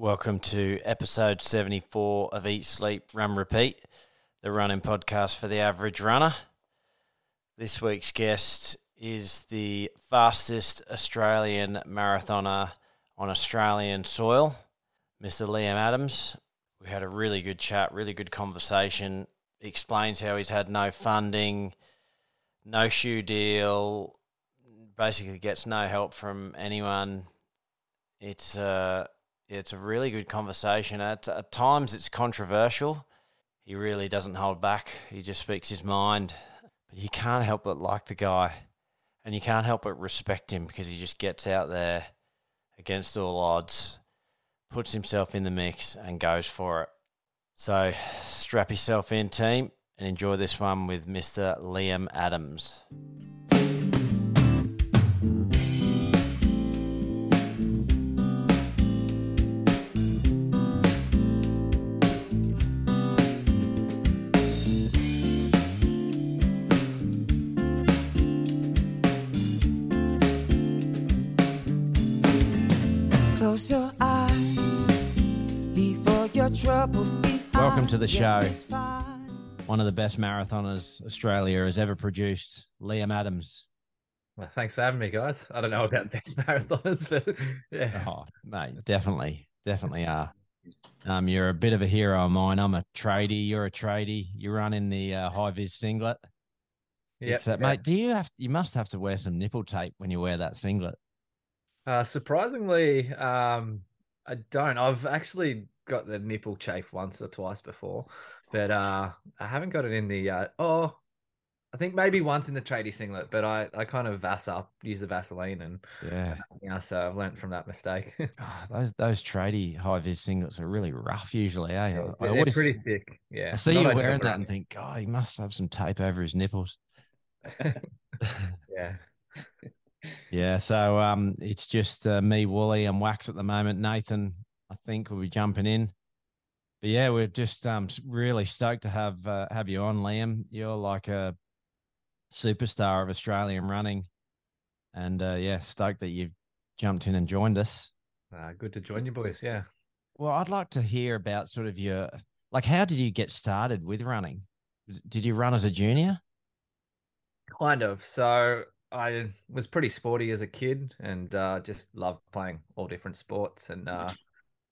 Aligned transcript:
Welcome 0.00 0.38
to 0.38 0.78
episode 0.84 1.42
74 1.42 2.28
of 2.32 2.46
Eat, 2.46 2.66
Sleep, 2.66 3.02
Run, 3.12 3.34
Repeat, 3.34 3.84
the 4.44 4.52
running 4.52 4.80
podcast 4.80 5.34
for 5.34 5.48
the 5.48 5.58
average 5.58 6.00
runner. 6.00 6.34
This 7.56 7.82
week's 7.82 8.12
guest 8.12 8.76
is 8.96 9.44
the 9.48 9.90
fastest 10.08 10.82
Australian 10.88 11.80
marathoner 11.84 12.70
on 13.16 13.28
Australian 13.28 14.04
soil, 14.04 14.54
Mr. 15.20 15.48
Liam 15.48 15.74
Adams. 15.74 16.36
We 16.80 16.88
had 16.88 17.02
a 17.02 17.08
really 17.08 17.42
good 17.42 17.58
chat, 17.58 17.92
really 17.92 18.14
good 18.14 18.30
conversation. 18.30 19.26
He 19.58 19.66
explains 19.66 20.20
how 20.20 20.36
he's 20.36 20.50
had 20.50 20.68
no 20.68 20.92
funding, 20.92 21.74
no 22.64 22.88
shoe 22.88 23.20
deal, 23.20 24.14
basically 24.96 25.40
gets 25.40 25.66
no 25.66 25.88
help 25.88 26.14
from 26.14 26.54
anyone. 26.56 27.24
It's 28.20 28.56
uh, 28.56 29.08
it's 29.48 29.72
a 29.72 29.78
really 29.78 30.10
good 30.10 30.28
conversation. 30.28 31.00
At, 31.00 31.26
at 31.28 31.50
times, 31.50 31.94
it's 31.94 32.08
controversial. 32.08 33.06
He 33.64 33.74
really 33.74 34.08
doesn't 34.08 34.34
hold 34.34 34.60
back. 34.60 34.90
He 35.10 35.22
just 35.22 35.40
speaks 35.40 35.68
his 35.68 35.82
mind. 35.82 36.34
But 36.90 36.98
you 36.98 37.08
can't 37.08 37.44
help 37.44 37.64
but 37.64 37.78
like 37.78 38.06
the 38.06 38.14
guy, 38.14 38.52
and 39.24 39.34
you 39.34 39.40
can't 39.40 39.66
help 39.66 39.82
but 39.82 39.98
respect 39.98 40.52
him 40.52 40.66
because 40.66 40.86
he 40.86 40.98
just 40.98 41.18
gets 41.18 41.46
out 41.46 41.68
there 41.68 42.06
against 42.78 43.16
all 43.16 43.38
odds, 43.38 43.98
puts 44.70 44.92
himself 44.92 45.34
in 45.34 45.42
the 45.42 45.50
mix, 45.50 45.96
and 45.96 46.20
goes 46.20 46.46
for 46.46 46.82
it. 46.82 46.88
So 47.54 47.92
strap 48.22 48.70
yourself 48.70 49.12
in, 49.12 49.28
team, 49.28 49.72
and 49.98 50.08
enjoy 50.08 50.36
this 50.36 50.60
one 50.60 50.86
with 50.86 51.06
Mr. 51.06 51.60
Liam 51.60 52.06
Adams. 52.14 52.80
Close 73.58 73.72
your 73.72 73.92
eyes, 74.00 74.56
leave 75.74 76.08
all 76.10 76.26
your 76.26 76.48
troubles 76.48 77.12
behind. 77.16 77.42
Welcome 77.54 77.88
to 77.88 77.98
the 77.98 78.06
show. 78.06 78.38
it's 78.44 78.62
fine. 78.62 79.28
One 79.66 79.80
of 79.80 79.86
the 79.86 79.90
best 79.90 80.16
marathoners 80.16 81.04
Australia 81.04 81.64
has 81.64 81.76
ever 81.76 81.96
produced, 81.96 82.68
Liam 82.80 83.12
Adams. 83.12 83.66
Well, 84.36 84.48
thanks 84.54 84.76
for 84.76 84.82
having 84.82 85.00
me, 85.00 85.10
guys. 85.10 85.44
I 85.50 85.60
don't 85.60 85.72
know 85.72 85.82
about 85.82 86.08
best 86.12 86.36
marathoners, 86.36 87.10
but 87.10 87.36
yeah. 87.72 88.04
Oh, 88.06 88.26
mate, 88.44 88.76
definitely, 88.84 89.48
definitely 89.66 90.06
are. 90.06 90.32
Um, 91.04 91.26
you're 91.26 91.48
a 91.48 91.54
bit 91.54 91.72
of 91.72 91.82
a 91.82 91.88
hero 91.88 92.26
of 92.26 92.30
mine. 92.30 92.60
I'm 92.60 92.76
a 92.76 92.84
tradie. 92.96 93.48
You're 93.48 93.66
a 93.66 93.72
tradie. 93.72 94.28
You 94.36 94.52
run 94.52 94.72
in 94.72 94.88
the 94.88 95.16
uh, 95.16 95.30
high 95.30 95.50
vis 95.50 95.74
singlet. 95.74 96.18
Yeah, 97.18 97.34
It's, 97.34 97.48
uh, 97.48 97.52
yep. 97.52 97.60
mate. 97.60 97.82
Do 97.82 97.92
you 97.92 98.10
have? 98.10 98.30
You 98.38 98.50
must 98.50 98.74
have 98.74 98.88
to 98.90 99.00
wear 99.00 99.16
some 99.16 99.36
nipple 99.36 99.64
tape 99.64 99.94
when 99.98 100.12
you 100.12 100.20
wear 100.20 100.36
that 100.36 100.54
singlet. 100.54 100.94
Uh, 101.88 102.04
surprisingly, 102.04 103.10
um, 103.14 103.80
I 104.26 104.34
don't. 104.50 104.76
I've 104.76 105.06
actually 105.06 105.64
got 105.86 106.06
the 106.06 106.18
nipple 106.18 106.54
chafe 106.54 106.92
once 106.92 107.22
or 107.22 107.28
twice 107.28 107.62
before, 107.62 108.04
but 108.52 108.70
uh, 108.70 109.10
I 109.40 109.46
haven't 109.46 109.70
got 109.70 109.86
it 109.86 109.92
in 109.92 110.06
the. 110.06 110.28
Uh, 110.28 110.48
oh, 110.58 110.98
I 111.72 111.78
think 111.78 111.94
maybe 111.94 112.20
once 112.20 112.50
in 112.50 112.54
the 112.54 112.60
tradie 112.60 112.92
singlet, 112.92 113.28
but 113.30 113.42
I, 113.42 113.70
I 113.72 113.86
kind 113.86 114.06
of 114.06 114.20
vas 114.20 114.48
up, 114.48 114.70
use 114.82 115.00
the 115.00 115.06
Vaseline, 115.06 115.62
and 115.62 115.78
Yeah. 116.04 116.36
yeah, 116.60 116.78
so 116.78 117.08
I've 117.08 117.16
learned 117.16 117.38
from 117.38 117.48
that 117.50 117.66
mistake. 117.66 118.12
Oh, 118.38 118.64
those 118.70 118.92
those 118.98 119.22
tradie 119.22 119.74
high 119.74 119.98
vis 120.00 120.22
singlets 120.22 120.60
are 120.60 120.68
really 120.68 120.92
rough 120.92 121.32
usually. 121.32 121.72
Eh? 121.72 121.80
I, 121.80 121.86
I 121.86 121.92
They're 122.20 122.30
always 122.32 122.52
pretty 122.52 122.74
thick. 122.84 123.18
Yeah, 123.30 123.52
I 123.54 123.56
see 123.56 123.82
Not 123.82 123.92
you 123.92 123.96
wearing 123.96 124.20
that 124.20 124.36
and 124.36 124.46
think, 124.46 124.68
God, 124.74 125.00
he 125.00 125.06
must 125.06 125.38
have 125.38 125.54
some 125.54 125.68
tape 125.68 126.00
over 126.00 126.20
his 126.20 126.34
nipples. 126.34 126.76
yeah. 127.64 128.92
Yeah, 130.30 130.58
so 130.58 130.98
um, 130.98 131.34
it's 131.40 131.66
just 131.66 132.06
uh, 132.06 132.22
me, 132.22 132.46
Wooly, 132.46 132.84
and 132.84 133.00
Wax 133.00 133.28
at 133.28 133.34
the 133.34 133.42
moment. 133.42 133.80
Nathan, 133.80 134.32
I 134.70 134.76
think, 134.86 135.10
will 135.10 135.18
be 135.18 135.28
jumping 135.28 135.66
in. 135.66 135.90
But 136.80 136.90
yeah, 136.90 137.08
we're 137.08 137.26
just 137.26 137.66
um 137.66 137.88
really 138.06 138.44
stoked 138.44 138.82
to 138.82 138.88
have 138.88 139.26
uh, 139.26 139.48
have 139.50 139.68
you 139.68 139.82
on, 139.82 139.98
Liam. 139.98 140.44
You're 140.50 140.76
like 140.76 141.08
a 141.08 141.34
superstar 142.32 143.02
of 143.02 143.08
Australian 143.08 143.66
running, 143.66 144.06
and 144.94 145.20
uh, 145.20 145.34
yeah, 145.34 145.58
stoked 145.58 146.00
that 146.00 146.08
you've 146.08 146.34
jumped 146.78 147.08
in 147.08 147.16
and 147.16 147.26
joined 147.26 147.58
us. 147.58 147.90
Uh, 148.34 148.52
good 148.56 148.72
to 148.74 148.80
join 148.80 149.06
you, 149.06 149.12
boys. 149.12 149.42
Yeah. 149.42 149.62
Well, 150.18 150.32
I'd 150.32 150.48
like 150.48 150.70
to 150.70 150.82
hear 150.82 151.16
about 151.16 151.48
sort 151.48 151.66
of 151.66 151.78
your 151.78 152.10
like, 152.52 152.64
how 152.64 152.84
did 152.84 152.98
you 152.98 153.10
get 153.10 153.30
started 153.30 153.84
with 153.84 154.02
running? 154.02 154.42
Did 155.08 155.26
you 155.26 155.34
run 155.34 155.54
as 155.54 155.64
a 155.64 155.70
junior? 155.70 156.20
Kind 157.58 157.82
of. 157.82 158.04
So 158.04 158.64
I 158.90 159.30
was 159.50 159.66
pretty 159.66 159.88
sporty 159.88 160.30
as 160.30 160.42
a 160.42 160.46
kid 160.46 160.94
and 161.00 161.34
uh, 161.34 161.60
just 161.60 161.94
loved 161.94 162.20
playing 162.32 162.60
all 162.76 162.86
different 162.86 163.16
sports. 163.16 163.70
And 163.70 163.88
uh, 163.88 164.10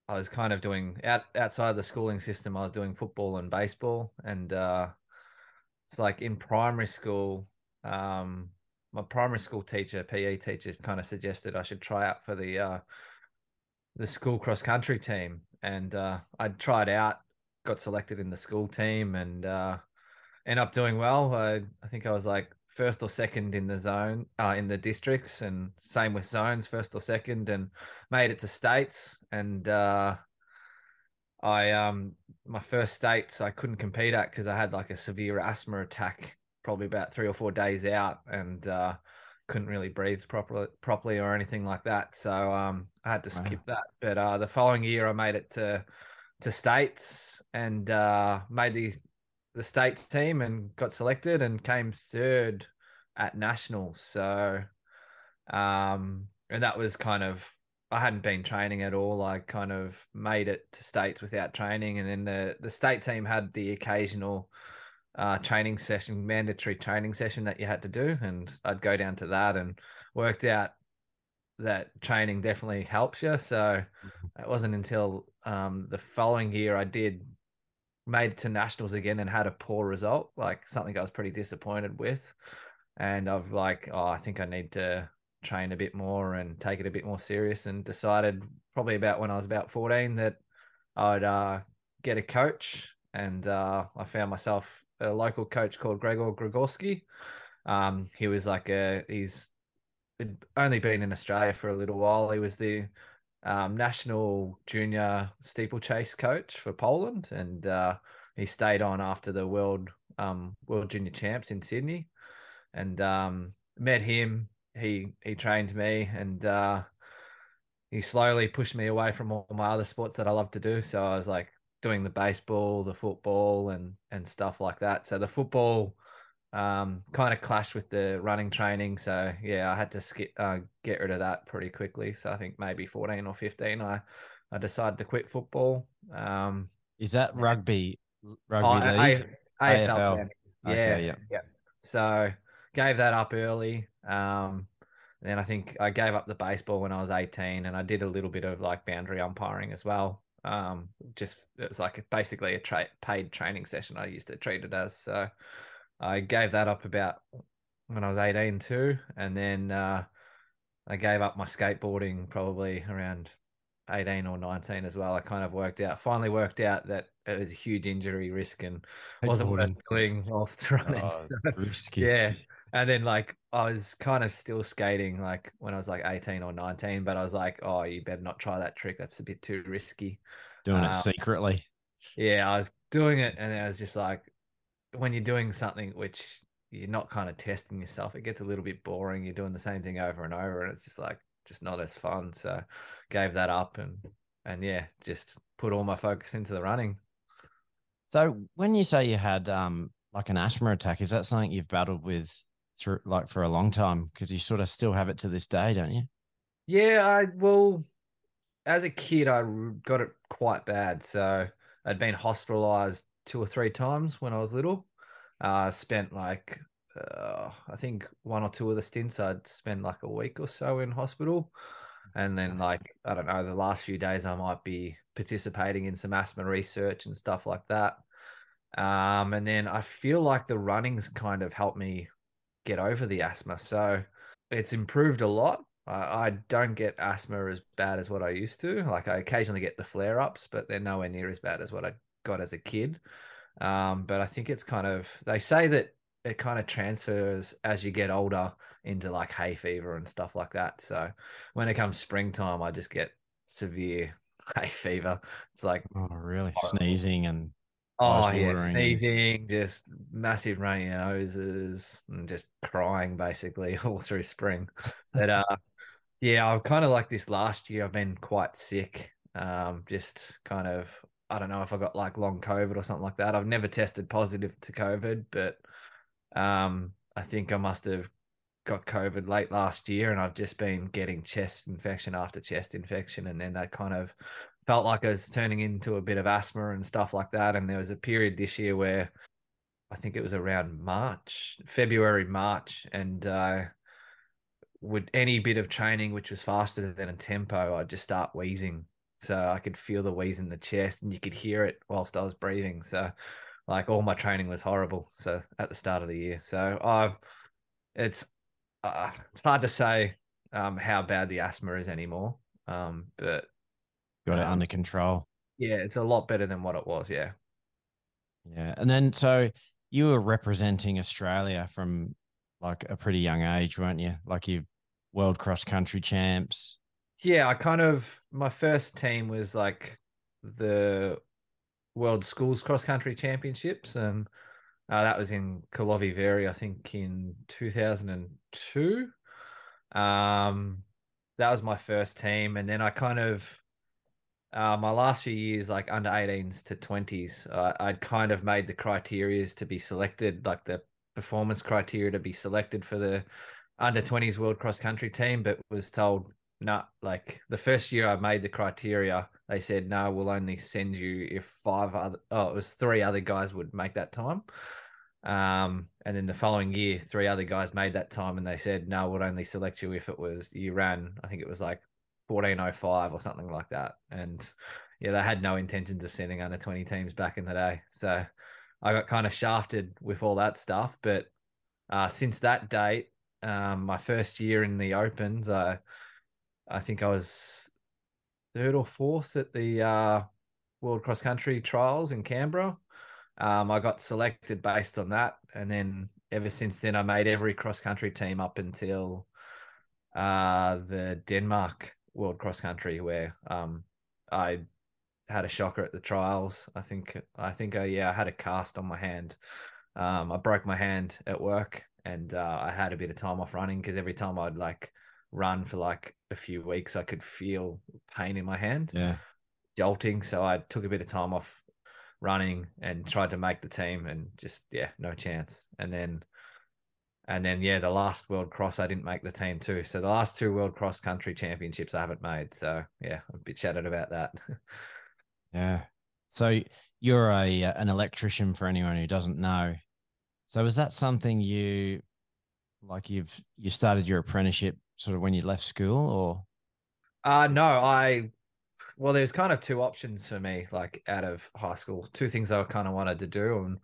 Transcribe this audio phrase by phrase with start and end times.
[0.09, 2.57] I was kind of doing out outside the schooling system.
[2.57, 4.13] I was doing football and baseball.
[4.25, 4.89] And uh,
[5.87, 7.47] it's like in primary school,
[7.85, 8.49] um,
[8.93, 12.59] my primary school teacher, PE teacher, kind of suggested I should try out for the
[12.59, 12.79] uh,
[13.97, 15.43] the school cross country team.
[15.63, 17.21] And uh, I tried out,
[17.67, 19.79] got selected in the school team, and uh,
[20.47, 21.35] ended up doing well.
[21.35, 24.77] I, I think I was like first or second in the zone, uh, in the
[24.77, 27.71] districts, and same with zones, first or second, and
[28.11, 29.19] made it to states.
[29.33, 30.17] And uh,
[31.43, 32.13] I, um,
[32.47, 36.37] my first states, I couldn't compete at because I had like a severe asthma attack,
[36.63, 38.95] probably about three or four days out, and uh,
[39.49, 42.15] couldn't really breathe properly, properly or anything like that.
[42.15, 43.45] So um, I had to Wow.
[43.45, 43.85] skip that.
[44.03, 45.85] But uh, the following year, I made it to
[46.43, 48.93] to states and uh, made the
[49.57, 52.67] the states team and got selected and came third
[53.17, 54.01] at nationals.
[54.03, 54.63] So,
[55.51, 57.51] um, and that was kind of
[57.91, 59.23] I hadn't been training at all.
[59.23, 63.25] I kind of made it to states without training, and then the the state team
[63.25, 64.51] had the occasional
[65.15, 69.17] uh, training session, mandatory training session that you had to do, and I'd go down
[69.17, 69.81] to that and
[70.15, 70.73] worked out
[71.59, 73.39] that training definitely helps you.
[73.39, 73.83] So
[74.39, 77.23] it wasn't until um, the following year I did
[78.07, 81.31] made it to nationals again and had a poor result, like something I was pretty
[81.31, 82.35] disappointed with.
[82.99, 85.09] And I've like, oh, I think I need to
[85.43, 88.43] train a bit more and take it a bit more serious and decided
[88.75, 90.37] probably about when I was about 14 that
[90.97, 91.61] I'd uh,
[92.03, 92.89] get a coach.
[93.13, 97.03] And uh, I found myself a local coach called Gregor Grigorski.
[97.65, 99.49] Um, he was like a, he's
[100.57, 102.31] only been in Australia for a little while.
[102.31, 102.87] He was the
[103.47, 107.95] um, national junior steeplechase coach for Poland, and uh,
[108.35, 109.89] he stayed on after the world
[110.19, 112.09] um, world junior champs in Sydney,
[112.75, 114.49] and um, met him.
[114.75, 116.83] He he trained me, and uh,
[117.91, 120.83] he slowly pushed me away from all my other sports that I love to do.
[120.83, 121.49] So I was like
[121.83, 125.07] doing the baseball, the football, and and stuff like that.
[125.07, 125.95] So the football
[126.57, 128.97] um, kind of clashed with the running training.
[128.99, 132.15] So yeah, I had to skip, uh, get rid of that pretty quickly.
[132.15, 134.01] So I think maybe 14 or 15, I
[134.53, 135.87] I decided to quit football.
[136.15, 137.43] Um, Is that Yeah.
[137.43, 137.99] rugby?
[138.25, 139.37] oh, Rugby A- league.
[139.61, 139.97] A- AFL.
[139.97, 140.17] AFL.
[140.17, 140.31] then.
[140.67, 141.41] Okay, Yeah, yeah.
[141.81, 142.33] So
[142.75, 143.89] gave that up early.
[144.07, 144.67] Um,
[145.23, 148.03] then I think I gave up the baseball when I was 18, and I did
[148.03, 150.23] a little bit of like boundary umpiring as well.
[150.45, 153.97] Um, just it was like basically a tra- paid training session.
[153.97, 154.97] I used to treat it as.
[154.97, 155.29] So
[156.01, 157.23] I gave that up about
[157.89, 160.07] when I was 18 too, and then uh,
[160.87, 163.31] I gave up my skateboarding probably around
[163.91, 165.15] 18 or 19 as well.
[165.15, 168.63] I kind of worked out, finally worked out that it was a huge injury risk
[168.63, 168.85] and
[169.23, 171.03] wasn't worth doing whilst running.
[171.03, 172.03] Oh, So, risky.
[172.03, 172.35] yeah.
[172.73, 176.43] And then like I was kind of still skating like when I was like 18
[176.43, 178.99] or 19, but I was like, oh, you better not try that trick.
[178.99, 180.21] That's a bit too risky.
[180.65, 181.65] Doing Um, it secretly.
[182.17, 184.33] Yeah, I was doing it and I was just like
[184.99, 186.41] when you're doing something which
[186.71, 189.25] you're not kind of testing yourself, it gets a little bit boring.
[189.25, 191.95] You're doing the same thing over and over and it's just like just not as
[191.95, 192.33] fun.
[192.33, 192.61] So
[193.11, 193.97] gave that up and
[194.45, 196.97] and yeah, just put all my focus into the running.
[198.09, 201.69] So when you say you had um like an asthma attack, is that something you've
[201.69, 202.33] battled with
[202.79, 204.11] through like for a long time?
[204.13, 206.03] Because you sort of still have it to this day, don't you?
[206.67, 207.85] Yeah, I well,
[208.65, 209.43] as a kid, I
[209.85, 211.03] got it quite bad.
[211.03, 211.47] So
[211.85, 214.87] I'd been hospitalized two or three times when I was little.
[215.41, 216.59] Uh, spent like
[216.99, 220.49] uh, I think one or two of the stints I'd spend like a week or
[220.49, 221.53] so in hospital,
[222.15, 225.97] and then like I don't know, the last few days I might be participating in
[225.97, 227.97] some asthma research and stuff like that.
[228.79, 232.09] Um, and then I feel like the running's kind of helped me
[232.65, 233.59] get over the asthma.
[233.59, 234.03] So
[234.51, 235.65] it's improved a lot.
[235.87, 238.83] I, I don't get asthma as bad as what I used to.
[238.85, 241.85] Like I occasionally get the flare ups, but they're nowhere near as bad as what
[241.85, 241.93] I
[242.27, 243.01] got as a kid.
[243.61, 245.95] Um, but I think it's kind of they say that
[246.25, 248.53] it kind of transfers as you get older
[248.85, 250.81] into like hay fever and stuff like that.
[250.81, 251.11] So
[251.55, 253.13] when it comes springtime, I just get
[253.47, 254.15] severe
[254.57, 255.21] hay fever.
[255.55, 256.53] It's like Oh, really?
[256.55, 256.79] Horrible.
[256.79, 257.51] Sneezing and
[257.99, 264.69] Oh yeah, sneezing, just massive runny noses, and just crying basically all through spring.
[265.15, 265.57] But uh,
[266.21, 267.85] yeah, I'm kind of like this last year.
[267.85, 269.13] I've been quite sick.
[269.35, 273.03] Um, just kind of, I don't know if I got like long COVID or something
[273.03, 273.35] like that.
[273.35, 275.59] I've never tested positive to COVID, but
[276.35, 278.09] um, I think I must have
[278.67, 283.27] got COVID late last year, and I've just been getting chest infection after chest infection,
[283.27, 284.15] and then that kind of
[284.67, 287.57] felt like I was turning into a bit of asthma and stuff like that.
[287.57, 289.13] And there was a period this year where
[289.91, 293.63] I think it was around March, February, March, and uh,
[294.81, 298.85] would any bit of training which was faster than a tempo, I'd just start wheezing.
[299.19, 302.17] So I could feel the wheeze in the chest, and you could hear it whilst
[302.17, 302.83] I was breathing.
[302.83, 303.11] So,
[303.69, 305.09] like all my training was horrible.
[305.11, 307.19] So at the start of the year, so I've
[307.95, 308.27] it's
[308.85, 310.17] uh, it's hard to say
[310.53, 312.39] um, how bad the asthma is anymore.
[312.69, 313.47] Um, but
[314.27, 315.27] got it Um, under control.
[315.59, 317.11] yeah, it's a lot better than what it was.
[317.11, 317.33] Yeah.
[318.45, 318.75] Yeah.
[318.77, 319.51] And then so
[319.91, 322.15] you were representing Australia from
[322.61, 324.17] like a pretty young age, weren't you?
[324.25, 324.67] Like you
[325.13, 326.79] world cross country champs.
[327.23, 329.99] Yeah, I kind of my first team was like
[330.43, 331.19] the
[331.95, 334.29] World Schools Cross Country Championships, and
[334.91, 339.09] uh, that was in Karlovy Vary, I think, in two thousand and two.
[339.93, 340.85] Um,
[341.39, 343.63] that was my first team, and then I kind of
[344.53, 348.67] uh, my last few years, like under 18s to 20s, uh, I'd kind of made
[348.67, 350.83] the criterias to be selected, like the
[351.15, 353.25] performance criteria to be selected for the
[353.79, 358.17] under 20s World Cross Country team, but was told, no, like the first year I
[358.17, 362.55] made the criteria, they said, no, we'll only send you if five other, oh, it
[362.55, 364.43] was three other guys would make that time.
[365.25, 368.89] Um, and then the following year, three other guys made that time and they said,
[368.89, 371.81] no, we'll only select you if it was, you ran, I think it was like
[372.29, 373.95] 1405 or something like that.
[374.11, 374.49] And
[375.01, 377.83] yeah, they had no intentions of sending under 20 teams back in the day.
[377.91, 378.25] So
[378.83, 380.97] I got kind of shafted with all that stuff.
[381.03, 381.27] But
[381.91, 383.09] uh, since that date,
[383.43, 385.79] um, my first year in the Opens, I,
[386.69, 387.71] I think I was
[388.55, 390.23] third or fourth at the uh,
[390.81, 392.77] World Cross Country Trials in Canberra.
[393.39, 395.37] Um, I got selected based on that.
[395.55, 399.27] And then ever since then, I made every cross country team up until
[400.15, 403.85] uh, the Denmark World Cross Country, where um,
[404.33, 404.61] I
[405.29, 406.69] had a shocker at the trials.
[406.75, 409.37] I think I think I yeah I had a cast on my hand.
[409.95, 413.41] Um, I broke my hand at work, and uh, I had a bit of time
[413.41, 414.93] off running because every time I'd like
[415.37, 417.79] run for like a few weeks, I could feel
[418.17, 419.17] pain in my hand, Yeah.
[419.77, 420.23] jolting.
[420.23, 421.63] So I took a bit of time off
[422.21, 425.67] running and tried to make the team, and just yeah, no chance.
[425.79, 426.23] And then
[427.29, 429.85] and then yeah, the last World Cross I didn't make the team too.
[429.85, 432.55] So the last two World Cross Country Championships I haven't made.
[432.55, 434.33] So yeah, I'm a bit shattered about that.
[435.53, 435.83] yeah.
[436.31, 436.61] So
[437.01, 439.75] you're a uh, an electrician for anyone who doesn't know.
[440.49, 442.03] So is that something you
[442.83, 446.43] like you've you started your apprenticeship sort of when you left school or
[447.25, 448.31] uh no, I
[448.97, 452.09] well there's kind of two options for me like out of high school.
[452.13, 453.79] Two things I kind of wanted to do and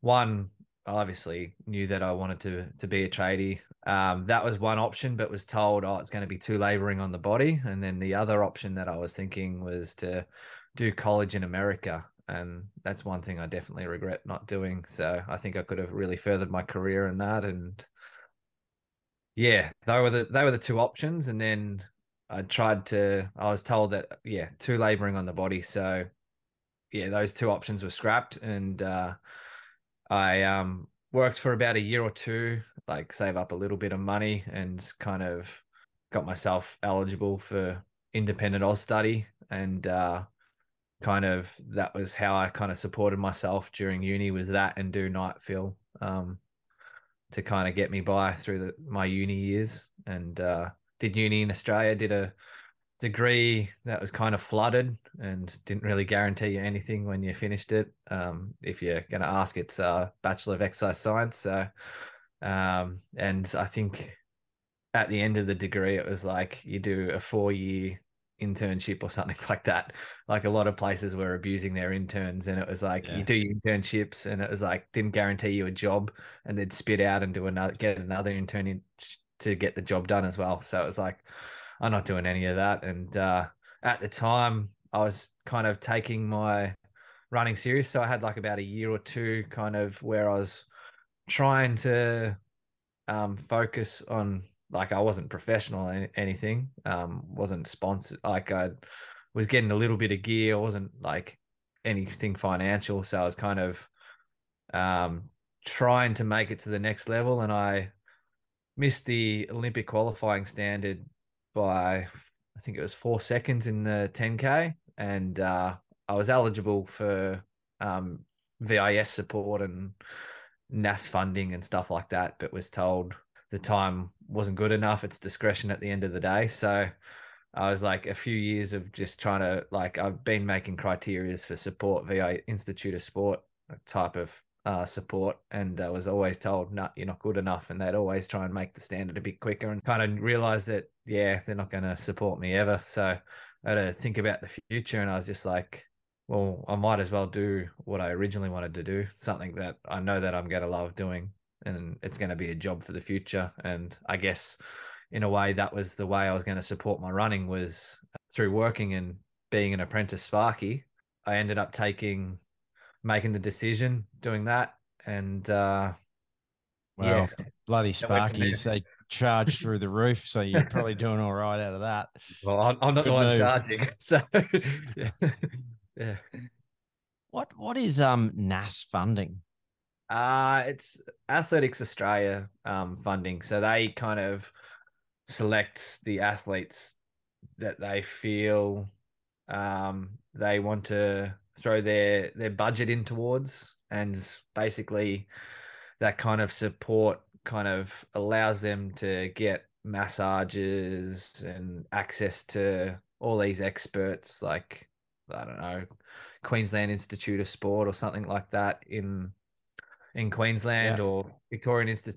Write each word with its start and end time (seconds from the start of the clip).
one 0.00 0.50
obviously 0.86 1.54
knew 1.66 1.86
that 1.86 2.02
I 2.02 2.12
wanted 2.12 2.40
to 2.40 2.66
to 2.78 2.86
be 2.86 3.04
a 3.04 3.08
tradie. 3.08 3.60
Um, 3.86 4.26
that 4.26 4.44
was 4.44 4.58
one 4.58 4.78
option, 4.78 5.16
but 5.16 5.30
was 5.30 5.44
told, 5.44 5.84
oh, 5.84 5.96
it's 5.98 6.10
going 6.10 6.22
to 6.22 6.28
be 6.28 6.38
too 6.38 6.58
laboring 6.58 7.00
on 7.00 7.12
the 7.12 7.18
body. 7.18 7.60
And 7.64 7.82
then 7.82 7.98
the 7.98 8.14
other 8.14 8.44
option 8.44 8.74
that 8.76 8.88
I 8.88 8.96
was 8.96 9.14
thinking 9.14 9.64
was 9.64 9.94
to 9.96 10.24
do 10.76 10.92
college 10.92 11.34
in 11.34 11.44
America, 11.44 12.04
and 12.28 12.64
that's 12.84 13.04
one 13.04 13.22
thing 13.22 13.38
I 13.38 13.46
definitely 13.46 13.86
regret 13.86 14.24
not 14.24 14.46
doing. 14.46 14.84
So 14.86 15.22
I 15.28 15.36
think 15.36 15.56
I 15.56 15.62
could 15.62 15.78
have 15.78 15.92
really 15.92 16.16
furthered 16.16 16.50
my 16.50 16.62
career 16.62 17.08
in 17.08 17.18
that. 17.18 17.44
And 17.44 17.84
yeah, 19.36 19.70
they 19.86 20.00
were 20.00 20.10
the 20.10 20.24
they 20.24 20.44
were 20.44 20.50
the 20.50 20.58
two 20.58 20.78
options, 20.78 21.28
and 21.28 21.40
then 21.40 21.82
I 22.28 22.42
tried 22.42 22.86
to. 22.86 23.30
I 23.36 23.50
was 23.50 23.62
told 23.62 23.90
that 23.92 24.18
yeah, 24.24 24.48
too 24.58 24.78
laboring 24.78 25.16
on 25.16 25.24
the 25.24 25.32
body. 25.32 25.62
So 25.62 26.04
yeah, 26.92 27.08
those 27.08 27.32
two 27.32 27.50
options 27.50 27.82
were 27.82 27.90
scrapped, 27.90 28.36
and 28.38 28.82
uh, 28.82 29.14
I 30.10 30.42
um, 30.42 30.88
worked 31.12 31.38
for 31.38 31.52
about 31.52 31.76
a 31.76 31.80
year 31.80 32.02
or 32.02 32.10
two, 32.10 32.60
like 32.88 33.12
save 33.12 33.36
up 33.36 33.52
a 33.52 33.56
little 33.56 33.76
bit 33.76 33.92
of 33.92 34.00
money 34.00 34.44
and 34.50 34.86
kind 34.98 35.22
of 35.22 35.62
got 36.12 36.26
myself 36.26 36.76
eligible 36.82 37.38
for 37.38 37.82
independent 38.14 38.62
Austudy. 38.62 39.24
And 39.50 39.86
uh, 39.86 40.22
kind 41.02 41.24
of 41.24 41.54
that 41.70 41.94
was 41.94 42.14
how 42.14 42.36
I 42.36 42.48
kind 42.48 42.70
of 42.70 42.78
supported 42.78 43.18
myself 43.18 43.70
during 43.72 44.02
uni 44.02 44.30
was 44.30 44.48
that 44.48 44.78
and 44.78 44.92
do 44.92 45.08
night 45.08 45.40
fill 45.40 45.76
um, 46.00 46.38
to 47.32 47.42
kind 47.42 47.68
of 47.68 47.74
get 47.74 47.90
me 47.90 48.00
by 48.00 48.32
through 48.32 48.58
the, 48.58 48.74
my 48.86 49.04
uni 49.04 49.34
years. 49.34 49.90
And 50.06 50.40
uh, 50.40 50.70
did 51.00 51.16
uni 51.16 51.42
in 51.42 51.50
Australia, 51.50 51.94
did 51.94 52.12
a 52.12 52.32
degree 53.00 53.68
that 53.84 54.00
was 54.00 54.12
kind 54.12 54.34
of 54.34 54.40
flooded 54.40 54.96
and 55.18 55.58
didn't 55.64 55.82
really 55.82 56.04
guarantee 56.04 56.50
you 56.50 56.60
anything 56.60 57.04
when 57.04 57.22
you 57.22 57.34
finished 57.34 57.72
it. 57.72 57.92
Um, 58.10 58.54
if 58.62 58.80
you're 58.80 59.04
going 59.10 59.22
to 59.22 59.26
ask, 59.26 59.56
it's 59.56 59.80
a 59.80 60.12
Bachelor 60.22 60.54
of 60.54 60.62
Exercise 60.62 60.98
Science. 60.98 61.36
So, 61.36 61.66
um, 62.42 63.00
and 63.16 63.52
I 63.58 63.64
think 63.64 64.16
at 64.94 65.08
the 65.08 65.20
end 65.20 65.36
of 65.36 65.46
the 65.46 65.54
degree, 65.54 65.96
it 65.96 66.08
was 66.08 66.24
like 66.24 66.64
you 66.64 66.78
do 66.78 67.10
a 67.10 67.18
four 67.18 67.50
year 67.50 68.00
internship 68.42 69.02
or 69.02 69.10
something 69.10 69.36
like 69.48 69.64
that. 69.64 69.92
Like 70.28 70.44
a 70.44 70.50
lot 70.50 70.66
of 70.66 70.76
places 70.76 71.16
were 71.16 71.34
abusing 71.34 71.74
their 71.74 71.92
interns, 71.92 72.48
and 72.48 72.58
it 72.58 72.68
was 72.68 72.82
like 72.82 73.06
yeah. 73.06 73.18
you 73.18 73.24
do 73.24 73.54
internships, 73.54 74.26
and 74.26 74.42
it 74.42 74.50
was 74.50 74.62
like 74.62 74.90
didn't 74.92 75.12
guarantee 75.12 75.50
you 75.50 75.66
a 75.66 75.70
job, 75.70 76.10
and 76.44 76.58
they'd 76.58 76.72
spit 76.72 77.00
out 77.00 77.22
and 77.22 77.32
do 77.32 77.46
another, 77.46 77.74
get 77.74 77.98
another 77.98 78.30
intern 78.30 78.66
in 78.66 78.82
to 79.42 79.54
get 79.54 79.74
the 79.74 79.82
job 79.82 80.08
done 80.08 80.24
as 80.24 80.38
well. 80.38 80.60
So 80.60 80.80
it 80.82 80.86
was 80.86 80.98
like, 80.98 81.18
I'm 81.80 81.92
not 81.92 82.04
doing 82.04 82.26
any 82.26 82.46
of 82.46 82.56
that. 82.56 82.84
And 82.84 83.16
uh, 83.16 83.46
at 83.82 84.00
the 84.00 84.08
time, 84.08 84.70
I 84.92 85.00
was 85.00 85.30
kind 85.46 85.66
of 85.66 85.80
taking 85.80 86.28
my 86.28 86.74
running 87.30 87.56
serious. 87.56 87.88
So 87.88 88.00
I 88.00 88.06
had 88.06 88.22
like 88.22 88.36
about 88.36 88.58
a 88.58 88.62
year 88.62 88.90
or 88.90 88.98
two 88.98 89.44
kind 89.50 89.76
of 89.76 90.00
where 90.02 90.30
I 90.30 90.38
was 90.38 90.64
trying 91.28 91.74
to 91.76 92.36
um, 93.08 93.36
focus 93.36 94.02
on 94.08 94.42
like 94.72 94.92
I 94.92 95.00
wasn't 95.00 95.30
professional 95.30 95.88
or 95.88 96.08
anything, 96.16 96.68
um, 96.84 97.22
wasn't 97.28 97.68
sponsored. 97.68 98.18
Like 98.24 98.50
I 98.50 98.70
was 99.34 99.46
getting 99.46 99.70
a 99.70 99.76
little 99.76 99.96
bit 99.96 100.12
of 100.12 100.22
gear, 100.22 100.54
I 100.54 100.58
wasn't 100.58 100.90
like 101.00 101.38
anything 101.84 102.34
financial. 102.34 103.02
So 103.02 103.20
I 103.20 103.24
was 103.24 103.34
kind 103.34 103.60
of 103.60 103.88
um, 104.72 105.24
trying 105.66 106.14
to 106.14 106.24
make 106.24 106.50
it 106.50 106.60
to 106.60 106.70
the 106.70 106.78
next 106.78 107.08
level, 107.08 107.42
and 107.42 107.52
I 107.52 107.90
missed 108.76 109.06
the 109.06 109.48
Olympic 109.50 109.86
qualifying 109.86 110.46
standard 110.46 111.04
by 111.54 112.06
I 112.56 112.60
think 112.60 112.76
it 112.76 112.82
was 112.82 112.94
four 112.94 113.20
seconds 113.20 113.66
in 113.66 113.84
the 113.84 114.10
10k, 114.14 114.74
and 114.96 115.38
uh, 115.38 115.74
I 116.08 116.14
was 116.14 116.30
eligible 116.30 116.86
for 116.86 117.42
um, 117.80 118.20
VIS 118.60 119.10
support 119.10 119.62
and 119.62 119.92
NAS 120.70 121.06
funding 121.06 121.54
and 121.54 121.64
stuff 121.64 121.90
like 121.90 122.08
that, 122.10 122.36
but 122.38 122.52
was 122.52 122.70
told 122.70 123.14
the 123.50 123.58
time 123.58 124.10
wasn't 124.32 124.56
good 124.56 124.72
enough. 124.72 125.04
It's 125.04 125.18
discretion 125.18 125.70
at 125.70 125.80
the 125.80 125.90
end 125.90 126.04
of 126.04 126.12
the 126.12 126.20
day. 126.20 126.48
So 126.48 126.88
I 127.54 127.70
was 127.70 127.82
like 127.82 128.06
a 128.06 128.14
few 128.14 128.36
years 128.36 128.72
of 128.72 128.92
just 128.92 129.20
trying 129.20 129.40
to 129.40 129.66
like 129.70 129.98
I've 129.98 130.24
been 130.24 130.46
making 130.46 130.76
criterias 130.76 131.44
for 131.44 131.56
support 131.56 132.06
via 132.06 132.38
Institute 132.46 132.94
of 132.94 133.02
Sport 133.02 133.40
type 133.86 134.16
of 134.16 134.42
uh, 134.64 134.84
support 134.84 135.36
and 135.50 135.80
I 135.80 135.90
was 135.90 136.06
always 136.06 136.38
told, 136.38 136.72
no, 136.72 136.88
you're 136.96 137.06
not 137.06 137.18
good 137.18 137.36
enough. 137.36 137.70
And 137.70 137.80
they'd 137.80 137.94
always 137.94 138.28
try 138.28 138.44
and 138.44 138.54
make 138.54 138.74
the 138.74 138.80
standard 138.80 139.18
a 139.18 139.20
bit 139.20 139.40
quicker 139.40 139.70
and 139.70 139.82
kind 139.82 140.02
of 140.02 140.22
realize 140.22 140.64
that, 140.66 140.84
yeah, 141.04 141.40
they're 141.44 141.54
not 141.54 141.70
going 141.70 141.84
to 141.84 141.96
support 141.96 142.40
me 142.40 142.54
ever. 142.54 142.78
So 142.82 143.18
I 143.64 143.68
had 143.68 143.74
to 143.74 143.92
think 143.92 144.18
about 144.18 144.40
the 144.40 144.60
future. 144.70 145.00
And 145.00 145.10
I 145.10 145.16
was 145.16 145.26
just 145.26 145.44
like, 145.44 145.84
well, 146.28 146.64
I 146.68 146.76
might 146.76 147.00
as 147.00 147.10
well 147.10 147.26
do 147.26 147.68
what 147.84 148.00
I 148.00 148.10
originally 148.10 148.48
wanted 148.48 148.74
to 148.74 148.82
do, 148.82 149.06
something 149.16 149.54
that 149.56 149.78
I 149.88 150.00
know 150.00 150.20
that 150.20 150.34
I'm 150.34 150.48
going 150.48 150.62
to 150.62 150.68
love 150.68 150.94
doing 150.94 151.30
and 151.64 151.96
it's 152.02 152.18
going 152.18 152.30
to 152.30 152.36
be 152.36 152.50
a 152.50 152.54
job 152.54 152.82
for 152.82 152.92
the 152.92 153.00
future. 153.00 153.52
And 153.64 153.96
I 154.08 154.16
guess 154.16 154.56
in 155.10 155.22
a 155.22 155.28
way, 155.28 155.52
that 155.52 155.74
was 155.74 155.94
the 155.94 156.06
way 156.06 156.22
I 156.22 156.32
was 156.32 156.44
going 156.44 156.56
to 156.56 156.62
support 156.62 157.00
my 157.00 157.10
running 157.10 157.46
was 157.46 158.00
through 158.34 158.50
working 158.50 158.94
and 158.94 159.16
being 159.50 159.74
an 159.74 159.80
apprentice 159.80 160.22
Sparky. 160.22 160.84
I 161.26 161.36
ended 161.36 161.58
up 161.58 161.72
taking 161.72 162.38
making 163.04 163.32
the 163.32 163.38
decision, 163.38 164.06
doing 164.20 164.44
that, 164.44 164.74
and 165.06 165.48
uh, 165.50 165.92
well, 166.96 167.28
yeah. 167.38 167.46
bloody 167.66 167.92
Sparkies, 167.92 168.62
they 168.64 168.82
charge 169.08 169.60
through 169.60 169.78
the 169.78 169.88
roof, 169.88 170.26
so 170.26 170.40
you're 170.40 170.64
probably 170.64 170.94
doing 170.94 171.20
all 171.20 171.32
right 171.32 171.60
out 171.60 171.74
of 171.74 171.80
that. 171.80 172.08
Well, 172.44 172.60
I'm, 172.60 172.78
I'm 172.80 172.94
not 172.94 173.04
Good 173.04 173.10
the 173.10 173.14
one 173.14 173.26
move. 173.26 173.38
charging, 173.38 173.88
so 173.98 174.22
yeah. 174.96 175.10
yeah. 175.96 176.16
What 177.30 177.50
what 177.56 177.76
is 177.76 178.00
um 178.00 178.32
NAS 178.34 178.86
funding? 178.90 179.42
Uh 180.12 180.64
it's 180.66 181.00
Athletics 181.30 181.80
Australia 181.80 182.50
um 182.66 182.96
funding. 182.96 183.40
So 183.40 183.60
they 183.62 183.88
kind 183.88 184.20
of 184.20 184.52
select 185.26 186.04
the 186.04 186.20
athletes 186.20 186.96
that 187.56 187.80
they 187.80 188.02
feel 188.02 188.90
um 189.48 190.10
they 190.34 190.60
want 190.60 190.84
to 190.84 191.34
throw 191.58 191.80
their 191.80 192.30
their 192.36 192.50
budget 192.50 192.90
in 192.90 193.04
towards 193.04 193.78
and 193.90 194.14
basically 194.54 195.26
that 196.00 196.18
kind 196.18 196.42
of 196.42 196.52
support 196.52 197.20
kind 197.44 197.66
of 197.68 198.04
allows 198.14 198.60
them 198.60 198.92
to 198.96 199.30
get 199.34 199.64
massages 199.84 201.42
and 201.46 201.86
access 201.92 202.42
to 202.44 203.00
all 203.18 203.38
these 203.38 203.62
experts 203.62 204.42
like 204.42 204.88
I 205.30 205.44
don't 205.46 205.60
know 205.60 205.84
Queensland 206.42 206.90
Institute 206.90 207.40
of 207.40 207.48
Sport 207.48 207.88
or 207.88 207.94
something 207.94 208.24
like 208.24 208.50
that 208.50 208.82
in 208.88 209.32
in 210.14 210.30
Queensland 210.30 210.98
yeah. 210.98 211.04
or 211.04 211.26
Victorian 211.50 211.88
Insti- 211.88 212.16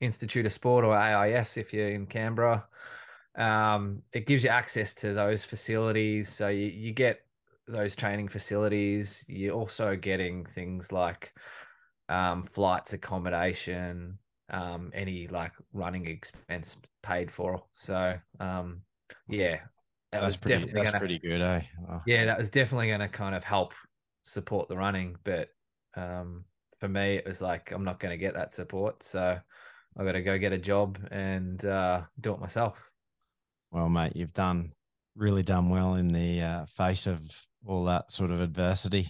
Institute 0.00 0.46
of 0.46 0.52
Sport 0.52 0.84
or 0.84 0.96
AIS 0.96 1.56
if 1.56 1.72
you're 1.72 1.90
in 1.90 2.06
Canberra. 2.06 2.64
Um, 3.36 4.02
it 4.12 4.26
gives 4.26 4.44
you 4.44 4.50
access 4.50 4.94
to 4.94 5.12
those 5.12 5.44
facilities, 5.44 6.28
so 6.28 6.48
you, 6.48 6.66
you 6.66 6.92
get 6.92 7.20
those 7.66 7.96
training 7.96 8.28
facilities. 8.28 9.24
You're 9.28 9.54
also 9.54 9.96
getting 9.96 10.44
things 10.44 10.92
like 10.92 11.32
um, 12.08 12.44
flights, 12.44 12.92
accommodation, 12.92 14.18
um, 14.50 14.90
any 14.94 15.26
like 15.28 15.52
running 15.72 16.06
expense 16.06 16.76
paid 17.02 17.30
for. 17.30 17.64
So 17.74 18.14
um, 18.38 18.82
yeah, 19.28 19.58
that 20.12 20.20
that's 20.20 20.24
was 20.26 20.36
pretty, 20.36 20.54
definitely 20.54 20.80
that's 20.80 20.90
gonna, 20.90 20.98
pretty 20.98 21.18
good, 21.18 21.40
eh? 21.40 21.60
Oh. 21.90 22.02
Yeah, 22.06 22.26
that 22.26 22.38
was 22.38 22.50
definitely 22.50 22.88
going 22.88 23.00
to 23.00 23.08
kind 23.08 23.34
of 23.34 23.42
help 23.42 23.74
support 24.22 24.68
the 24.68 24.76
running. 24.76 25.16
But 25.24 25.48
um, 25.96 26.44
for 26.78 26.88
me, 26.88 27.16
it 27.16 27.26
was 27.26 27.40
like 27.40 27.70
I'm 27.72 27.84
not 27.84 28.00
going 28.00 28.12
to 28.12 28.18
get 28.18 28.34
that 28.34 28.52
support, 28.52 29.02
so 29.02 29.38
I 29.96 30.04
got 30.04 30.12
to 30.12 30.22
go 30.22 30.38
get 30.38 30.52
a 30.52 30.58
job 30.58 30.98
and 31.10 31.64
uh, 31.64 32.02
do 32.20 32.34
it 32.34 32.40
myself. 32.40 32.90
Well, 33.70 33.88
mate, 33.88 34.16
you've 34.16 34.32
done 34.32 34.72
really 35.16 35.42
done 35.42 35.68
well 35.68 35.94
in 35.94 36.08
the 36.08 36.42
uh, 36.42 36.66
face 36.66 37.06
of 37.06 37.20
all 37.66 37.84
that 37.84 38.10
sort 38.10 38.30
of 38.30 38.40
adversity. 38.40 39.08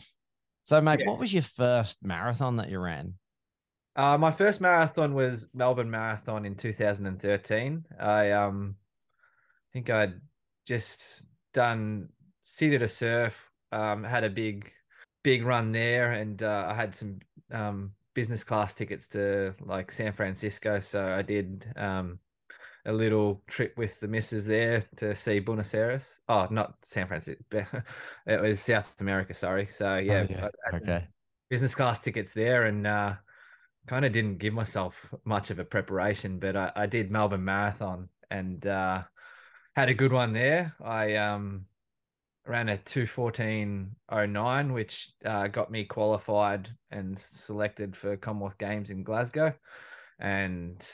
So, 0.65 0.81
mate, 0.81 1.01
yeah. 1.01 1.11
what 1.11 1.19
was 1.19 1.33
your 1.33 1.43
first 1.43 1.99
marathon 2.03 2.57
that 2.57 2.71
you 2.71 2.79
ran? 2.79 3.15
Uh, 3.97 4.19
my 4.19 4.31
first 4.31 4.61
marathon 4.61 5.15
was 5.15 5.47
Melbourne 5.55 5.91
Marathon 5.91 6.45
in 6.45 6.55
2013. 6.55 7.85
I 8.01 8.33
um, 8.33 8.75
think 9.73 9.91
I'd 9.91 10.21
just 10.67 11.23
done 11.53 12.09
City 12.41 12.79
to 12.79 12.89
Surf, 12.89 13.51
um, 13.73 14.03
had 14.03 14.25
a 14.25 14.31
big, 14.31 14.73
big 15.23 15.45
run 15.45 15.71
there, 15.73 16.13
and 16.13 16.43
uh, 16.43 16.67
I 16.69 16.75
had 16.75 16.95
some 16.95 17.19
um, 17.51 17.93
business 18.15 18.45
class 18.45 18.75
tickets 18.75 19.07
to 19.09 19.55
like 19.61 19.91
San 19.91 20.13
Francisco, 20.13 20.81
so 20.81 21.13
I 21.13 21.23
did 21.23 21.67
um, 21.77 22.19
a 22.87 22.93
little 22.93 23.43
trip 23.47 23.77
with 23.77 23.99
the 24.01 24.09
missus 24.09 24.47
there 24.47 24.83
to 24.97 25.15
see 25.15 25.39
Buenos 25.41 25.75
Aires. 25.75 26.21
Oh, 26.29 26.47
not 26.51 26.75
San 26.83 27.07
Francisco. 27.07 27.43
it 28.27 28.41
was 28.41 28.61
South 28.61 28.93
America. 29.01 29.35
Sorry. 29.35 29.67
So 29.67 29.97
yeah, 29.97 30.27
Oh, 30.29 30.33
yeah. 30.33 30.49
Okay. 30.75 31.07
business 31.51 31.75
class 31.75 32.01
tickets 32.01 32.33
there, 32.33 32.65
and 32.65 32.87
uh, 32.87 33.15
kind 33.87 34.05
of 34.05 34.13
didn't 34.13 34.39
give 34.39 34.55
myself 34.55 35.13
much 35.25 35.51
of 35.51 35.59
a 35.59 35.65
preparation, 35.65 36.39
but 36.39 36.57
I, 36.57 36.73
I 36.77 36.87
did 36.87 37.11
Melbourne 37.11 37.45
Marathon 37.45 38.09
and 38.31 38.67
uh, 38.67 39.03
had 39.77 39.89
a 39.89 39.95
good 39.95 40.13
one 40.13 40.33
there. 40.33 40.75
I 40.83 41.17
um, 41.17 41.67
ran 42.47 42.69
a 42.69 42.77
214.09, 42.79 44.73
which 44.73 45.13
uh, 45.25 45.47
got 45.49 45.71
me 45.71 45.85
qualified 45.85 46.69
and 46.91 47.19
selected 47.19 47.97
for 47.97 48.17
Commonwealth 48.17 48.59
Games 48.59 48.91
in 48.91 49.03
Glasgow. 49.03 49.55
And 50.19 50.87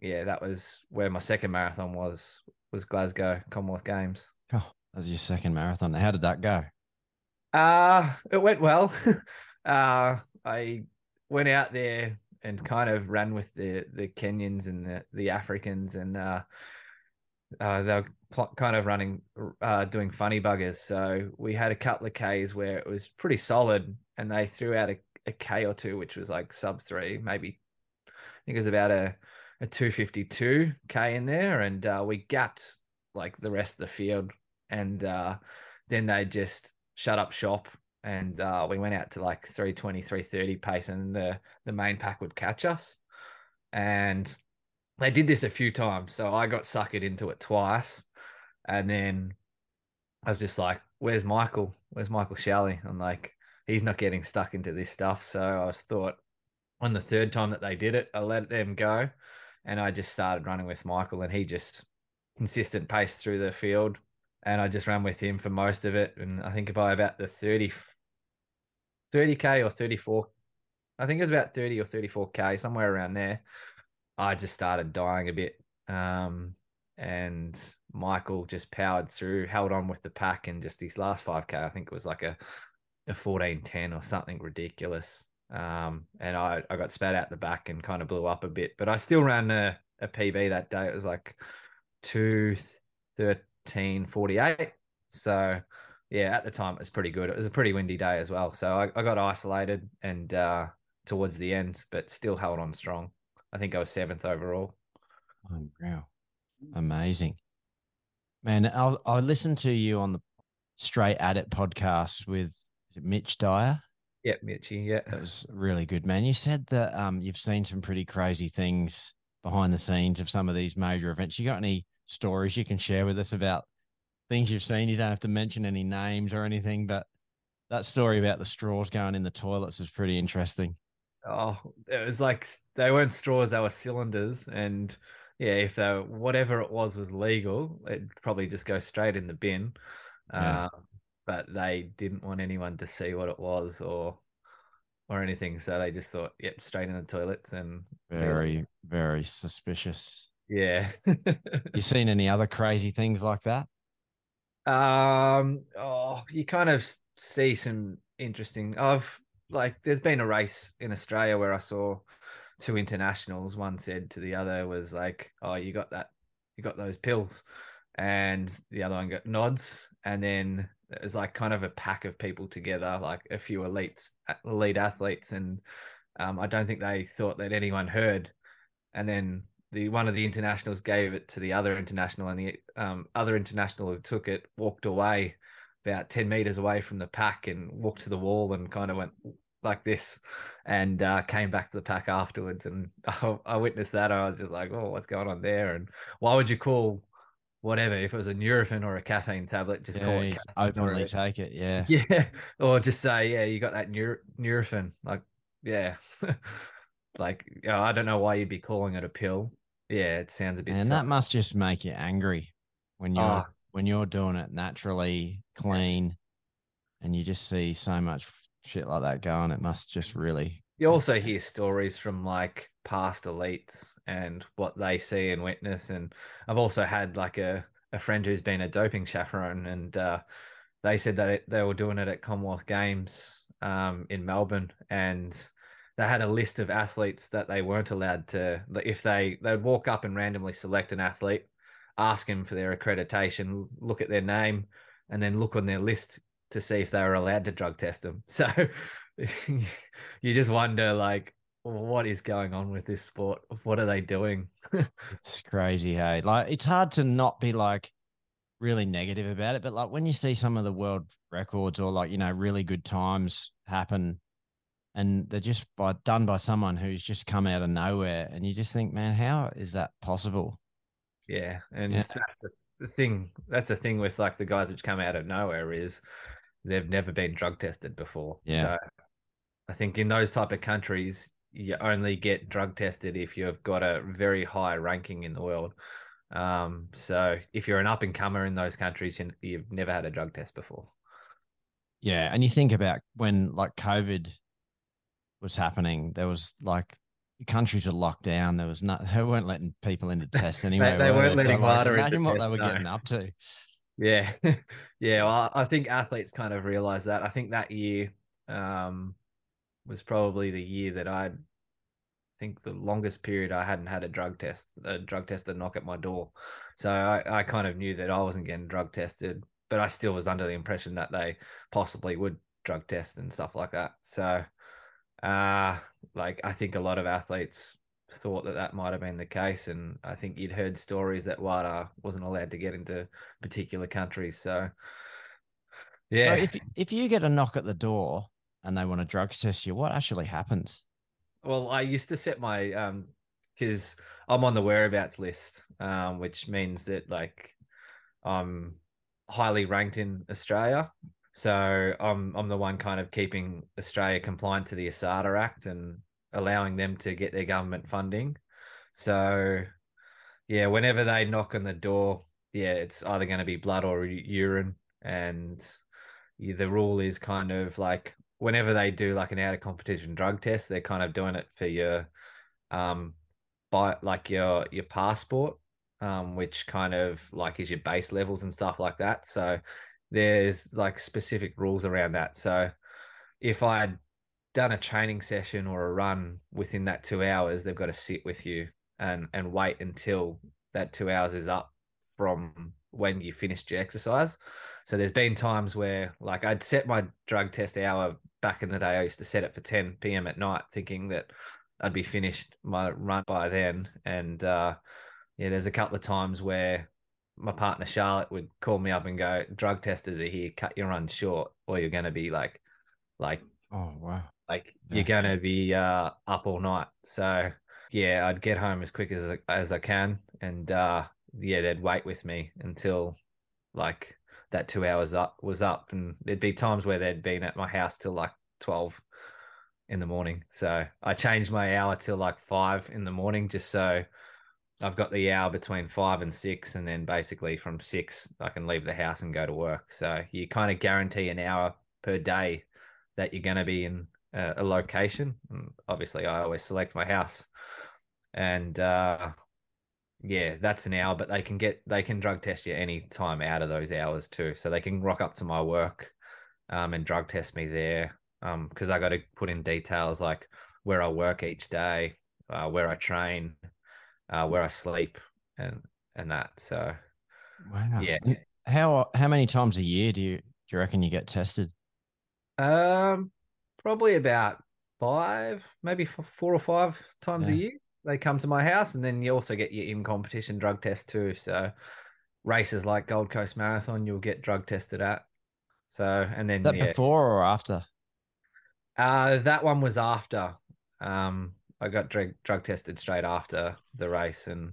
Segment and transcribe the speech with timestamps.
[0.00, 4.30] yeah, that was where my second marathon was was Glasgow Commonwealth Games.
[4.52, 5.92] Oh, that was your second marathon.
[5.92, 6.64] How did that go?
[7.52, 8.92] Uh it went well.
[9.64, 10.84] uh I
[11.28, 15.96] went out there and kind of ran with the the Kenyans and the the Africans
[15.96, 16.42] and uh
[17.60, 19.22] uh, they were pl- kind of running,
[19.60, 20.76] uh, doing funny buggers.
[20.76, 24.74] So we had a couple of Ks where it was pretty solid, and they threw
[24.74, 27.60] out a, a K or two, which was like sub three, maybe.
[28.08, 28.12] I
[28.44, 29.14] think it was about a
[29.60, 32.76] a two fifty two K in there, and uh, we gapped
[33.14, 34.32] like the rest of the field,
[34.70, 35.36] and uh,
[35.88, 37.68] then they just shut up shop.
[38.04, 42.20] And uh, we went out to like 320, 330 pace, and the, the main pack
[42.20, 42.96] would catch us.
[43.72, 44.34] And
[44.98, 46.12] they did this a few times.
[46.12, 48.04] So I got suckered into it twice.
[48.66, 49.34] And then
[50.24, 51.74] I was just like, where's Michael?
[51.90, 52.80] Where's Michael Shelley?
[52.84, 53.34] I'm like,
[53.66, 55.24] he's not getting stuck into this stuff.
[55.24, 56.16] So I was thought
[56.80, 59.08] on the third time that they did it, I let them go.
[59.64, 61.84] And I just started running with Michael and he just
[62.36, 63.98] consistent pace through the field.
[64.44, 66.14] And I just ran with him for most of it.
[66.16, 67.72] And I think by about the 30,
[69.14, 70.26] 30K or 34,
[70.98, 73.42] I think it was about 30 or 34K, somewhere around there.
[74.18, 75.54] I just started dying a bit.
[75.88, 76.54] Um,
[77.02, 77.60] and
[77.92, 81.68] Michael just powered through, held on with the pack, and just his last 5K, I
[81.68, 82.36] think it was like a,
[83.08, 85.28] a 1410 or something ridiculous.
[85.52, 88.48] Um, and I, I got spat out the back and kind of blew up a
[88.48, 90.86] bit, but I still ran a, a PB that day.
[90.86, 91.34] It was like
[92.04, 94.70] 21348.
[95.10, 95.60] So,
[96.08, 97.30] yeah, at the time it was pretty good.
[97.30, 98.52] It was a pretty windy day as well.
[98.52, 100.68] So I, I got isolated and uh,
[101.04, 103.10] towards the end, but still held on strong.
[103.52, 104.76] I think I was seventh overall.
[105.50, 106.06] Unreal.
[106.74, 107.36] Amazing.
[108.42, 110.20] Man, I, I listened to you on the
[110.76, 112.50] Straight At It podcast with
[112.90, 113.80] is it Mitch Dyer.
[114.24, 114.76] Yeah, Mitchy.
[114.76, 115.00] Yeah.
[115.06, 116.24] That was really good, man.
[116.24, 120.48] You said that um, you've seen some pretty crazy things behind the scenes of some
[120.48, 121.38] of these major events.
[121.38, 123.64] You got any stories you can share with us about
[124.28, 124.88] things you've seen?
[124.88, 127.06] You don't have to mention any names or anything, but
[127.70, 130.76] that story about the straws going in the toilets was pretty interesting.
[131.26, 134.96] Oh, it was like they weren't straws; they were cylinders, and
[135.38, 139.26] yeah, if they were, whatever it was was legal, it'd probably just go straight in
[139.26, 139.72] the bin.
[140.32, 140.64] Yeah.
[140.66, 140.78] Uh,
[141.26, 144.18] but they didn't want anyone to see what it was or
[145.08, 150.28] or anything, so they just thought, "Yep, straight in the toilets." And Very, very suspicious.
[150.48, 150.90] yeah.
[151.74, 153.66] You seen any other crazy things like that?
[154.64, 158.78] Um, oh, you kind of see some interesting.
[158.78, 161.98] I've like, there's been a race in Australia where I saw
[162.58, 163.56] two internationals.
[163.56, 166.10] One said to the other was like, "Oh, you got that?
[166.56, 167.44] You got those pills?"
[167.96, 169.88] And the other one got nods.
[170.04, 173.60] And then it was like kind of a pack of people together, like a few
[173.60, 174.10] elites,
[174.44, 175.60] elite athletes, and
[176.18, 178.30] um, I don't think they thought that anyone heard.
[178.94, 182.56] And then the one of the internationals gave it to the other international, and the
[182.76, 185.34] um, other international who took it walked away
[185.84, 188.96] about ten meters away from the pack and walked to the wall and kind of
[188.96, 189.12] went
[189.62, 190.20] like this,
[190.66, 192.66] and uh, came back to the pack afterwards.
[192.66, 194.12] And I, I witnessed that.
[194.12, 195.88] I was just like, "Oh, what's going on there?" And
[196.20, 197.02] why would you call
[197.60, 199.84] whatever if it was a Nurofen or a caffeine tablet?
[199.84, 201.52] Just call Yeah, it you openly take it.
[201.52, 201.84] Yeah.
[201.88, 202.26] yeah,
[202.58, 204.92] or just say, yeah, you got that Neur- Nurofen.
[205.04, 205.22] Like,
[205.62, 205.94] yeah,
[207.18, 209.52] like you know, I don't know why you'd be calling it a pill.
[209.88, 210.74] Yeah, it sounds a bit.
[210.74, 212.52] And that must just make you angry
[212.98, 213.44] when you're Oh.
[213.72, 216.16] when you're doing it naturally clean
[217.02, 218.26] and you just see so much
[218.64, 219.50] shit like that going.
[219.50, 224.98] It must just really You also hear stories from like past elites and what they
[224.98, 225.90] see and witness.
[225.90, 226.12] And
[226.48, 230.20] I've also had like a, a friend who's been a doping chaperone, and uh,
[230.82, 235.36] they said that they were doing it at Commonwealth Games um, in Melbourne, and
[235.96, 238.62] they had a list of athletes that they weren't allowed to.
[238.84, 241.46] If they they'd walk up and randomly select an athlete,
[241.98, 244.66] ask him for their accreditation, look at their name,
[245.10, 246.18] and then look on their list
[246.52, 248.22] to see if they were allowed to drug test them.
[248.28, 248.46] So
[250.22, 251.34] you just wonder like
[251.64, 254.48] what is going on with this sport what are they doing
[255.12, 256.22] it's crazy, hey.
[256.22, 257.92] Like it's hard to not be like
[258.60, 261.90] really negative about it, but like when you see some of the world records or
[261.92, 264.20] like, you know, really good times happen
[264.94, 268.52] and they're just by done by someone who's just come out of nowhere, and you
[268.54, 270.60] just think, man, how is that possible?
[271.26, 272.02] Yeah, and Yeah.
[272.14, 273.30] that's a, the thing.
[273.48, 276.02] That's a thing with like the guys which come out of nowhere is
[276.64, 278.38] they've never been drug tested before.
[278.44, 278.62] Yeah.
[278.62, 278.76] So
[279.68, 283.82] I think in those type of countries, you only get drug tested if you've got
[283.82, 285.74] a very high ranking in the world.
[286.30, 290.06] Um, so if you're an up and comer in those countries, you, you've never had
[290.06, 290.84] a drug test before.
[292.00, 294.28] Yeah, and you think about when like COVID
[295.40, 296.96] was happening, there was like
[297.46, 298.56] countries were locked down.
[298.56, 300.96] There was not they weren't letting people into tests anyway.
[300.96, 302.68] they were weren't letting like, water into imagine what they were no.
[302.68, 303.30] getting up to.
[304.02, 304.32] Yeah,
[305.00, 305.22] yeah.
[305.24, 307.22] Well, I think athletes kind of realize that.
[307.22, 308.12] I think that year
[308.48, 309.14] um,
[309.86, 311.38] was probably the year that I'd
[312.38, 315.84] think the longest period I hadn't had a drug test, a drug tester knock at
[315.84, 316.30] my door.
[316.76, 320.12] So I, I kind of knew that I wasn't getting drug tested, but I still
[320.12, 321.36] was under the impression that they
[321.70, 323.92] possibly would drug test and stuff like that.
[324.02, 324.44] So,
[325.22, 325.78] uh,
[326.14, 327.78] like I think a lot of athletes
[328.12, 331.40] thought that that might have been the case, and I think you'd heard stories that
[331.40, 333.08] WADA wasn't allowed to get into
[333.40, 334.38] particular countries.
[334.38, 334.70] So,
[336.10, 338.26] yeah, So if if you get a knock at the door
[338.64, 340.84] and they want to drug test you, what actually happens?
[341.44, 343.08] Well, I used to set my um
[343.54, 343.96] because
[344.28, 347.54] I'm on the whereabouts list, um, which means that like
[348.24, 348.76] I'm
[349.28, 350.90] highly ranked in Australia.
[351.32, 355.98] So I'm I'm the one kind of keeping Australia compliant to the ASADA Act and
[356.32, 358.36] allowing them to get their government funding.
[358.92, 359.62] So
[360.48, 364.04] yeah, whenever they knock on the door, yeah, it's either going to be blood or
[364.04, 365.64] urine, and
[366.38, 370.40] the rule is kind of like whenever they do like an out of competition drug
[370.40, 372.08] test, they're kind of doing it for your
[372.70, 373.14] um
[373.70, 375.56] by like your your passport,
[376.00, 379.26] um, which kind of like is your base levels and stuff like that.
[379.26, 379.58] So
[380.10, 382.36] there's like specific rules around that.
[382.36, 382.70] So
[383.40, 383.98] if I had
[384.54, 388.24] done a training session or a run within that two hours, they've got to sit
[388.24, 390.38] with you and and wait until
[390.74, 391.72] that two hours is up
[392.16, 394.38] from when you finished your exercise.
[394.84, 398.78] So there's been times where like I'd set my drug test hour back in the
[398.78, 398.98] day.
[398.98, 400.26] I used to set it for 10 p.m.
[400.26, 401.32] at night, thinking that
[401.80, 403.88] I'd be finished my run by then.
[404.04, 404.74] And uh,
[405.38, 406.90] yeah, there's a couple of times where
[407.38, 410.50] my partner Charlotte would call me up and go, "Drug testers are here.
[410.54, 412.60] Cut your run short, or you're going to be like,
[413.18, 413.40] like,
[413.72, 414.22] Oh wow.
[414.52, 414.96] Like Yeah.
[414.96, 417.50] you're going to be uh, up all night." So
[417.90, 421.04] yeah, I'd get home as quick as I- as I can, and uh,
[421.38, 423.16] yeah, they'd wait with me until
[423.74, 424.16] like
[424.50, 427.68] that two hours up was up, and there'd be times where they'd been at my
[427.68, 429.00] house till like twelve
[429.88, 430.44] in the morning.
[430.50, 434.04] So I changed my hour till like five in the morning, just so
[434.80, 438.66] I've got the hour between five and six, and then basically from six I can
[438.66, 439.92] leave the house and go to work.
[439.92, 442.64] So you kind of guarantee an hour per day
[443.16, 445.34] that you're going to be in a, a location.
[445.50, 447.46] And obviously, I always select my house,
[448.34, 449.30] and uh,
[450.22, 451.14] yeah, that's an hour.
[451.14, 454.28] But they can get they can drug test you any time out of those hours
[454.28, 454.54] too.
[454.54, 456.12] So they can rock up to my work
[456.70, 458.18] um, and drug test me there
[458.68, 460.48] because I got to put in details like
[460.82, 462.16] where I work each day,
[462.50, 463.54] uh, where I train,
[464.30, 465.18] uh, where I sleep,
[465.58, 465.82] and
[466.16, 466.50] and that.
[466.58, 466.94] So
[467.70, 468.02] Wow.
[468.02, 468.18] Yeah.
[468.66, 471.70] How how many times a year do you do you reckon you get tested?
[472.58, 473.30] um,
[473.82, 474.62] probably about
[475.00, 477.72] five, maybe four or five times a year.
[478.04, 481.08] They come to my house, and then you also get your in competition drug test
[481.08, 481.34] too.
[481.34, 481.70] So
[482.44, 485.22] races like Gold Coast Marathon, you'll get drug tested at.
[485.86, 487.84] So and then that yeah, before or after?
[488.96, 490.54] Uh, that one was after.
[491.00, 494.72] Um, I got drug drug tested straight after the race, and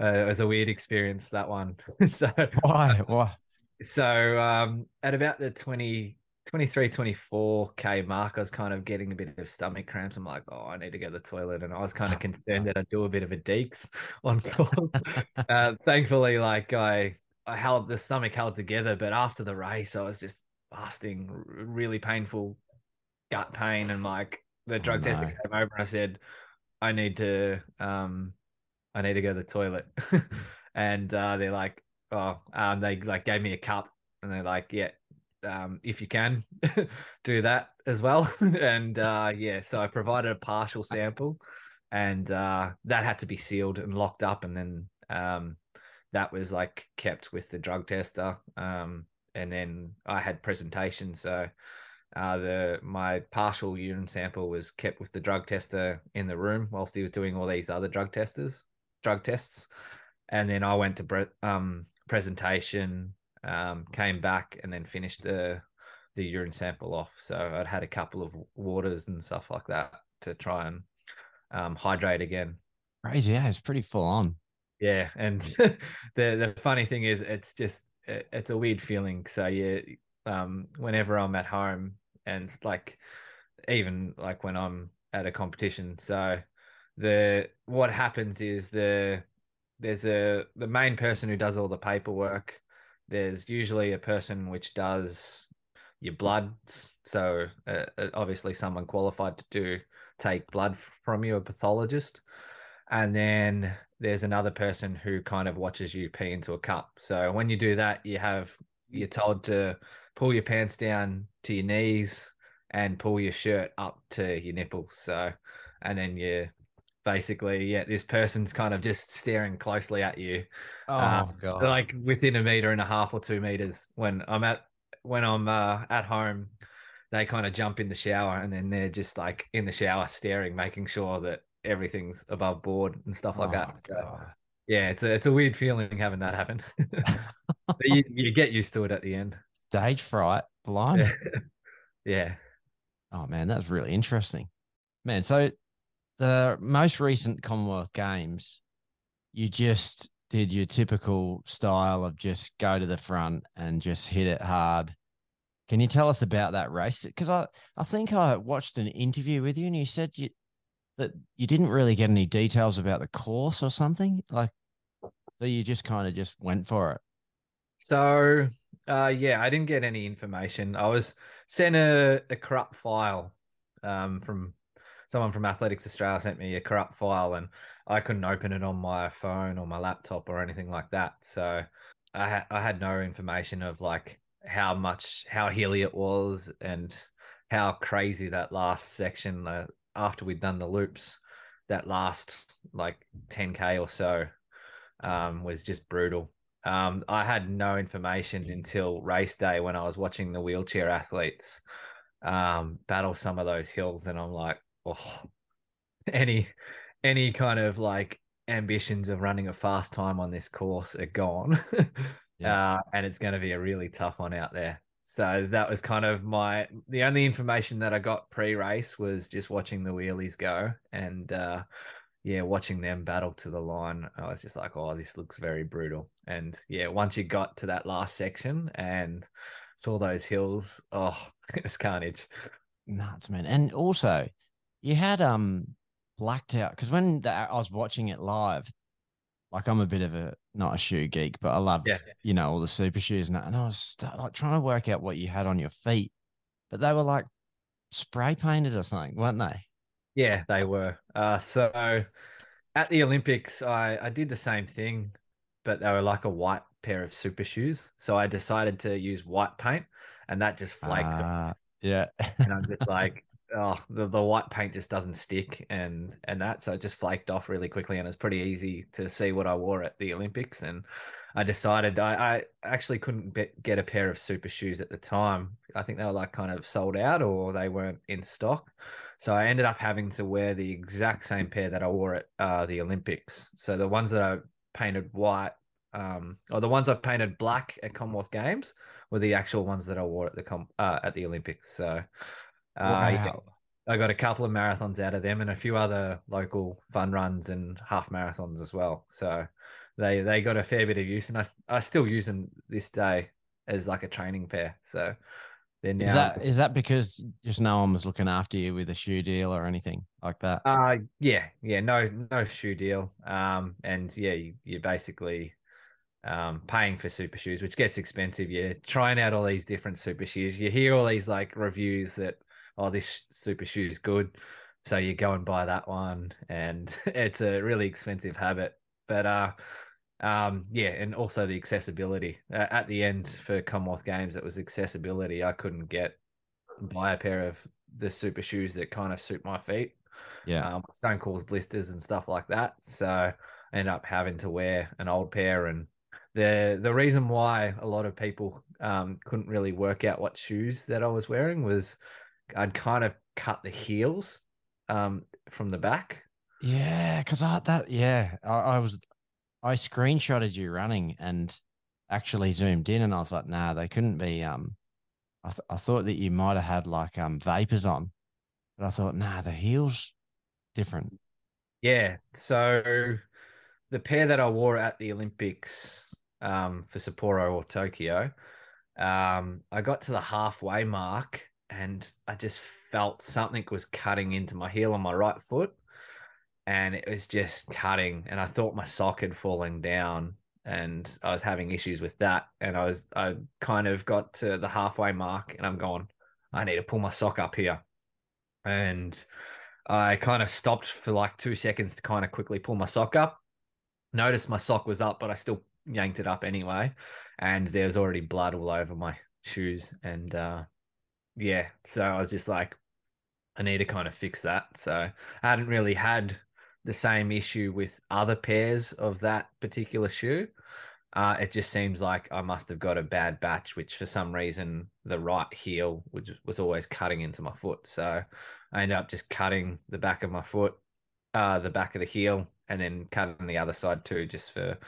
[0.00, 1.76] uh, it was a weird experience that one.
[2.06, 2.30] so,
[2.62, 3.00] Why?
[3.06, 3.34] Why?
[3.82, 6.16] so um, at about the 20,
[6.48, 10.16] 23, 24 k mark, I was kind of getting a bit of stomach cramps.
[10.16, 12.18] I'm like, oh, I need to go to the toilet, and I was kind of
[12.20, 13.88] concerned that I'd do a bit of a deeks
[14.24, 14.90] on course.
[15.48, 20.02] uh, thankfully, like I, I held the stomach held together, but after the race, I
[20.02, 22.56] was just busting, r- really painful
[23.30, 25.30] gut pain, and like the drug tester no.
[25.30, 26.18] came over and I said,
[26.80, 28.32] I need to, um,
[28.94, 29.86] I need to go to the toilet,
[30.74, 33.90] and uh, they're like, oh, um, they like gave me a cup,
[34.22, 34.92] and they're like, yeah.
[35.44, 36.44] Um, if you can
[37.24, 38.32] do that as well.
[38.40, 41.38] and uh, yeah, so I provided a partial sample
[41.90, 44.44] and uh, that had to be sealed and locked up.
[44.44, 45.56] And then um,
[46.12, 48.36] that was like kept with the drug tester.
[48.56, 51.14] Um, and then I had presentation.
[51.14, 51.48] So
[52.16, 56.68] uh, the my partial urine sample was kept with the drug tester in the room
[56.70, 58.66] whilst he was doing all these other drug testers,
[59.02, 59.68] drug tests.
[60.30, 65.60] And then I went to bre- um, presentation, um, came back, and then finished the
[66.14, 67.12] the urine sample off.
[67.16, 70.82] So I'd had a couple of waters and stuff like that to try and
[71.50, 72.56] um, hydrate again.
[73.04, 74.34] Crazy, yeah, it's pretty full on.
[74.80, 75.76] Yeah, and the
[76.16, 79.26] the funny thing is, it's just it, it's a weird feeling.
[79.26, 79.80] So yeah,
[80.26, 81.92] um, whenever I'm at home
[82.26, 82.98] and like
[83.68, 86.38] even like when I'm at a competition, so
[86.96, 89.22] the what happens is the
[89.80, 92.60] there's a the main person who does all the paperwork.
[93.08, 95.46] There's usually a person which does
[96.00, 96.52] your blood.
[97.04, 99.78] So uh, uh, obviously someone qualified to do
[100.18, 102.20] take blood from you, a pathologist.
[102.90, 106.90] And then there's another person who kind of watches you pee into a cup.
[106.98, 108.56] So when you do that, you have
[108.90, 109.76] you're told to
[110.16, 112.32] pull your pants down to your knees
[112.70, 114.94] and pull your shirt up to your nipples.
[114.94, 115.32] So
[115.82, 116.48] and then you
[117.08, 120.44] basically, yeah, this person's kind of just staring closely at you.
[120.88, 121.62] Oh um, god.
[121.62, 124.66] Like within a meter and a half or two meters when I'm at
[125.02, 126.48] when I'm uh, at home
[127.10, 130.06] they kind of jump in the shower and then they're just like in the shower
[130.08, 133.80] staring, making sure that everything's above board and stuff like oh, that.
[133.86, 134.18] So,
[134.66, 136.60] yeah, it's a it's a weird feeling having that happen.
[137.66, 139.34] but you, you get used to it at the end.
[139.52, 141.00] Stage fright, blind.
[141.00, 141.40] Yeah.
[142.04, 142.34] yeah.
[143.12, 144.48] Oh man, that's really interesting.
[145.06, 145.50] Man, so
[146.18, 148.60] the most recent Commonwealth Games,
[149.32, 154.26] you just did your typical style of just go to the front and just hit
[154.26, 154.94] it hard
[155.68, 157.04] can you tell us about that race?
[157.04, 160.30] Because I, I think I watched an interview with you and you said you
[160.96, 164.22] that you didn't really get any details about the course or something.
[164.30, 164.50] Like
[165.02, 167.00] so you just kind of just went for it.
[167.76, 168.48] So
[168.88, 170.74] uh yeah, I didn't get any information.
[170.74, 171.14] I was
[171.46, 173.32] sent a, a corrupt file
[173.82, 174.54] um from
[175.08, 177.48] someone from Athletics Australia sent me a corrupt file and
[177.86, 181.14] I couldn't open it on my phone or my laptop or anything like that.
[181.22, 181.62] So
[182.14, 186.96] I had I had no information of like how much how hilly it was and
[187.50, 189.66] how crazy that last section uh,
[189.96, 191.18] after we'd done the loops
[191.68, 192.96] that last like
[193.30, 194.26] 10k or so
[195.00, 196.30] um, was just brutal
[196.64, 201.60] um, i had no information until race day when i was watching the wheelchair athletes
[202.22, 204.58] um, battle some of those hills and i'm like
[204.88, 205.28] oh
[206.12, 206.46] any
[207.04, 211.58] any kind of like ambitions of running a fast time on this course are gone
[212.38, 212.74] yeah.
[212.74, 214.80] uh, and it's going to be a really tough one out there.
[215.04, 219.48] So that was kind of my the only information that I got pre-race was just
[219.48, 221.62] watching the wheelies go and uh,
[222.24, 224.06] yeah, watching them battle to the line.
[224.18, 226.10] I was just like, oh, this looks very brutal.
[226.26, 229.26] And yeah, once you got to that last section and
[229.76, 231.18] saw those hills, oh,
[231.56, 232.28] it was carnage.
[232.86, 233.46] Nuts, man.
[233.46, 234.28] And also,
[234.82, 235.66] you had um
[236.18, 238.70] blacked out because when the, I was watching it live,
[239.52, 241.98] like I'm a bit of a not a shoe geek, but I love yeah.
[242.22, 244.88] you know all the super shoes and, and I was start, like trying to work
[244.88, 246.12] out what you had on your feet,
[246.70, 247.24] but they were like
[247.90, 249.60] spray painted or something, weren't they?
[250.14, 250.98] Yeah, they were.
[251.14, 252.04] Uh, so
[252.74, 255.12] at the Olympics, I I did the same thing,
[255.64, 257.90] but they were like a white pair of super shoes.
[257.98, 259.84] So I decided to use white paint,
[260.28, 261.06] and that just flaked.
[261.06, 262.06] Uh, yeah,
[262.38, 266.62] and I'm just like, oh the, the white paint just doesn't stick and and that
[266.62, 269.54] so it just flaked off really quickly and it's pretty easy to see what i
[269.54, 270.84] wore at the olympics and
[271.34, 274.96] i decided i, I actually couldn't be, get a pair of super shoes at the
[274.96, 275.56] time.
[275.74, 278.70] I think they were like kind of sold out or they weren't in stock.
[279.18, 282.26] So i ended up having to wear the exact same pair that i wore at
[282.38, 283.52] uh, the olympics.
[283.56, 284.38] So the ones that i
[284.74, 285.52] painted white
[285.94, 288.74] um, or the ones i painted black at commonwealth games
[289.10, 291.70] were the actual ones that i wore at the com- uh, at the olympics.
[291.72, 292.02] So
[292.78, 293.42] uh, wow.
[293.88, 297.10] I got a couple of marathons out of them and a few other local fun
[297.10, 299.04] runs and half marathons as well.
[299.08, 299.46] So
[299.96, 302.90] they they got a fair bit of use, and I I still use them this
[302.90, 303.30] day
[303.66, 304.76] as like a training pair.
[304.84, 305.14] So
[305.82, 306.04] they're now.
[306.04, 309.22] Is that is that because just no one was looking after you with a shoe
[309.22, 310.62] deal or anything like that?
[310.66, 313.10] Uh yeah, yeah, no no shoe deal.
[313.26, 315.54] Um, and yeah, you, you're basically
[316.24, 318.50] um, paying for super shoes, which gets expensive.
[318.50, 320.58] You're trying out all these different super shoes.
[320.58, 322.38] You hear all these like reviews that
[322.78, 324.30] oh, this super shoe is good.
[324.82, 328.74] So you go and buy that one, and it's a really expensive habit.
[329.08, 329.52] But uh,
[330.20, 332.38] um, yeah, and also the accessibility.
[332.52, 335.44] Uh, at the end for Commonwealth Games, it was accessibility.
[335.44, 336.16] I couldn't get
[336.80, 339.92] buy a pair of the super shoes that kind of suit my feet.
[340.46, 342.76] Yeah, um, don't cause blisters and stuff like that.
[342.82, 343.34] So I
[343.72, 345.86] ended up having to wear an old pair, and
[346.34, 350.86] the the reason why a lot of people um, couldn't really work out what shoes
[350.86, 351.96] that I was wearing was
[352.56, 354.42] I'd kind of cut the heels
[354.88, 356.24] um, from the back.
[356.62, 359.00] Yeah, because I that yeah, I, I, was
[359.62, 361.56] I screenshotted you running and
[362.10, 364.74] actually zoomed in, and I was like, nah, they couldn't be um
[365.44, 368.10] I, th- I thought that you might have had like um vapors on,
[368.76, 370.12] but I thought nah, the heels
[370.74, 371.18] different.
[371.80, 372.16] Yeah.
[372.34, 373.16] So
[373.90, 378.30] the pair that I wore at the Olympics um, for Sapporo or Tokyo,
[378.98, 384.56] um, I got to the halfway mark and I just felt something was cutting into
[384.56, 385.74] my heel on my right foot.
[386.66, 388.24] And it was just cutting.
[388.28, 392.48] And I thought my sock had fallen down and I was having issues with that.
[392.60, 396.06] And I was, I kind of got to the halfway mark and I'm going,
[396.52, 397.82] I need to pull my sock up here.
[398.64, 399.22] And
[399.88, 403.16] I kind of stopped for like two seconds to kind of quickly pull my sock
[403.16, 403.40] up.
[404.12, 406.92] Noticed my sock was up, but I still yanked it up anyway.
[407.38, 409.92] And there was already blood all over my shoes.
[410.02, 410.64] And uh,
[411.38, 412.76] yeah, so I was just like,
[413.56, 414.66] I need to kind of fix that.
[414.76, 415.10] So
[415.42, 416.36] I hadn't really had
[416.84, 420.48] the same issue with other pairs of that particular shoe.
[421.14, 424.32] Uh, it just seems like I must have got a bad batch, which for some
[424.34, 427.86] reason the right heel which was always cutting into my foot.
[427.86, 428.22] So
[428.72, 430.74] I ended up just cutting the back of my foot,
[431.34, 434.78] uh, the back of the heel, and then cutting the other side too, just for.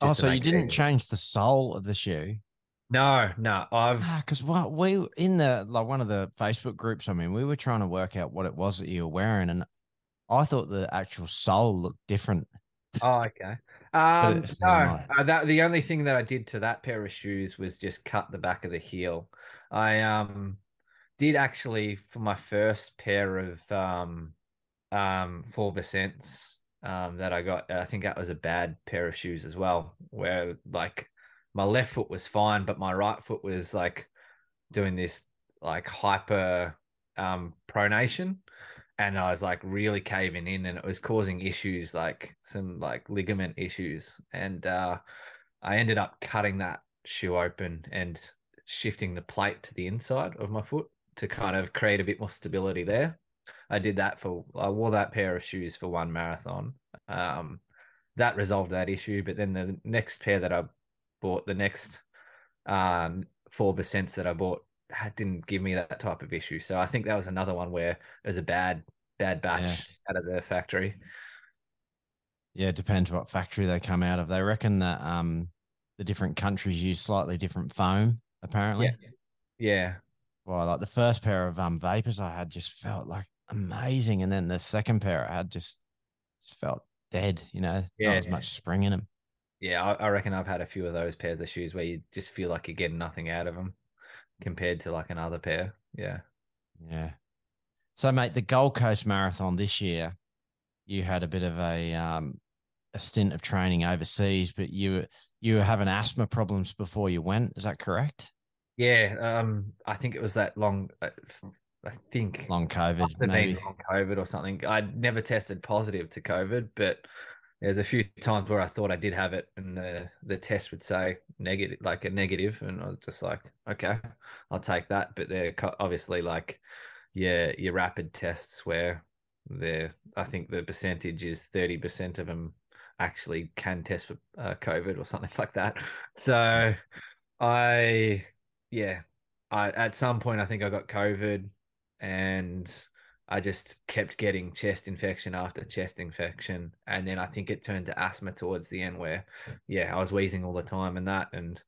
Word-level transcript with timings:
Oh, 0.00 0.08
just 0.08 0.20
to 0.20 0.26
so 0.26 0.32
you 0.32 0.40
didn't 0.40 0.68
change 0.70 1.06
the 1.06 1.16
sole 1.16 1.74
of 1.74 1.84
the 1.84 1.94
shoe? 1.94 2.36
No, 2.94 3.32
no, 3.36 3.66
I've 3.72 4.04
Because 4.18 4.40
what 4.40 4.70
we 4.70 5.04
in 5.16 5.36
the 5.36 5.66
like 5.68 5.84
one 5.84 6.00
of 6.00 6.06
the 6.06 6.30
Facebook 6.38 6.76
groups, 6.76 7.08
I 7.08 7.12
mean, 7.12 7.32
we 7.32 7.44
were 7.44 7.56
trying 7.56 7.80
to 7.80 7.88
work 7.88 8.16
out 8.16 8.32
what 8.32 8.46
it 8.46 8.54
was 8.54 8.78
that 8.78 8.88
you 8.88 9.02
were 9.02 9.08
wearing, 9.08 9.50
and 9.50 9.64
I 10.30 10.44
thought 10.44 10.68
the 10.68 10.88
actual 10.94 11.26
sole 11.26 11.76
looked 11.76 11.98
different. 12.06 12.46
Oh, 13.02 13.24
okay. 13.24 13.56
Um, 13.92 14.44
no, 14.60 15.00
uh, 15.18 15.24
that 15.24 15.48
the 15.48 15.62
only 15.62 15.80
thing 15.80 16.04
that 16.04 16.14
I 16.14 16.22
did 16.22 16.46
to 16.48 16.60
that 16.60 16.84
pair 16.84 17.04
of 17.04 17.10
shoes 17.10 17.58
was 17.58 17.78
just 17.78 18.04
cut 18.04 18.30
the 18.30 18.38
back 18.38 18.64
of 18.64 18.70
the 18.70 18.78
heel. 18.78 19.28
I 19.72 20.00
um 20.02 20.58
did 21.18 21.34
actually 21.34 21.96
for 21.96 22.20
my 22.20 22.36
first 22.36 22.96
pair 22.96 23.38
of 23.38 23.72
um 23.72 24.34
um 24.92 25.42
four 25.50 25.74
percents 25.74 26.58
um 26.84 27.16
that 27.16 27.32
I 27.32 27.42
got. 27.42 27.68
I 27.72 27.86
think 27.86 28.04
that 28.04 28.16
was 28.16 28.28
a 28.28 28.36
bad 28.36 28.76
pair 28.86 29.08
of 29.08 29.16
shoes 29.16 29.44
as 29.44 29.56
well, 29.56 29.96
where 30.10 30.58
like 30.70 31.10
my 31.54 31.64
left 31.64 31.92
foot 31.92 32.10
was 32.10 32.26
fine, 32.26 32.64
but 32.64 32.78
my 32.78 32.92
right 32.92 33.22
foot 33.22 33.44
was 33.44 33.72
like 33.72 34.08
doing 34.72 34.96
this 34.96 35.22
like 35.62 35.88
hyper 35.88 36.76
um 37.16 37.54
pronation 37.68 38.36
and 38.98 39.18
I 39.18 39.30
was 39.30 39.42
like 39.42 39.60
really 39.62 40.00
caving 40.00 40.46
in 40.46 40.66
and 40.66 40.78
it 40.78 40.84
was 40.84 40.98
causing 40.98 41.40
issues 41.40 41.94
like 41.94 42.36
some 42.40 42.78
like 42.78 43.08
ligament 43.08 43.54
issues 43.56 44.20
and 44.32 44.66
uh 44.66 44.98
I 45.62 45.76
ended 45.76 45.96
up 45.96 46.20
cutting 46.20 46.58
that 46.58 46.82
shoe 47.04 47.36
open 47.36 47.84
and 47.90 48.20
shifting 48.66 49.14
the 49.14 49.22
plate 49.22 49.62
to 49.64 49.74
the 49.74 49.86
inside 49.86 50.36
of 50.36 50.50
my 50.50 50.62
foot 50.62 50.86
to 51.16 51.28
kind 51.28 51.56
of 51.56 51.72
create 51.72 52.00
a 52.00 52.04
bit 52.04 52.18
more 52.18 52.28
stability 52.28 52.82
there. 52.82 53.18
I 53.70 53.78
did 53.78 53.96
that 53.96 54.18
for 54.18 54.44
I 54.54 54.68
wore 54.68 54.90
that 54.92 55.12
pair 55.12 55.36
of 55.36 55.44
shoes 55.44 55.76
for 55.76 55.88
one 55.88 56.12
marathon. 56.12 56.74
Um 57.08 57.60
that 58.16 58.36
resolved 58.36 58.70
that 58.70 58.88
issue, 58.88 59.24
but 59.24 59.36
then 59.36 59.52
the 59.52 59.76
next 59.84 60.20
pair 60.20 60.38
that 60.38 60.52
I 60.52 60.64
bought, 61.24 61.46
the 61.46 61.54
next 61.54 62.02
um 62.66 63.24
four 63.50 63.74
percents 63.74 64.14
that 64.14 64.26
I 64.26 64.34
bought 64.34 64.62
didn't 65.16 65.46
give 65.46 65.62
me 65.62 65.74
that 65.74 65.98
type 65.98 66.22
of 66.22 66.32
issue. 66.34 66.58
So 66.58 66.78
I 66.78 66.86
think 66.86 67.06
that 67.06 67.16
was 67.16 67.26
another 67.26 67.54
one 67.54 67.70
where 67.72 67.92
it 67.92 68.26
was 68.26 68.36
a 68.36 68.42
bad 68.42 68.84
bad 69.18 69.40
batch 69.40 69.86
out 70.08 70.16
of 70.16 70.26
the 70.26 70.42
factory. 70.42 70.94
Yeah, 72.54 72.68
it 72.68 72.76
depends 72.76 73.10
what 73.10 73.30
factory 73.30 73.66
they 73.66 73.80
come 73.80 74.02
out 74.02 74.18
of. 74.18 74.28
They 74.28 74.42
reckon 74.42 74.80
that 74.80 75.00
um 75.00 75.48
the 75.98 76.04
different 76.04 76.36
countries 76.36 76.82
use 76.84 77.00
slightly 77.00 77.38
different 77.38 77.72
foam. 77.74 78.20
Apparently, 78.42 78.86
Yeah. 79.00 79.08
Yeah. 79.58 79.94
well, 80.44 80.66
like 80.66 80.80
the 80.80 80.86
first 80.86 81.22
pair 81.22 81.48
of 81.48 81.58
um 81.58 81.78
vapors 81.80 82.20
I 82.20 82.30
had 82.30 82.50
just 82.50 82.72
felt 82.72 83.06
like 83.06 83.26
amazing, 83.48 84.22
and 84.22 84.30
then 84.30 84.48
the 84.48 84.58
second 84.58 85.00
pair 85.00 85.26
I 85.28 85.36
had 85.36 85.50
just, 85.50 85.80
just 86.42 86.60
felt 86.60 86.82
dead. 87.10 87.40
You 87.52 87.62
know, 87.62 87.80
not 87.80 87.88
Yeah. 87.98 88.12
as 88.12 88.28
much 88.28 88.50
spring 88.50 88.82
in 88.82 88.90
them. 88.90 89.08
Yeah, 89.64 89.82
I, 89.82 89.94
I 89.94 90.08
reckon 90.10 90.34
I've 90.34 90.46
had 90.46 90.60
a 90.60 90.66
few 90.66 90.86
of 90.86 90.92
those 90.92 91.16
pairs 91.16 91.40
of 91.40 91.48
shoes 91.48 91.74
where 91.74 91.84
you 91.84 92.02
just 92.12 92.28
feel 92.28 92.50
like 92.50 92.68
you're 92.68 92.74
getting 92.74 92.98
nothing 92.98 93.30
out 93.30 93.46
of 93.46 93.54
them 93.54 93.72
compared 94.42 94.80
to 94.80 94.92
like 94.92 95.08
another 95.08 95.38
pair. 95.38 95.74
Yeah. 95.96 96.18
Yeah. 96.90 97.12
So, 97.94 98.12
mate, 98.12 98.34
the 98.34 98.42
Gold 98.42 98.74
Coast 98.74 99.06
Marathon 99.06 99.56
this 99.56 99.80
year, 99.80 100.18
you 100.84 101.02
had 101.02 101.22
a 101.22 101.26
bit 101.26 101.42
of 101.42 101.58
a 101.58 101.94
um 101.94 102.38
a 102.92 102.98
stint 102.98 103.32
of 103.32 103.40
training 103.40 103.86
overseas, 103.86 104.52
but 104.52 104.68
you 104.68 105.06
you 105.40 105.54
were 105.54 105.64
having 105.64 105.88
asthma 105.88 106.26
problems 106.26 106.74
before 106.74 107.08
you 107.08 107.22
went. 107.22 107.54
Is 107.56 107.64
that 107.64 107.78
correct? 107.78 108.32
Yeah. 108.76 109.16
Um, 109.18 109.72
I 109.86 109.94
think 109.94 110.14
it 110.14 110.20
was 110.20 110.34
that 110.34 110.58
long. 110.58 110.90
uh, 111.00 111.08
I 111.86 111.92
think 112.12 112.46
Long 112.50 112.68
COVID, 112.68 112.98
must 112.98 113.20
have 113.22 113.30
maybe. 113.30 113.54
been 113.54 113.64
long 113.64 113.76
COVID 113.90 114.18
or 114.18 114.26
something. 114.26 114.62
I'd 114.66 114.94
never 114.94 115.22
tested 115.22 115.62
positive 115.62 116.10
to 116.10 116.20
COVID, 116.20 116.68
but 116.74 116.98
there's 117.64 117.78
a 117.78 117.84
few 117.84 118.04
times 118.20 118.50
where 118.50 118.60
I 118.60 118.66
thought 118.66 118.90
I 118.90 118.96
did 118.96 119.14
have 119.14 119.32
it, 119.32 119.48
and 119.56 119.74
the 119.76 120.10
the 120.22 120.36
test 120.36 120.70
would 120.70 120.82
say 120.82 121.16
negative, 121.38 121.78
like 121.80 122.04
a 122.04 122.10
negative, 122.10 122.60
and 122.60 122.82
I 122.82 122.88
was 122.88 122.98
just 123.02 123.22
like, 123.22 123.40
okay, 123.70 123.98
I'll 124.50 124.60
take 124.60 124.86
that. 124.88 125.14
But 125.16 125.30
they're 125.30 125.54
obviously 125.80 126.20
like, 126.20 126.60
yeah, 127.14 127.52
your 127.56 127.72
rapid 127.72 128.12
tests 128.12 128.66
where 128.66 129.02
they're, 129.48 129.94
I 130.14 130.24
think 130.24 130.50
the 130.50 130.62
percentage 130.62 131.24
is 131.24 131.44
thirty 131.44 131.78
percent 131.78 132.18
of 132.18 132.26
them 132.26 132.52
actually 132.98 133.50
can 133.56 133.82
test 133.82 134.06
for 134.06 134.18
uh, 134.36 134.54
COVID 134.60 134.98
or 134.98 135.06
something 135.06 135.30
like 135.38 135.54
that. 135.54 135.78
So 136.14 136.74
I, 137.40 138.24
yeah, 138.70 139.00
I 139.50 139.70
at 139.70 139.94
some 139.94 140.20
point 140.20 140.40
I 140.40 140.44
think 140.44 140.62
I 140.62 140.68
got 140.68 140.86
COVID 140.86 141.48
and 142.00 142.86
I 143.28 143.40
just 143.40 143.86
kept 143.86 144.18
getting 144.18 144.52
chest 144.52 144.88
infection 144.88 145.34
after 145.34 145.64
chest 145.64 145.98
infection. 145.98 146.74
And 146.86 147.06
then 147.08 147.18
I 147.18 147.26
think 147.26 147.50
it 147.50 147.64
turned 147.64 147.86
to 147.86 147.98
asthma 147.98 148.32
towards 148.32 148.68
the 148.68 148.82
end 148.82 148.98
where, 148.98 149.24
yeah, 149.66 149.94
I 149.94 149.98
was 149.98 150.12
wheezing 150.12 150.44
all 150.44 150.52
the 150.52 150.62
time 150.62 150.96
and 150.96 151.08
that. 151.08 151.28
And 151.32 151.62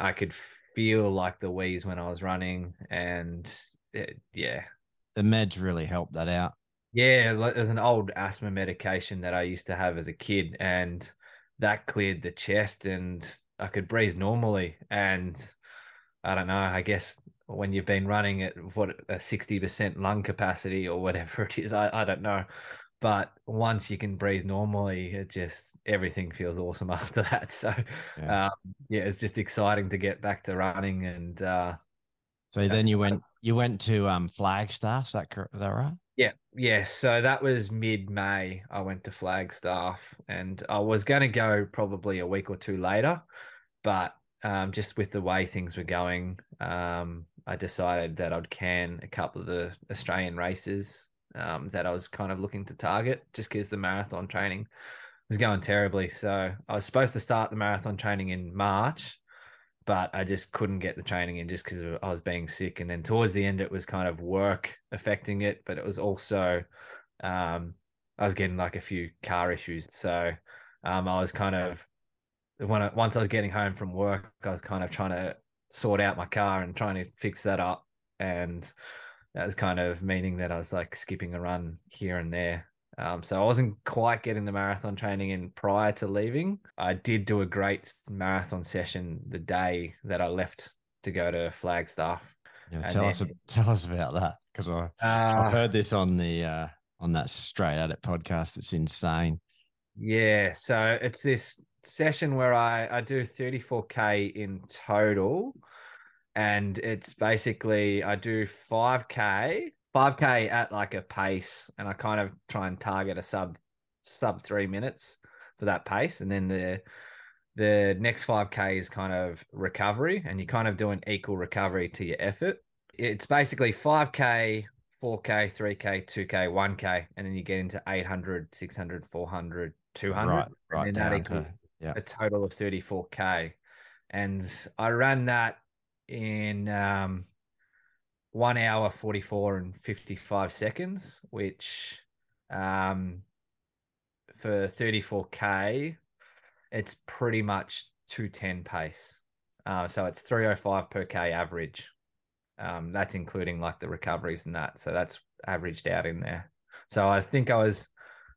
I 0.00 0.12
could 0.12 0.34
feel 0.74 1.10
like 1.10 1.40
the 1.40 1.50
wheeze 1.50 1.86
when 1.86 1.98
I 1.98 2.08
was 2.08 2.22
running. 2.22 2.74
And 2.90 3.52
it, 3.92 4.20
yeah, 4.34 4.64
The 5.16 5.22
meds 5.22 5.60
really 5.60 5.86
helped 5.86 6.12
that 6.12 6.28
out. 6.28 6.54
yeah, 6.92 7.32
there's 7.32 7.70
an 7.70 7.78
old 7.78 8.10
asthma 8.14 8.50
medication 8.50 9.20
that 9.22 9.34
I 9.34 9.42
used 9.42 9.66
to 9.66 9.74
have 9.76 9.98
as 9.98 10.08
a 10.08 10.12
kid, 10.12 10.56
and 10.60 11.10
that 11.58 11.86
cleared 11.86 12.22
the 12.22 12.30
chest, 12.30 12.86
and 12.86 13.36
I 13.58 13.66
could 13.68 13.88
breathe 13.88 14.16
normally. 14.16 14.76
And 14.90 15.36
I 16.24 16.34
don't 16.34 16.48
know, 16.48 16.56
I 16.58 16.82
guess 16.82 17.20
when 17.46 17.72
you've 17.72 17.86
been 17.86 18.06
running 18.06 18.42
at 18.42 18.54
what 18.76 18.96
a 19.08 19.20
sixty 19.20 19.60
percent 19.60 20.00
lung 20.00 20.22
capacity 20.22 20.88
or 20.88 21.00
whatever 21.02 21.44
it 21.46 21.58
is, 21.58 21.72
I, 21.72 21.90
I 21.92 22.04
don't 22.04 22.22
know. 22.22 22.44
But 23.00 23.32
once 23.46 23.90
you 23.90 23.98
can 23.98 24.16
breathe 24.16 24.46
normally, 24.46 25.12
it 25.12 25.28
just 25.28 25.76
everything 25.86 26.30
feels 26.32 26.58
awesome 26.58 26.90
after 26.98 27.22
that. 27.22 27.50
So 27.50 27.74
Yeah. 28.18 28.46
um, 28.46 28.74
yeah, 28.88 29.02
it's 29.02 29.18
just 29.18 29.38
exciting 29.38 29.88
to 29.90 29.98
get 29.98 30.22
back 30.22 30.44
to 30.44 30.56
running 30.56 31.06
and 31.06 31.40
uh, 31.42 31.74
So 32.50 32.66
then 32.68 32.86
you 32.86 32.98
went 32.98 33.22
you 33.42 33.54
went 33.54 33.80
to 33.82 34.08
um 34.08 34.28
Flagstaff. 34.28 35.06
Is 35.06 35.12
that 35.12 35.30
cor- 35.30 35.50
is 35.52 35.60
that 35.60 35.68
right? 35.68 35.94
Yeah, 36.16 36.32
yeah. 36.56 36.84
So 36.84 37.20
that 37.20 37.42
was 37.42 37.70
mid 37.70 38.08
May. 38.08 38.62
I 38.70 38.80
went 38.82 39.04
to 39.04 39.10
Flagstaff 39.10 40.14
and 40.28 40.62
I 40.68 40.78
was 40.78 41.04
going 41.04 41.22
to 41.22 41.28
go 41.28 41.66
probably 41.72 42.20
a 42.20 42.26
week 42.26 42.50
or 42.50 42.56
two 42.56 42.76
later, 42.76 43.20
but 43.82 44.14
um, 44.44 44.70
just 44.72 44.96
with 44.96 45.10
the 45.10 45.20
way 45.20 45.44
things 45.46 45.76
were 45.76 45.82
going, 45.84 46.38
um, 46.60 47.26
I 47.46 47.56
decided 47.56 48.16
that 48.16 48.32
I'd 48.32 48.50
can 48.50 49.00
a 49.02 49.06
couple 49.06 49.40
of 49.40 49.46
the 49.46 49.74
Australian 49.90 50.36
races 50.36 51.08
um, 51.34 51.68
that 51.70 51.86
I 51.86 51.90
was 51.90 52.08
kind 52.08 52.32
of 52.32 52.40
looking 52.40 52.64
to 52.66 52.74
target 52.74 53.24
just 53.32 53.50
because 53.50 53.68
the 53.68 53.76
marathon 53.76 54.26
training 54.26 54.66
was 55.28 55.38
going 55.38 55.60
terribly. 55.60 56.08
So 56.08 56.52
I 56.68 56.74
was 56.74 56.84
supposed 56.84 57.12
to 57.14 57.20
start 57.20 57.50
the 57.50 57.56
marathon 57.56 57.96
training 57.96 58.30
in 58.30 58.54
March, 58.54 59.18
but 59.86 60.10
I 60.14 60.24
just 60.24 60.52
couldn't 60.52 60.78
get 60.78 60.96
the 60.96 61.02
training 61.02 61.38
in 61.38 61.48
just 61.48 61.64
because 61.64 61.82
I 62.02 62.10
was 62.10 62.20
being 62.20 62.48
sick. 62.48 62.80
And 62.80 62.88
then 62.88 63.02
towards 63.02 63.34
the 63.34 63.44
end, 63.44 63.60
it 63.60 63.70
was 63.70 63.84
kind 63.84 64.08
of 64.08 64.20
work 64.20 64.76
affecting 64.92 65.42
it, 65.42 65.62
but 65.66 65.76
it 65.76 65.84
was 65.84 65.98
also 65.98 66.62
um, 67.22 67.74
I 68.18 68.24
was 68.24 68.34
getting 68.34 68.56
like 68.56 68.76
a 68.76 68.80
few 68.80 69.10
car 69.22 69.52
issues. 69.52 69.86
So 69.90 70.32
um, 70.84 71.08
I 71.08 71.20
was 71.20 71.32
kind 71.32 71.54
of 71.54 71.86
when 72.58 72.82
I, 72.82 72.90
once 72.94 73.16
I 73.16 73.18
was 73.18 73.28
getting 73.28 73.50
home 73.50 73.74
from 73.74 73.92
work, 73.92 74.32
I 74.44 74.50
was 74.50 74.60
kind 74.60 74.84
of 74.84 74.90
trying 74.90 75.10
to 75.10 75.36
sort 75.68 76.00
out 76.00 76.16
my 76.16 76.26
car 76.26 76.62
and 76.62 76.76
trying 76.76 76.96
to 76.96 77.10
fix 77.16 77.42
that 77.42 77.60
up. 77.60 77.86
And 78.20 78.70
that 79.34 79.46
was 79.46 79.54
kind 79.54 79.80
of 79.80 80.02
meaning 80.02 80.36
that 80.38 80.52
I 80.52 80.56
was 80.56 80.72
like 80.72 80.94
skipping 80.94 81.34
a 81.34 81.40
run 81.40 81.78
here 81.88 82.18
and 82.18 82.32
there. 82.32 82.66
Um, 82.96 83.22
so 83.24 83.40
I 83.40 83.44
wasn't 83.44 83.76
quite 83.84 84.22
getting 84.22 84.44
the 84.44 84.52
marathon 84.52 84.94
training 84.94 85.30
in 85.30 85.50
prior 85.50 85.90
to 85.92 86.06
leaving. 86.06 86.60
I 86.78 86.94
did 86.94 87.24
do 87.24 87.40
a 87.40 87.46
great 87.46 87.92
marathon 88.08 88.62
session 88.62 89.20
the 89.28 89.38
day 89.38 89.94
that 90.04 90.20
I 90.20 90.28
left 90.28 90.72
to 91.02 91.10
go 91.10 91.30
to 91.30 91.50
Flagstaff. 91.50 92.36
Yeah, 92.70 92.86
tell 92.86 93.06
us 93.06 93.22
tell 93.46 93.68
us 93.68 93.84
about 93.84 94.14
that 94.14 94.36
because 94.52 94.68
I 94.68 94.84
Uh, 95.02 95.42
I've 95.42 95.52
heard 95.52 95.72
this 95.72 95.92
on 95.92 96.16
the 96.16 96.44
uh, 96.44 96.68
on 97.00 97.12
that 97.12 97.30
Straight 97.30 97.78
At 97.78 97.90
It 97.90 98.00
podcast. 98.00 98.56
It's 98.56 98.72
insane. 98.72 99.40
Yeah, 99.96 100.52
so 100.52 100.98
it's 101.00 101.22
this 101.22 101.60
session 101.86 102.36
where 102.36 102.54
I 102.54 102.88
I 102.90 103.00
do 103.00 103.22
34k 103.22 104.32
in 104.34 104.60
total 104.68 105.54
and 106.34 106.78
it's 106.78 107.14
basically 107.14 108.02
I 108.02 108.16
do 108.16 108.44
5k, 108.44 109.72
5k 109.94 110.50
at 110.50 110.72
like 110.72 110.94
a 110.94 111.02
pace 111.02 111.70
and 111.78 111.86
I 111.86 111.92
kind 111.92 112.20
of 112.20 112.30
try 112.48 112.68
and 112.68 112.78
target 112.80 113.18
a 113.18 113.22
sub 113.22 113.56
sub 114.02 114.42
3 114.42 114.66
minutes 114.66 115.18
for 115.58 115.64
that 115.66 115.84
pace 115.84 116.20
and 116.20 116.30
then 116.30 116.48
the 116.48 116.82
the 117.56 117.96
next 118.00 118.26
5k 118.26 118.78
is 118.78 118.88
kind 118.88 119.12
of 119.12 119.44
recovery 119.52 120.22
and 120.26 120.40
you 120.40 120.46
kind 120.46 120.66
of 120.66 120.76
do 120.76 120.90
an 120.90 121.00
equal 121.06 121.36
recovery 121.36 121.88
to 121.90 122.04
your 122.04 122.16
effort. 122.18 122.58
It's 122.98 123.26
basically 123.26 123.72
5k 123.72 124.64
4K, 125.02 125.52
3K, 125.52 126.06
2K, 126.06 126.48
1K, 126.48 127.06
and 127.18 127.26
then 127.26 127.34
you 127.34 127.42
get 127.42 127.58
into 127.58 127.82
800, 127.86 128.48
600, 128.54 129.04
400, 129.12 129.74
200. 129.94 130.30
Right, 130.30 130.48
right 130.70 130.88
and 130.88 130.96
that 130.96 131.12
equals 131.12 131.63
yeah. 131.84 131.92
a 131.96 132.00
total 132.00 132.44
of 132.44 132.52
34K. 132.52 133.52
And 134.10 134.68
I 134.78 134.88
ran 134.88 135.26
that 135.26 135.58
in 136.08 136.68
um, 136.68 137.24
one 138.32 138.56
hour, 138.56 138.90
44 138.90 139.58
and 139.58 139.76
55 139.76 140.52
seconds, 140.52 141.20
which 141.30 142.00
um, 142.50 143.22
for 144.36 144.68
34K, 144.68 145.96
it's 146.72 146.96
pretty 147.06 147.42
much 147.42 147.86
210 148.08 148.64
pace. 148.64 149.20
Uh, 149.66 149.88
so 149.88 150.04
it's 150.04 150.20
305 150.20 150.90
per 150.90 151.04
K 151.04 151.32
average. 151.32 151.88
Um, 152.58 152.92
that's 152.92 153.14
including 153.14 153.60
like 153.60 153.80
the 153.80 153.88
recoveries 153.88 154.46
and 154.46 154.54
that. 154.54 154.78
So 154.78 154.92
that's 154.92 155.18
averaged 155.46 155.88
out 155.88 156.06
in 156.06 156.20
there. 156.20 156.50
So 156.88 157.08
I 157.08 157.20
think 157.20 157.50
I 157.50 157.56
was, 157.56 157.88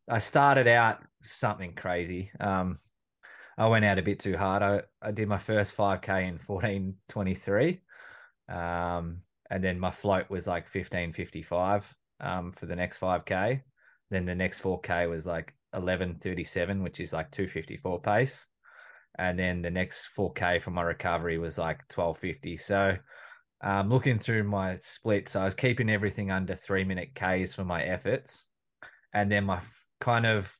I 0.09 0.19
started 0.19 0.67
out 0.67 1.03
something 1.23 1.73
crazy. 1.73 2.31
Um, 2.39 2.79
I 3.57 3.67
went 3.67 3.85
out 3.85 3.97
a 3.97 4.03
bit 4.03 4.19
too 4.19 4.37
hard. 4.37 4.61
I, 4.61 4.81
I 5.01 5.11
did 5.11 5.27
my 5.27 5.39
first 5.39 5.75
5K 5.75 6.27
in 6.27 6.39
1423. 6.45 7.81
Um, 8.49 9.21
and 9.49 9.63
then 9.63 9.79
my 9.79 9.91
float 9.91 10.29
was 10.29 10.47
like 10.47 10.63
1555 10.63 11.95
um, 12.19 12.51
for 12.51 12.67
the 12.67 12.75
next 12.75 12.99
5K. 12.99 13.61
Then 14.11 14.25
the 14.25 14.35
next 14.35 14.61
4K 14.61 15.09
was 15.09 15.25
like 15.25 15.55
1137, 15.71 16.83
which 16.83 16.99
is 16.99 17.13
like 17.13 17.31
254 17.31 18.01
pace. 18.01 18.47
And 19.17 19.39
then 19.39 19.61
the 19.61 19.71
next 19.71 20.09
4K 20.15 20.61
for 20.61 20.71
my 20.71 20.83
recovery 20.83 21.39
was 21.39 21.57
like 21.57 21.77
1250. 21.93 22.57
So, 22.57 22.97
um, 23.61 23.89
looking 23.89 24.19
through 24.19 24.43
my 24.43 24.77
splits, 24.81 25.35
I 25.35 25.45
was 25.45 25.55
keeping 25.55 25.89
everything 25.89 26.29
under 26.29 26.55
three 26.55 26.83
minute 26.83 27.15
Ks 27.15 27.55
for 27.55 27.63
my 27.63 27.81
efforts. 27.81 28.47
And 29.13 29.31
then 29.31 29.45
my 29.45 29.59
kind 29.99 30.27
of 30.27 30.55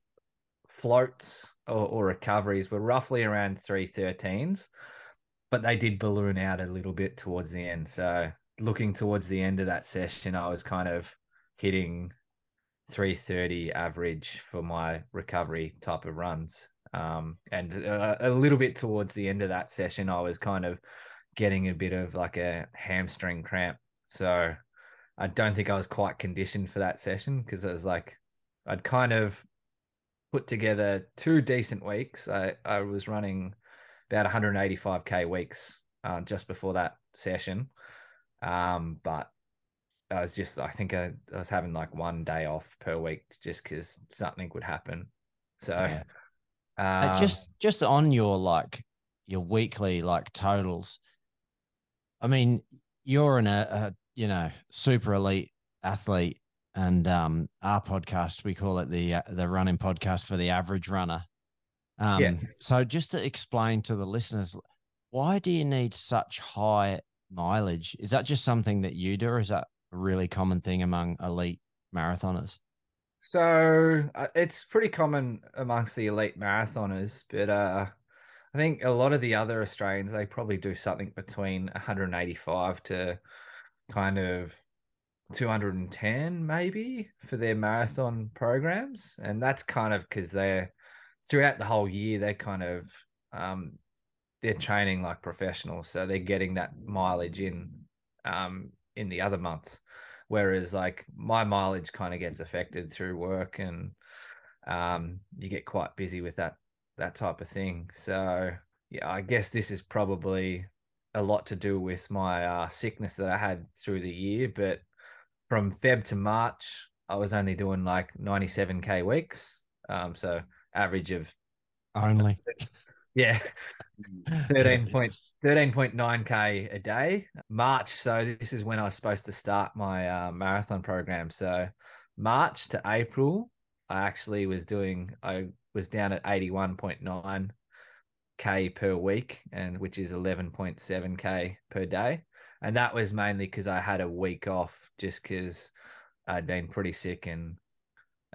floats 0.78 1.56
or, 1.68 1.88
or 1.88 2.06
recoveries 2.06 2.70
were 2.70 2.80
roughly 2.80 3.24
around 3.24 3.60
313s, 3.60 4.68
but 5.50 5.62
they 5.62 5.76
did 5.76 6.00
balloon 6.00 6.38
out 6.38 6.62
a 6.62 6.66
little 6.66 6.94
bit 6.94 7.18
towards 7.18 7.52
the 7.52 7.68
end. 7.68 7.88
So, 7.88 8.32
looking 8.60 8.94
towards 8.94 9.28
the 9.28 9.42
end 9.42 9.60
of 9.60 9.66
that 9.68 9.86
session, 9.86 10.36
I 10.36 10.48
was 10.50 10.64
kind 10.64 10.88
of 10.88 11.14
hitting 11.58 12.12
330 12.92 13.74
average 13.74 14.40
for 14.40 14.62
my 14.62 15.04
recovery 15.14 15.76
type 15.82 16.06
of 16.06 16.18
runs. 16.18 16.70
Um, 16.94 17.38
and 17.52 17.86
uh, 17.86 18.16
a 18.20 18.30
little 18.30 18.58
bit 18.58 18.76
towards 18.76 19.14
the 19.14 19.28
end 19.28 19.42
of 19.42 19.50
that 19.50 19.72
session, 19.72 20.10
I 20.10 20.22
was 20.22 20.38
kind 20.38 20.66
of 20.66 20.80
getting 21.36 21.70
a 21.70 21.74
bit 21.74 21.94
of 21.94 22.16
like 22.16 22.38
a 22.38 22.68
hamstring 22.74 23.44
cramp. 23.44 23.78
So 24.06 24.56
I 25.18 25.28
don't 25.28 25.56
think 25.56 25.70
I 25.70 25.76
was 25.76 25.88
quite 25.88 26.20
conditioned 26.20 26.70
for 26.70 26.80
that 26.80 27.00
session 27.00 27.42
because 27.42 27.66
it 27.66 27.72
was 27.72 27.86
like 27.86 28.18
I'd 28.66 28.84
kind 28.84 29.14
of 29.14 29.44
put 30.32 30.48
together 30.48 31.08
two 31.16 31.42
decent 31.42 31.86
weeks. 31.86 32.28
I, 32.28 32.54
I 32.66 32.82
was 32.82 33.08
running 33.08 33.54
about 34.10 34.26
185k 34.26 35.28
weeks 35.28 35.84
uh, 36.04 36.22
just 36.22 36.48
before 36.48 36.74
that 36.74 36.96
session. 37.14 37.70
Um, 38.42 39.00
but 39.04 39.30
I 40.12 40.22
was 40.22 40.34
just, 40.34 40.60
I 40.60 40.70
think 40.70 40.94
I, 40.94 41.12
I 41.34 41.40
was 41.40 41.50
having 41.50 41.74
like 41.74 41.94
one 41.96 42.24
day 42.24 42.46
off 42.46 42.76
per 42.80 42.98
week 42.98 43.24
just 43.42 43.64
because 43.64 44.00
something 44.10 44.50
would 44.54 44.64
happen. 44.64 45.08
So, 45.60 45.74
Yeah. 45.74 46.04
uh, 46.78 47.08
Uh, 47.08 47.20
just 47.20 47.50
just 47.60 47.84
on 47.84 48.12
your 48.12 48.38
like 48.38 48.84
your 49.26 49.42
weekly 49.42 50.02
like 50.02 50.32
totals. 50.32 51.00
I 52.22 52.28
mean, 52.28 52.62
you're 53.04 53.40
in 53.40 53.48
a, 53.48 53.68
a 53.70 53.96
you 54.16 54.28
know 54.28 54.52
super 54.70 55.14
elite 55.14 55.52
athlete, 55.84 56.40
and 56.78 57.08
um, 57.08 57.50
our 57.64 57.82
podcast 57.82 58.44
we 58.44 58.54
call 58.54 58.78
it 58.80 58.90
the 58.90 59.16
uh, 59.16 59.22
the 59.32 59.48
running 59.48 59.80
podcast 59.80 60.26
for 60.26 60.38
the 60.38 60.52
average 60.52 60.88
runner. 60.88 61.24
Um, 62.00 62.22
Yeah. 62.22 62.34
So 62.62 62.84
just 62.84 63.12
to 63.12 63.26
explain 63.26 63.82
to 63.84 63.96
the 63.96 64.06
listeners, 64.06 64.56
why 65.10 65.40
do 65.40 65.52
you 65.52 65.66
need 65.66 65.96
such 65.96 66.40
high 66.40 67.02
mileage? 67.32 67.98
Is 68.00 68.12
that 68.12 68.26
just 68.26 68.46
something 68.46 68.82
that 68.82 68.94
you 68.94 69.18
do, 69.18 69.28
or 69.28 69.40
is 69.40 69.50
that 69.50 69.66
a 69.92 69.98
really 69.98 70.28
common 70.28 70.62
thing 70.62 70.84
among 70.84 71.18
elite 71.22 71.60
marathoners? 71.96 72.60
So 73.18 74.04
uh, 74.14 74.28
it's 74.36 74.64
pretty 74.64 74.90
common 74.90 75.42
amongst 75.56 75.96
the 75.96 76.06
elite 76.06 76.40
marathoners, 76.40 77.24
but 77.32 77.50
uh, 77.50 77.88
I 78.54 78.58
think 78.58 78.84
a 78.84 78.92
lot 78.92 79.14
of 79.14 79.22
the 79.22 79.34
other 79.34 79.64
Australians 79.64 80.12
they 80.12 80.28
probably 80.28 80.58
do 80.58 80.76
something 80.76 81.12
between 81.16 81.72
185 81.74 82.84
to 82.84 83.20
kind 83.92 84.20
of 84.20 84.56
210 85.34 86.46
maybe 86.46 87.10
for 87.26 87.38
their 87.38 87.56
marathon 87.56 88.30
programs, 88.34 89.16
and 89.22 89.42
that's 89.42 89.64
kind 89.64 89.94
of 89.94 90.02
because 90.04 90.32
they're 90.32 90.74
throughout 91.30 91.58
the 91.58 91.66
whole 91.66 91.90
year 91.90 92.20
they're 92.20 92.34
kind 92.34 92.64
of 92.64 92.90
um, 93.34 93.74
they're 94.42 94.54
training 94.54 95.02
like 95.02 95.22
professionals, 95.22 95.90
so 95.90 96.06
they're 96.06 96.20
getting 96.20 96.54
that 96.56 96.72
mileage 96.84 97.42
in 97.42 97.70
um, 98.26 98.70
in 98.96 99.10
the 99.10 99.22
other 99.22 99.38
months. 99.38 99.82
Whereas 100.30 100.74
like 100.74 101.06
my 101.16 101.44
mileage 101.44 101.92
kind 101.92 102.14
of 102.14 102.20
gets 102.20 102.42
affected 102.42 102.92
through 102.92 103.18
work 103.18 103.60
and 103.60 103.92
um, 104.68 105.22
you 105.38 105.50
get 105.50 105.66
quite 105.66 105.96
busy 105.96 106.22
with 106.22 106.36
that 106.38 106.56
that 106.98 107.16
type 107.16 107.42
of 107.42 107.48
thing. 107.48 107.90
So 107.94 108.52
yeah 108.90 109.10
i 109.10 109.22
guess 109.22 109.50
this 109.50 109.72
is 109.72 109.82
probably 109.82 110.66
a 111.14 111.22
lot 111.22 111.46
to 111.46 111.56
do 111.56 111.80
with 111.80 112.10
my 112.10 112.46
uh, 112.46 112.68
sickness 112.68 113.16
that 113.16 113.30
i 113.30 113.38
had 113.38 113.66
through 113.78 114.00
the 114.00 114.12
year 114.12 114.52
but 114.54 114.80
from 115.50 115.72
feb 115.72 116.04
to 116.04 116.16
march 116.16 116.88
i 117.10 117.16
was 117.16 117.34
only 117.34 117.56
doing 117.56 117.84
like 117.84 118.12
97k 118.22 119.06
weeks. 119.06 119.64
Um, 119.90 120.16
so 120.16 120.42
average 120.74 121.12
of 121.12 121.34
Only. 121.96 122.38
Yeah. 123.16 123.40
13 124.50 124.92
point 124.92 125.12
13.9k 125.44 126.76
a 126.76 126.78
day. 126.78 127.26
March 127.50 127.90
so 127.90 128.24
this 128.24 128.54
is 128.54 128.64
when 128.64 128.78
i 128.78 128.84
was 128.84 128.94
supposed 128.94 129.26
to 129.26 129.32
start 129.32 129.72
my 129.76 130.08
uh, 130.08 130.32
marathon 130.32 130.84
program. 130.84 131.32
So 131.32 131.68
march 132.18 132.68
to 132.68 132.82
april 132.86 133.50
i 133.90 134.02
actually 134.02 134.48
was 134.48 134.66
doing 134.66 135.12
i 135.22 135.46
was 135.76 135.88
down 135.88 136.12
at 136.12 136.24
81.9 136.24 137.50
k 138.38 138.70
per 138.70 138.96
week 138.96 139.42
and 139.52 139.78
which 139.78 140.00
is 140.00 140.12
11.7k 140.12 141.56
per 141.70 141.86
day 141.86 142.22
and 142.62 142.76
that 142.76 142.94
was 142.94 143.14
mainly 143.14 143.46
because 143.46 143.68
i 143.68 143.80
had 143.80 144.02
a 144.02 144.08
week 144.08 144.48
off 144.48 144.92
just 144.98 145.24
because 145.24 145.72
i'd 146.28 146.48
been 146.48 146.68
pretty 146.68 146.94
sick 146.94 147.28
and 147.28 147.56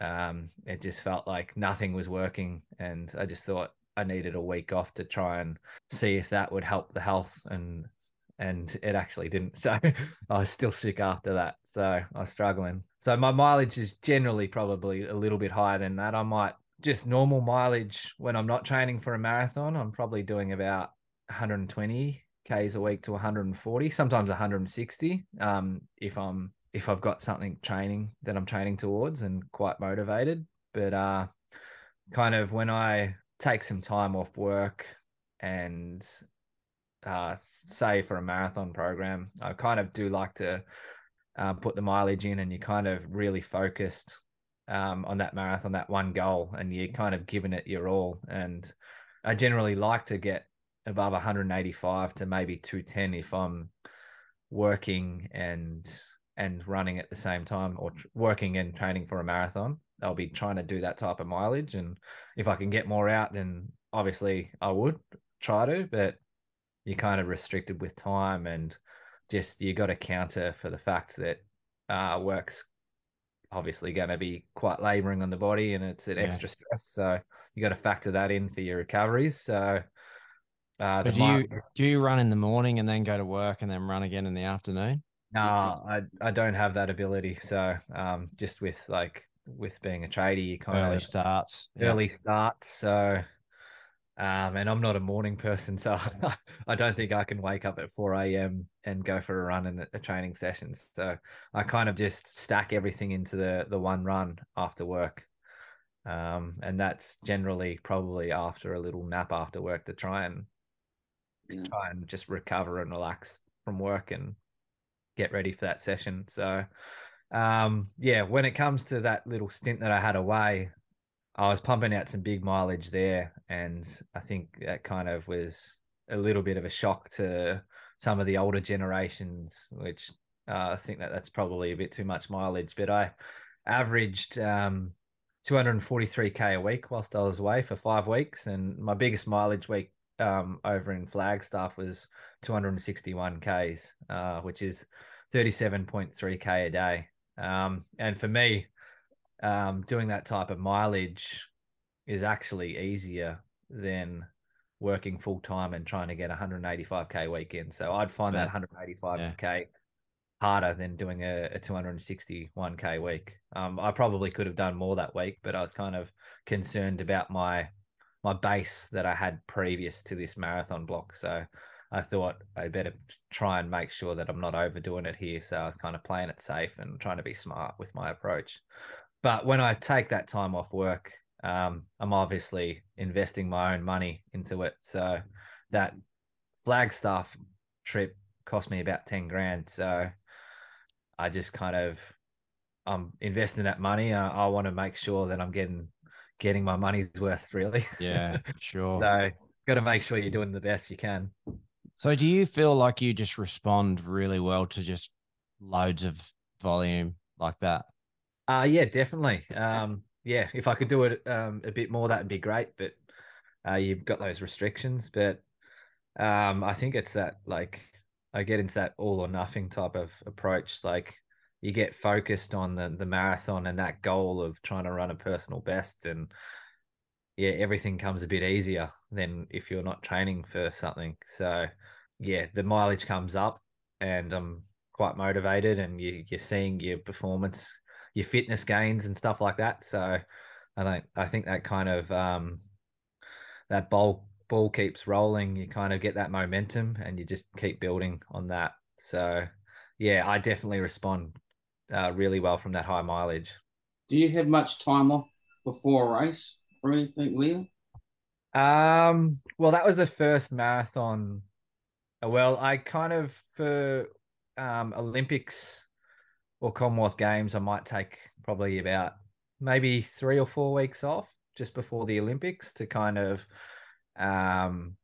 um, 0.00 0.48
it 0.64 0.80
just 0.80 1.02
felt 1.02 1.26
like 1.26 1.56
nothing 1.56 1.92
was 1.92 2.08
working 2.08 2.62
and 2.78 3.14
i 3.18 3.26
just 3.26 3.44
thought 3.44 3.72
I 3.96 4.04
needed 4.04 4.34
a 4.34 4.40
week 4.40 4.72
off 4.72 4.94
to 4.94 5.04
try 5.04 5.40
and 5.40 5.58
see 5.90 6.16
if 6.16 6.30
that 6.30 6.50
would 6.50 6.64
help 6.64 6.92
the 6.92 7.00
health 7.00 7.46
and 7.50 7.86
and 8.38 8.76
it 8.82 8.94
actually 8.94 9.28
didn't. 9.28 9.56
So 9.56 9.78
I 10.30 10.38
was 10.38 10.50
still 10.50 10.72
sick 10.72 10.98
after 11.00 11.34
that. 11.34 11.56
So 11.64 11.82
I 11.82 12.18
was 12.18 12.30
struggling. 12.30 12.82
So 12.98 13.16
my 13.16 13.30
mileage 13.30 13.78
is 13.78 13.94
generally 13.94 14.48
probably 14.48 15.04
a 15.04 15.14
little 15.14 15.38
bit 15.38 15.52
higher 15.52 15.78
than 15.78 15.96
that. 15.96 16.14
I 16.14 16.22
might 16.22 16.54
just 16.80 17.06
normal 17.06 17.40
mileage 17.40 18.14
when 18.18 18.34
I'm 18.34 18.46
not 18.46 18.64
training 18.64 19.00
for 19.00 19.14
a 19.14 19.18
marathon, 19.18 19.76
I'm 19.76 19.92
probably 19.92 20.22
doing 20.22 20.52
about 20.52 20.90
120 21.28 22.21
Ks 22.44 22.74
a 22.74 22.80
week 22.80 23.02
to 23.02 23.12
140, 23.12 23.90
sometimes 23.90 24.28
160. 24.28 25.24
Um, 25.40 25.80
if 25.98 26.18
I'm 26.18 26.52
if 26.72 26.88
I've 26.88 27.00
got 27.00 27.22
something 27.22 27.58
training 27.62 28.10
that 28.22 28.36
I'm 28.36 28.46
training 28.46 28.78
towards 28.78 29.22
and 29.22 29.42
quite 29.52 29.78
motivated. 29.78 30.46
But 30.72 30.94
uh 30.94 31.26
kind 32.12 32.34
of 32.34 32.52
when 32.52 32.70
I 32.70 33.14
take 33.38 33.64
some 33.64 33.80
time 33.80 34.14
off 34.16 34.36
work 34.36 34.86
and 35.40 36.06
uh, 37.04 37.34
say 37.40 38.02
for 38.02 38.16
a 38.16 38.22
marathon 38.22 38.72
program, 38.72 39.30
I 39.40 39.52
kind 39.54 39.80
of 39.80 39.92
do 39.92 40.08
like 40.08 40.34
to 40.34 40.62
um, 41.36 41.56
put 41.56 41.74
the 41.74 41.82
mileage 41.82 42.24
in, 42.24 42.38
and 42.38 42.52
you're 42.52 42.60
kind 42.60 42.86
of 42.86 43.00
really 43.10 43.40
focused 43.40 44.20
um, 44.68 45.04
on 45.06 45.18
that 45.18 45.34
marathon, 45.34 45.72
that 45.72 45.90
one 45.90 46.12
goal, 46.12 46.54
and 46.56 46.72
you're 46.74 46.88
kind 46.88 47.14
of 47.14 47.26
giving 47.26 47.52
it 47.52 47.66
your 47.66 47.88
all. 47.88 48.20
And 48.28 48.70
I 49.24 49.34
generally 49.34 49.74
like 49.74 50.06
to 50.06 50.18
get 50.18 50.46
above 50.86 51.12
185 51.12 52.14
to 52.14 52.26
maybe 52.26 52.56
210 52.56 53.14
if 53.14 53.32
I'm 53.34 53.70
working 54.50 55.28
and 55.32 55.90
and 56.36 56.66
running 56.66 56.98
at 56.98 57.10
the 57.10 57.16
same 57.16 57.44
time 57.44 57.76
or 57.78 57.90
tr- 57.90 58.06
working 58.14 58.56
and 58.58 58.74
training 58.74 59.06
for 59.06 59.20
a 59.20 59.24
marathon 59.24 59.78
i'll 60.02 60.14
be 60.14 60.28
trying 60.28 60.56
to 60.56 60.62
do 60.62 60.80
that 60.80 60.96
type 60.98 61.20
of 61.20 61.26
mileage. 61.26 61.74
And 61.74 61.96
if 62.36 62.48
i 62.48 62.56
can 62.56 62.70
get 62.70 62.86
more 62.86 63.08
out 63.08 63.32
then 63.32 63.68
obviously 63.92 64.50
i 64.60 64.70
would 64.70 64.98
try 65.40 65.66
to 65.66 65.86
but 65.90 66.16
you're 66.84 66.96
kind 66.96 67.20
of 67.20 67.28
restricted 67.28 67.80
with 67.80 67.94
time 67.96 68.46
and 68.46 68.76
just 69.30 69.60
you 69.60 69.72
got 69.72 69.86
to 69.86 69.96
counter 69.96 70.52
for 70.52 70.68
the 70.68 70.78
fact 70.78 71.16
that 71.16 71.38
uh, 71.88 72.20
work's 72.22 72.64
obviously 73.52 73.92
going 73.92 74.08
to 74.08 74.18
be 74.18 74.46
quite 74.54 74.82
laboring 74.82 75.22
on 75.22 75.30
the 75.30 75.36
body 75.36 75.74
and 75.74 75.84
it's 75.84 76.08
an 76.08 76.18
Yeah. 76.18 76.24
extra 76.24 76.48
stress. 76.48 76.84
So 76.86 77.20
you 77.54 77.62
got 77.62 77.68
to 77.68 77.74
factor 77.74 78.10
that 78.12 78.30
in 78.30 78.48
for 78.48 78.62
your 78.62 78.78
recoveries. 78.78 79.38
So 79.38 79.82
uh, 80.78 81.04
So 81.04 81.10
do 81.12 81.22
you 81.22 81.48
do 81.74 81.84
you 81.84 82.00
run 82.00 82.18
in 82.18 82.30
the 82.30 82.36
morning 82.36 82.78
and 82.78 82.88
then 82.88 83.04
go 83.04 83.16
to 83.16 83.24
work 83.24 83.62
and 83.62 83.70
then 83.70 83.82
run 83.82 84.02
again 84.02 84.26
in 84.26 84.34
the 84.34 84.42
afternoon? 84.44 85.02
No, 85.32 85.40
I 85.40 86.02
I 86.20 86.30
don't 86.30 86.54
have 86.54 86.74
that 86.74 86.90
ability. 86.90 87.34
So 87.36 87.76
um, 87.94 88.30
just 88.36 88.60
with 88.60 88.86
like 88.88 89.28
with 89.46 89.80
being 89.80 90.04
a 90.04 90.08
tradie, 90.08 90.46
you 90.46 90.58
kind 90.58 90.84
Early 90.84 90.98
of 90.98 91.02
starts. 91.02 91.70
Yeah. 91.74 91.88
early 91.88 92.08
starts. 92.08 92.68
So 92.68 93.24
um, 94.18 94.56
and 94.56 94.68
I'm 94.68 94.80
not 94.82 94.96
a 94.96 95.00
morning 95.00 95.36
person, 95.36 95.78
so 95.78 95.98
I 96.66 96.74
don't 96.74 96.96
think 96.96 97.12
I 97.12 97.24
can 97.24 97.42
wake 97.42 97.64
up 97.64 97.78
at 97.78 97.92
4 97.94 98.34
a.m. 98.36 98.68
and 98.84 99.04
go 99.04 99.20
for 99.20 99.40
a 99.40 99.44
run 99.44 99.66
in 99.66 99.80
a, 99.80 99.88
a 99.94 99.98
training 100.00 100.34
session. 100.34 100.74
So 100.74 101.18
I 101.54 101.62
kind 101.64 101.88
of 101.88 101.96
just 101.96 102.28
stack 102.28 102.72
everything 102.72 103.12
into 103.12 103.36
the 103.36 103.66
the 103.68 103.78
one 103.80 104.04
run 104.04 104.38
after 104.56 104.84
work. 104.84 105.26
Um, 106.04 106.58
and 106.62 106.80
that's 106.80 107.16
generally 107.24 107.78
probably 107.82 108.32
after 108.32 108.74
a 108.74 108.80
little 108.80 109.04
nap 109.06 109.32
after 109.32 109.62
work 109.62 109.84
to 109.86 109.94
try 109.94 110.24
and 110.26 110.46
Yeah. 111.56 111.64
try 111.64 111.90
and 111.90 112.06
just 112.08 112.28
recover 112.28 112.80
and 112.80 112.90
relax 112.90 113.40
from 113.64 113.78
work 113.78 114.10
and 114.10 114.34
get 115.16 115.32
ready 115.32 115.52
for 115.52 115.66
that 115.66 115.80
session. 115.80 116.24
So, 116.28 116.64
um, 117.32 117.90
yeah, 117.98 118.22
when 118.22 118.44
it 118.44 118.52
comes 118.52 118.84
to 118.86 119.00
that 119.00 119.26
little 119.26 119.50
stint 119.50 119.80
that 119.80 119.90
I 119.90 120.00
had 120.00 120.16
away, 120.16 120.70
I 121.36 121.48
was 121.48 121.60
pumping 121.60 121.94
out 121.94 122.08
some 122.08 122.20
big 122.20 122.44
mileage 122.44 122.90
there, 122.90 123.32
and 123.48 123.86
I 124.14 124.20
think 124.20 124.58
that 124.66 124.84
kind 124.84 125.08
of 125.08 125.26
was 125.28 125.78
a 126.10 126.16
little 126.16 126.42
bit 126.42 126.58
of 126.58 126.64
a 126.64 126.70
shock 126.70 127.08
to 127.10 127.62
some 127.96 128.20
of 128.20 128.26
the 128.26 128.36
older 128.36 128.60
generations, 128.60 129.68
which 129.72 130.10
uh, 130.48 130.70
I 130.72 130.76
think 130.76 130.98
that 130.98 131.10
that's 131.10 131.30
probably 131.30 131.72
a 131.72 131.76
bit 131.76 131.90
too 131.90 132.04
much 132.04 132.28
mileage. 132.28 132.74
But 132.76 132.90
I 132.90 133.12
averaged 133.66 134.38
um, 134.38 134.92
243k 135.48 136.56
a 136.56 136.60
week 136.60 136.90
whilst 136.90 137.16
I 137.16 137.22
was 137.22 137.38
away 137.38 137.62
for 137.62 137.76
five 137.76 138.06
weeks, 138.06 138.46
and 138.46 138.76
my 138.78 138.94
biggest 138.94 139.26
mileage 139.26 139.68
week 139.68 139.90
um, 140.18 140.60
over 140.64 140.92
in 140.92 141.06
Flagstaff 141.06 141.76
was 141.76 142.08
261 142.42 143.40
k's, 143.40 143.94
uh, 144.10 144.40
which 144.40 144.62
is 144.62 144.84
37.3k 145.32 146.66
a 146.66 146.70
day. 146.70 147.06
Um, 147.38 147.84
and 147.98 148.18
for 148.18 148.28
me, 148.28 148.66
um, 149.42 149.82
doing 149.82 150.08
that 150.08 150.26
type 150.26 150.50
of 150.50 150.58
mileage 150.58 151.48
is 152.06 152.22
actually 152.22 152.78
easier 152.78 153.42
than 153.70 154.24
working 154.80 155.16
full 155.18 155.40
time 155.40 155.74
and 155.74 155.86
trying 155.86 156.08
to 156.08 156.14
get 156.14 156.30
185k 156.30 157.30
weekend. 157.30 157.72
So 157.72 157.92
I'd 157.92 158.10
find 158.10 158.34
that 158.34 158.50
185k 158.50 159.66
harder 160.40 160.74
than 160.74 160.96
doing 160.96 161.22
a, 161.22 161.48
a 161.54 161.58
261k 161.58 163.00
week. 163.00 163.38
Um, 163.54 163.78
I 163.78 163.92
probably 163.92 164.30
could 164.30 164.46
have 164.46 164.56
done 164.56 164.74
more 164.74 164.96
that 164.96 165.14
week, 165.14 165.38
but 165.42 165.54
I 165.54 165.62
was 165.62 165.72
kind 165.72 165.94
of 165.94 166.10
concerned 166.46 167.00
about 167.00 167.30
my 167.30 167.68
my 168.24 168.32
base 168.32 168.88
that 168.92 169.06
I 169.06 169.14
had 169.14 169.44
previous 169.46 170.02
to 170.04 170.14
this 170.14 170.36
marathon 170.36 170.86
block. 170.86 171.14
So 171.14 171.44
I 171.90 172.00
thought 172.00 172.36
I 172.56 172.68
better 172.68 172.94
try 173.30 173.60
and 173.60 173.70
make 173.70 173.90
sure 173.90 174.14
that 174.14 174.28
I'm 174.28 174.40
not 174.40 174.54
overdoing 174.54 175.06
it 175.06 175.16
here. 175.16 175.40
So 175.40 175.56
I 175.56 175.66
was 175.66 175.76
kind 175.76 175.94
of 175.94 176.04
playing 176.04 176.30
it 176.30 176.40
safe 176.40 176.78
and 176.78 176.98
trying 177.00 177.18
to 177.18 177.22
be 177.22 177.34
smart 177.34 177.74
with 177.78 177.94
my 177.94 178.10
approach. 178.10 178.60
But 179.22 179.44
when 179.44 179.60
I 179.60 179.74
take 179.74 180.08
that 180.08 180.28
time 180.28 180.54
off 180.54 180.72
work, 180.72 181.12
um, 181.44 181.82
I'm 182.00 182.12
obviously 182.12 182.82
investing 182.96 183.48
my 183.48 183.74
own 183.74 183.82
money 183.82 184.24
into 184.32 184.62
it. 184.62 184.74
So 184.80 185.20
that 185.70 185.94
Flagstaff 186.64 187.36
trip 187.84 188.16
cost 188.44 188.70
me 188.70 188.80
about 188.80 189.06
10 189.06 189.28
grand. 189.28 189.68
So 189.68 190.08
I 191.18 191.28
just 191.28 191.52
kind 191.52 191.76
of 191.76 191.98
I'm 192.86 193.12
investing 193.20 193.64
that 193.64 193.80
money. 193.80 194.12
I, 194.12 194.28
I 194.28 194.46
want 194.48 194.66
to 194.66 194.72
make 194.72 194.96
sure 194.96 195.26
that 195.28 195.40
I'm 195.40 195.52
getting 195.52 195.88
getting 196.42 196.64
my 196.64 196.76
money's 196.76 197.08
worth 197.18 197.54
really. 197.54 197.86
Yeah, 198.00 198.38
sure. 198.58 199.00
so 199.00 199.30
got 199.66 199.74
to 199.74 199.80
make 199.80 200.02
sure 200.02 200.18
you're 200.18 200.30
doing 200.30 200.52
the 200.52 200.60
best 200.60 200.90
you 200.90 200.96
can. 200.96 201.30
So 201.96 202.14
do 202.16 202.26
you 202.26 202.44
feel 202.44 202.74
like 202.74 203.00
you 203.00 203.14
just 203.14 203.38
respond 203.38 204.04
really 204.04 204.40
well 204.40 204.66
to 204.66 204.82
just 204.82 205.10
loads 205.60 206.02
of 206.02 206.20
volume 206.60 207.14
like 207.38 207.58
that? 207.60 207.86
Uh 208.48 208.66
yeah, 208.68 208.84
definitely. 208.84 209.44
Um 209.54 210.02
yeah, 210.24 210.48
if 210.52 210.66
I 210.66 210.74
could 210.74 210.88
do 210.88 211.04
it 211.04 211.22
um 211.26 211.62
a 211.64 211.70
bit 211.70 211.90
more 211.92 212.08
that'd 212.08 212.26
be 212.26 212.38
great, 212.38 212.70
but 212.76 212.92
uh 213.68 213.76
you've 213.76 214.04
got 214.04 214.18
those 214.18 214.42
restrictions, 214.42 215.10
but 215.10 215.40
um 216.18 216.64
I 216.64 216.74
think 216.74 216.96
it's 216.96 217.12
that 217.12 217.36
like 217.46 217.80
I 218.34 218.42
get 218.42 218.58
into 218.58 218.74
that 218.74 218.94
all 218.98 219.20
or 219.20 219.28
nothing 219.28 219.68
type 219.68 219.94
of 219.94 220.12
approach 220.26 220.82
like 220.82 221.21
you 221.62 221.72
get 221.72 221.94
focused 221.94 222.54
on 222.54 222.74
the 222.74 222.90
the 222.90 223.06
marathon 223.06 223.66
and 223.66 223.78
that 223.78 224.02
goal 224.02 224.42
of 224.42 224.60
trying 224.62 224.84
to 224.84 224.92
run 224.92 225.10
a 225.10 225.14
personal 225.14 225.60
best 225.60 226.04
and 226.04 226.30
yeah, 227.36 227.50
everything 227.50 227.96
comes 227.96 228.22
a 228.22 228.28
bit 228.28 228.42
easier 228.42 228.90
than 229.10 229.46
if 229.50 229.70
you're 229.70 229.82
not 229.82 230.02
training 230.02 230.44
for 230.44 230.70
something. 230.70 231.16
So 231.26 231.66
yeah, 232.18 232.46
the 232.52 232.62
mileage 232.62 233.06
comes 233.06 233.36
up 233.36 233.62
and 234.00 234.32
I'm 234.32 234.62
quite 234.92 235.16
motivated 235.16 235.78
and 235.78 236.00
you, 236.00 236.24
you're 236.28 236.38
seeing 236.38 236.78
your 236.80 236.98
performance, 236.98 237.72
your 238.14 238.26
fitness 238.26 238.64
gains 238.64 239.06
and 239.06 239.16
stuff 239.16 239.40
like 239.40 239.56
that. 239.56 239.82
So 239.82 240.18
I 240.76 240.84
think 240.84 241.04
I 241.16 241.26
think 241.26 241.46
that 241.46 241.64
kind 241.64 241.88
of 241.88 242.10
um 242.12 242.60
that 243.70 243.88
ball 243.88 244.26
ball 244.48 244.68
keeps 244.68 245.06
rolling, 245.06 245.56
you 245.56 245.68
kind 245.68 245.94
of 245.94 246.00
get 246.00 246.14
that 246.16 246.30
momentum 246.30 246.98
and 247.02 247.18
you 247.18 247.24
just 247.24 247.46
keep 247.56 247.80
building 247.80 248.20
on 248.30 248.48
that. 248.48 248.72
So 248.98 249.46
yeah, 249.98 250.28
I 250.28 250.38
definitely 250.38 250.80
respond 250.80 251.32
uh, 251.92 252.12
really 252.14 252.40
well 252.40 252.58
from 252.58 252.72
that 252.72 252.84
high 252.84 253.02
mileage. 253.02 253.54
Do 254.08 254.16
you 254.16 254.28
have 254.30 254.46
much 254.46 254.78
time 254.84 255.10
off 255.10 255.28
before 255.64 256.16
a 256.16 256.26
race 256.26 256.56
or 256.82 256.92
anything, 256.92 257.36
Leo? 257.38 257.66
Um, 258.54 259.40
well, 259.58 259.72
that 259.72 259.86
was 259.86 259.96
the 259.96 260.06
first 260.06 260.52
marathon. 260.52 261.42
uh, 262.24 262.28
Well, 262.28 262.58
I 262.58 262.76
kind 262.78 263.12
of 263.12 263.32
for 263.54 264.06
um 264.58 264.92
Olympics 264.96 265.86
or 266.60 266.72
Commonwealth 266.72 267.16
Games, 267.16 267.54
I 267.54 267.60
might 267.60 267.86
take 267.86 268.18
probably 268.44 268.78
about 268.78 269.14
maybe 269.60 270.02
three 270.02 270.38
or 270.38 270.46
four 270.46 270.74
weeks 270.74 271.04
off 271.04 271.32
just 271.56 271.74
before 271.74 272.06
the 272.06 272.20
Olympics 272.20 272.72
to 272.74 272.86
kind 272.86 273.18
of 273.18 273.46
um 274.18 274.96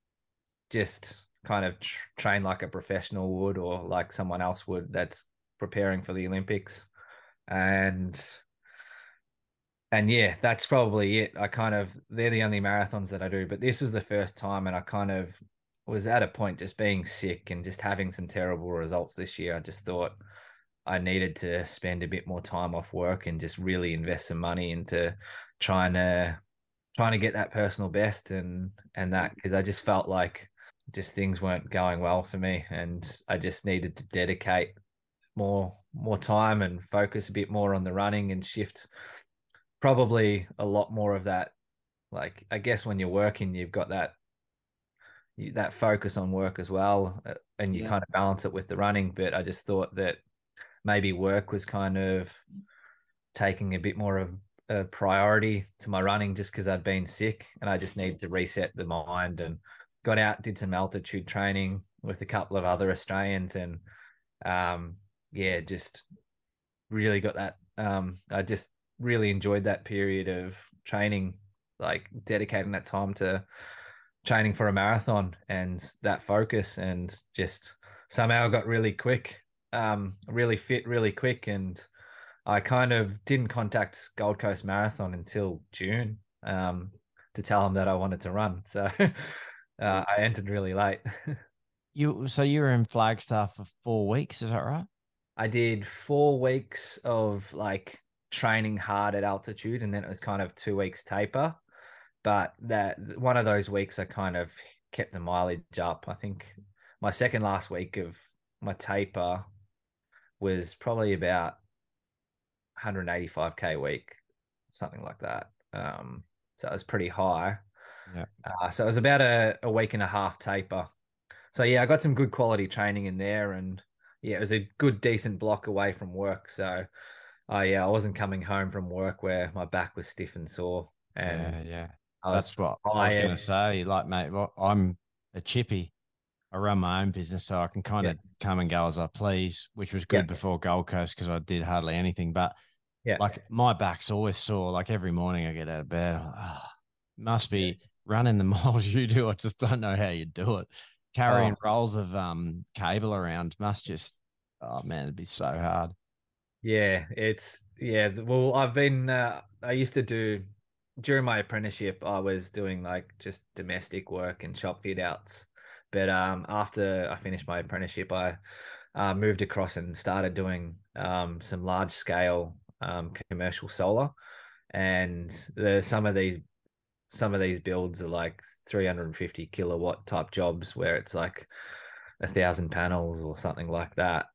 just 0.70 1.26
kind 1.44 1.64
of 1.64 1.78
tr- 1.80 1.98
train 2.18 2.42
like 2.42 2.62
a 2.62 2.68
professional 2.68 3.36
would 3.40 3.58
or 3.58 3.82
like 3.82 4.12
someone 4.12 4.42
else 4.42 4.66
would 4.66 4.92
that's 4.92 5.24
preparing 5.58 6.02
for 6.02 6.12
the 6.12 6.26
Olympics. 6.26 6.86
And 7.48 8.20
and 9.90 10.10
yeah, 10.10 10.34
that's 10.42 10.66
probably 10.66 11.18
it. 11.20 11.32
I 11.38 11.48
kind 11.48 11.74
of 11.74 11.96
they're 12.10 12.30
the 12.30 12.42
only 12.42 12.60
marathons 12.60 13.08
that 13.10 13.22
I 13.22 13.28
do, 13.28 13.46
but 13.46 13.60
this 13.60 13.80
was 13.80 13.92
the 13.92 14.00
first 14.00 14.36
time, 14.36 14.66
and 14.66 14.76
I 14.76 14.80
kind 14.80 15.10
of 15.10 15.38
was 15.86 16.06
at 16.06 16.22
a 16.22 16.28
point 16.28 16.58
just 16.58 16.76
being 16.76 17.04
sick 17.04 17.50
and 17.50 17.64
just 17.64 17.80
having 17.80 18.12
some 18.12 18.28
terrible 18.28 18.70
results 18.70 19.16
this 19.16 19.38
year. 19.38 19.56
I 19.56 19.60
just 19.60 19.86
thought 19.86 20.12
I 20.86 20.98
needed 20.98 21.34
to 21.36 21.64
spend 21.64 22.02
a 22.02 22.08
bit 22.08 22.26
more 22.26 22.42
time 22.42 22.74
off 22.74 22.92
work 22.92 23.26
and 23.26 23.40
just 23.40 23.58
really 23.58 23.94
invest 23.94 24.28
some 24.28 24.38
money 24.38 24.72
into 24.72 25.14
trying 25.60 25.94
to 25.94 26.38
trying 26.96 27.12
to 27.12 27.18
get 27.18 27.32
that 27.34 27.52
personal 27.52 27.88
best 27.90 28.30
and 28.30 28.70
and 28.96 29.12
that 29.12 29.34
because 29.34 29.54
I 29.54 29.62
just 29.62 29.84
felt 29.84 30.08
like 30.08 30.48
just 30.94 31.12
things 31.12 31.40
weren't 31.40 31.70
going 31.70 32.00
well 32.00 32.22
for 32.22 32.38
me 32.38 32.64
and 32.70 33.20
I 33.28 33.38
just 33.38 33.64
needed 33.64 33.96
to 33.96 34.08
dedicate 34.08 34.70
more 35.38 35.74
more 35.94 36.18
time 36.18 36.60
and 36.62 36.82
focus 36.90 37.28
a 37.28 37.32
bit 37.32 37.50
more 37.50 37.74
on 37.74 37.84
the 37.84 37.92
running 37.92 38.32
and 38.32 38.44
shift 38.44 38.88
probably 39.80 40.46
a 40.58 40.66
lot 40.66 40.92
more 40.92 41.16
of 41.16 41.24
that 41.24 41.52
like 42.12 42.44
i 42.50 42.58
guess 42.58 42.84
when 42.84 42.98
you're 42.98 43.08
working 43.08 43.54
you've 43.54 43.72
got 43.80 43.88
that 43.88 44.12
you- 45.36 45.52
that 45.52 45.72
focus 45.72 46.16
on 46.16 46.32
work 46.32 46.58
as 46.58 46.70
well 46.70 47.22
uh, 47.24 47.34
and 47.58 47.74
you 47.76 47.82
Yeah. 47.84 47.88
kind 47.88 48.02
of 48.02 48.12
balance 48.12 48.44
it 48.44 48.52
with 48.52 48.68
the 48.68 48.76
running 48.76 49.12
but 49.12 49.32
i 49.32 49.42
just 49.42 49.64
thought 49.66 49.94
that 49.94 50.18
maybe 50.84 51.12
work 51.12 51.52
was 51.52 51.64
kind 51.64 51.96
of 51.96 52.36
taking 53.34 53.74
a 53.74 53.80
bit 53.80 53.96
more 53.96 54.18
of 54.18 54.34
a 54.68 54.84
priority 54.84 55.64
to 55.78 55.90
my 55.90 56.02
running 56.02 56.34
just 56.34 56.52
because 56.52 56.68
i'd 56.68 56.84
been 56.84 57.06
sick 57.06 57.46
and 57.60 57.70
i 57.70 57.78
just 57.78 57.96
needed 57.96 58.18
to 58.20 58.28
reset 58.28 58.70
the 58.74 58.84
mind 58.84 59.40
and 59.40 59.58
got 60.04 60.18
out 60.18 60.42
did 60.42 60.58
some 60.58 60.74
altitude 60.74 61.26
training 61.26 61.82
with 62.02 62.20
a 62.22 62.26
couple 62.26 62.56
of 62.56 62.64
other 62.64 62.90
Australians, 62.90 63.56
and 63.56 63.80
um, 64.46 64.96
yeah, 65.32 65.60
just 65.60 66.04
really 66.90 67.20
got 67.20 67.34
that. 67.34 67.56
Um, 67.76 68.18
I 68.30 68.42
just 68.42 68.70
really 68.98 69.30
enjoyed 69.30 69.64
that 69.64 69.84
period 69.84 70.28
of 70.28 70.58
training, 70.84 71.34
like 71.78 72.08
dedicating 72.24 72.72
that 72.72 72.86
time 72.86 73.14
to 73.14 73.44
training 74.24 74.54
for 74.54 74.68
a 74.68 74.72
marathon 74.72 75.36
and 75.48 75.84
that 76.02 76.22
focus, 76.22 76.78
and 76.78 77.14
just 77.34 77.74
somehow 78.08 78.48
got 78.48 78.66
really 78.66 78.92
quick, 78.92 79.40
um, 79.72 80.16
really 80.26 80.56
fit, 80.56 80.86
really 80.86 81.12
quick, 81.12 81.46
and 81.46 81.82
I 82.46 82.60
kind 82.60 82.92
of 82.92 83.22
didn't 83.26 83.48
contact 83.48 84.10
Gold 84.16 84.38
Coast 84.38 84.64
Marathon 84.64 85.12
until 85.12 85.60
June 85.70 86.18
um, 86.42 86.90
to 87.34 87.42
tell 87.42 87.62
them 87.62 87.74
that 87.74 87.88
I 87.88 87.94
wanted 87.94 88.20
to 88.22 88.32
run. 88.32 88.62
So 88.66 88.90
uh, 89.80 90.04
I 90.08 90.22
entered 90.22 90.48
really 90.48 90.74
late. 90.74 91.00
You 91.94 92.28
so 92.28 92.42
you 92.42 92.60
were 92.60 92.70
in 92.70 92.84
Flagstaff 92.84 93.56
for 93.56 93.64
four 93.82 94.06
weeks, 94.08 94.40
is 94.42 94.50
that 94.50 94.64
right? 94.64 94.84
I 95.38 95.46
did 95.46 95.86
four 95.86 96.40
weeks 96.40 96.98
of 97.04 97.50
like 97.54 98.00
training 98.30 98.76
hard 98.76 99.14
at 99.14 99.24
altitude, 99.24 99.82
and 99.82 99.94
then 99.94 100.04
it 100.04 100.08
was 100.08 100.20
kind 100.20 100.42
of 100.42 100.54
two 100.54 100.76
weeks 100.76 101.04
taper. 101.04 101.54
But 102.24 102.54
that 102.62 102.98
one 103.16 103.36
of 103.36 103.44
those 103.44 103.70
weeks, 103.70 103.98
I 103.98 104.04
kind 104.04 104.36
of 104.36 104.52
kept 104.92 105.12
the 105.12 105.20
mileage 105.20 105.78
up. 105.80 106.06
I 106.08 106.14
think 106.14 106.54
my 107.00 107.10
second 107.10 107.42
last 107.42 107.70
week 107.70 107.96
of 107.96 108.18
my 108.60 108.72
taper 108.74 109.44
was 110.40 110.74
probably 110.74 111.12
about 111.12 111.54
185k 112.82 113.74
a 113.74 113.80
week, 113.80 114.16
something 114.72 115.02
like 115.02 115.18
that. 115.20 115.50
Um, 115.72 116.24
so 116.56 116.68
it 116.68 116.72
was 116.72 116.84
pretty 116.84 117.08
high. 117.08 117.58
Yeah. 118.14 118.24
Uh, 118.44 118.70
so 118.70 118.84
it 118.84 118.86
was 118.86 118.96
about 118.96 119.20
a, 119.20 119.56
a 119.62 119.70
week 119.70 119.94
and 119.94 120.02
a 120.02 120.06
half 120.06 120.38
taper. 120.38 120.88
So 121.52 121.62
yeah, 121.62 121.82
I 121.82 121.86
got 121.86 122.02
some 122.02 122.14
good 122.14 122.30
quality 122.30 122.66
training 122.66 123.06
in 123.06 123.18
there, 123.18 123.52
and 123.52 123.82
yeah, 124.22 124.36
it 124.36 124.40
was 124.40 124.52
a 124.52 124.68
good, 124.78 125.00
decent 125.00 125.38
block 125.38 125.66
away 125.66 125.92
from 125.92 126.12
work. 126.12 126.50
So, 126.50 126.84
uh, 127.52 127.60
yeah, 127.60 127.84
I 127.84 127.88
wasn't 127.88 128.14
coming 128.16 128.42
home 128.42 128.70
from 128.70 128.90
work 128.90 129.22
where 129.22 129.50
my 129.54 129.64
back 129.64 129.96
was 129.96 130.08
stiff 130.08 130.36
and 130.36 130.50
sore, 130.50 130.90
and 131.16 131.66
yeah, 131.66 131.70
yeah. 131.70 131.86
That's 132.24 132.58
what 132.58 132.78
I 132.84 133.06
was 133.06 133.14
going 133.14 133.28
to 133.30 133.36
say. 133.36 133.84
Like, 133.84 134.06
mate, 134.06 134.30
well, 134.30 134.52
I'm 134.58 134.98
a 135.34 135.40
chippy. 135.40 135.92
I 136.52 136.56
run 136.58 136.78
my 136.78 137.02
own 137.02 137.10
business, 137.10 137.44
so 137.44 137.60
I 137.60 137.68
can 137.68 137.82
kind 137.82 138.04
Yeah. 138.04 138.10
of 138.12 138.18
come 138.40 138.58
and 138.58 138.68
go 138.68 138.86
as 138.86 138.98
I 138.98 139.06
please, 139.06 139.68
which 139.74 139.92
was 139.94 140.04
good 140.04 140.16
Yeah. 140.16 140.22
before 140.22 140.58
Gold 140.58 140.86
Coast 140.88 141.14
because 141.14 141.28
I 141.28 141.38
did 141.38 141.62
hardly 141.62 141.94
anything. 141.94 142.32
But 142.32 142.56
Yeah. 143.04 143.18
like 143.20 143.48
my 143.50 143.72
back's 143.72 144.10
always 144.10 144.36
sore. 144.36 144.72
Like 144.72 144.90
every 144.90 145.12
morning 145.12 145.46
I 145.46 145.52
get 145.52 145.68
out 145.68 145.80
of 145.80 145.88
bed, 145.88 146.20
like, 146.24 146.34
"Ah, 146.36 146.74
must 147.18 147.50
be 147.50 147.78
running 148.04 148.38
the 148.38 148.44
miles 148.84 148.86
you 148.86 149.06
do. 149.06 149.28
I 149.28 149.34
just 149.34 149.58
don't 149.58 149.80
know 149.80 149.94
how 149.94 150.08
you 150.08 150.24
do 150.24 150.58
it. 150.58 150.68
Carrying 151.18 151.52
Oh. 151.52 151.68
rolls 151.68 151.94
of 151.94 152.14
um 152.14 152.64
cable 152.74 153.14
around 153.14 153.56
must 153.58 153.84
just, 153.84 154.14
oh 154.60 154.82
man, 154.82 155.04
it'd 155.04 155.16
be 155.16 155.24
so 155.24 155.46
hard. 155.58 155.92
Yeah, 156.62 157.04
it's 157.10 157.64
yeah. 157.80 158.08
Well, 158.08 158.54
I've 158.54 158.74
been. 158.74 159.08
Uh, 159.10 159.42
I 159.62 159.72
used 159.72 159.94
to 159.94 160.02
do 160.02 160.42
during 161.00 161.24
my 161.24 161.38
apprenticeship. 161.38 162.02
I 162.04 162.18
was 162.18 162.50
doing 162.50 162.82
like 162.82 163.06
just 163.18 163.42
domestic 163.54 164.10
work 164.10 164.44
and 164.44 164.56
shop 164.56 164.82
fit 164.82 164.98
outs. 164.98 165.46
But 165.92 166.08
um, 166.08 166.44
after 166.48 167.08
I 167.10 167.16
finished 167.16 167.46
my 167.46 167.60
apprenticeship, 167.60 168.12
I 168.12 168.36
uh, 168.94 169.14
moved 169.14 169.42
across 169.42 169.76
and 169.76 169.96
started 169.96 170.34
doing 170.34 170.74
um, 170.96 171.40
some 171.40 171.64
large 171.64 171.90
scale 171.92 172.56
um, 172.80 173.12
commercial 173.30 173.68
solar. 173.68 174.10
And 174.74 175.30
the 175.56 175.80
some 175.82 176.06
of 176.06 176.14
these 176.14 176.38
some 177.08 177.34
of 177.34 177.40
these 177.40 177.58
builds 177.60 178.02
are 178.02 178.08
like 178.08 178.42
350 178.68 179.46
kilowatt 179.46 180.06
type 180.06 180.30
jobs 180.30 180.76
where 180.76 180.96
it's 180.96 181.14
like 181.14 181.46
a 182.20 182.26
thousand 182.26 182.70
panels 182.70 183.22
or 183.22 183.36
something 183.36 183.68
like 183.68 183.94
that. 183.96 184.26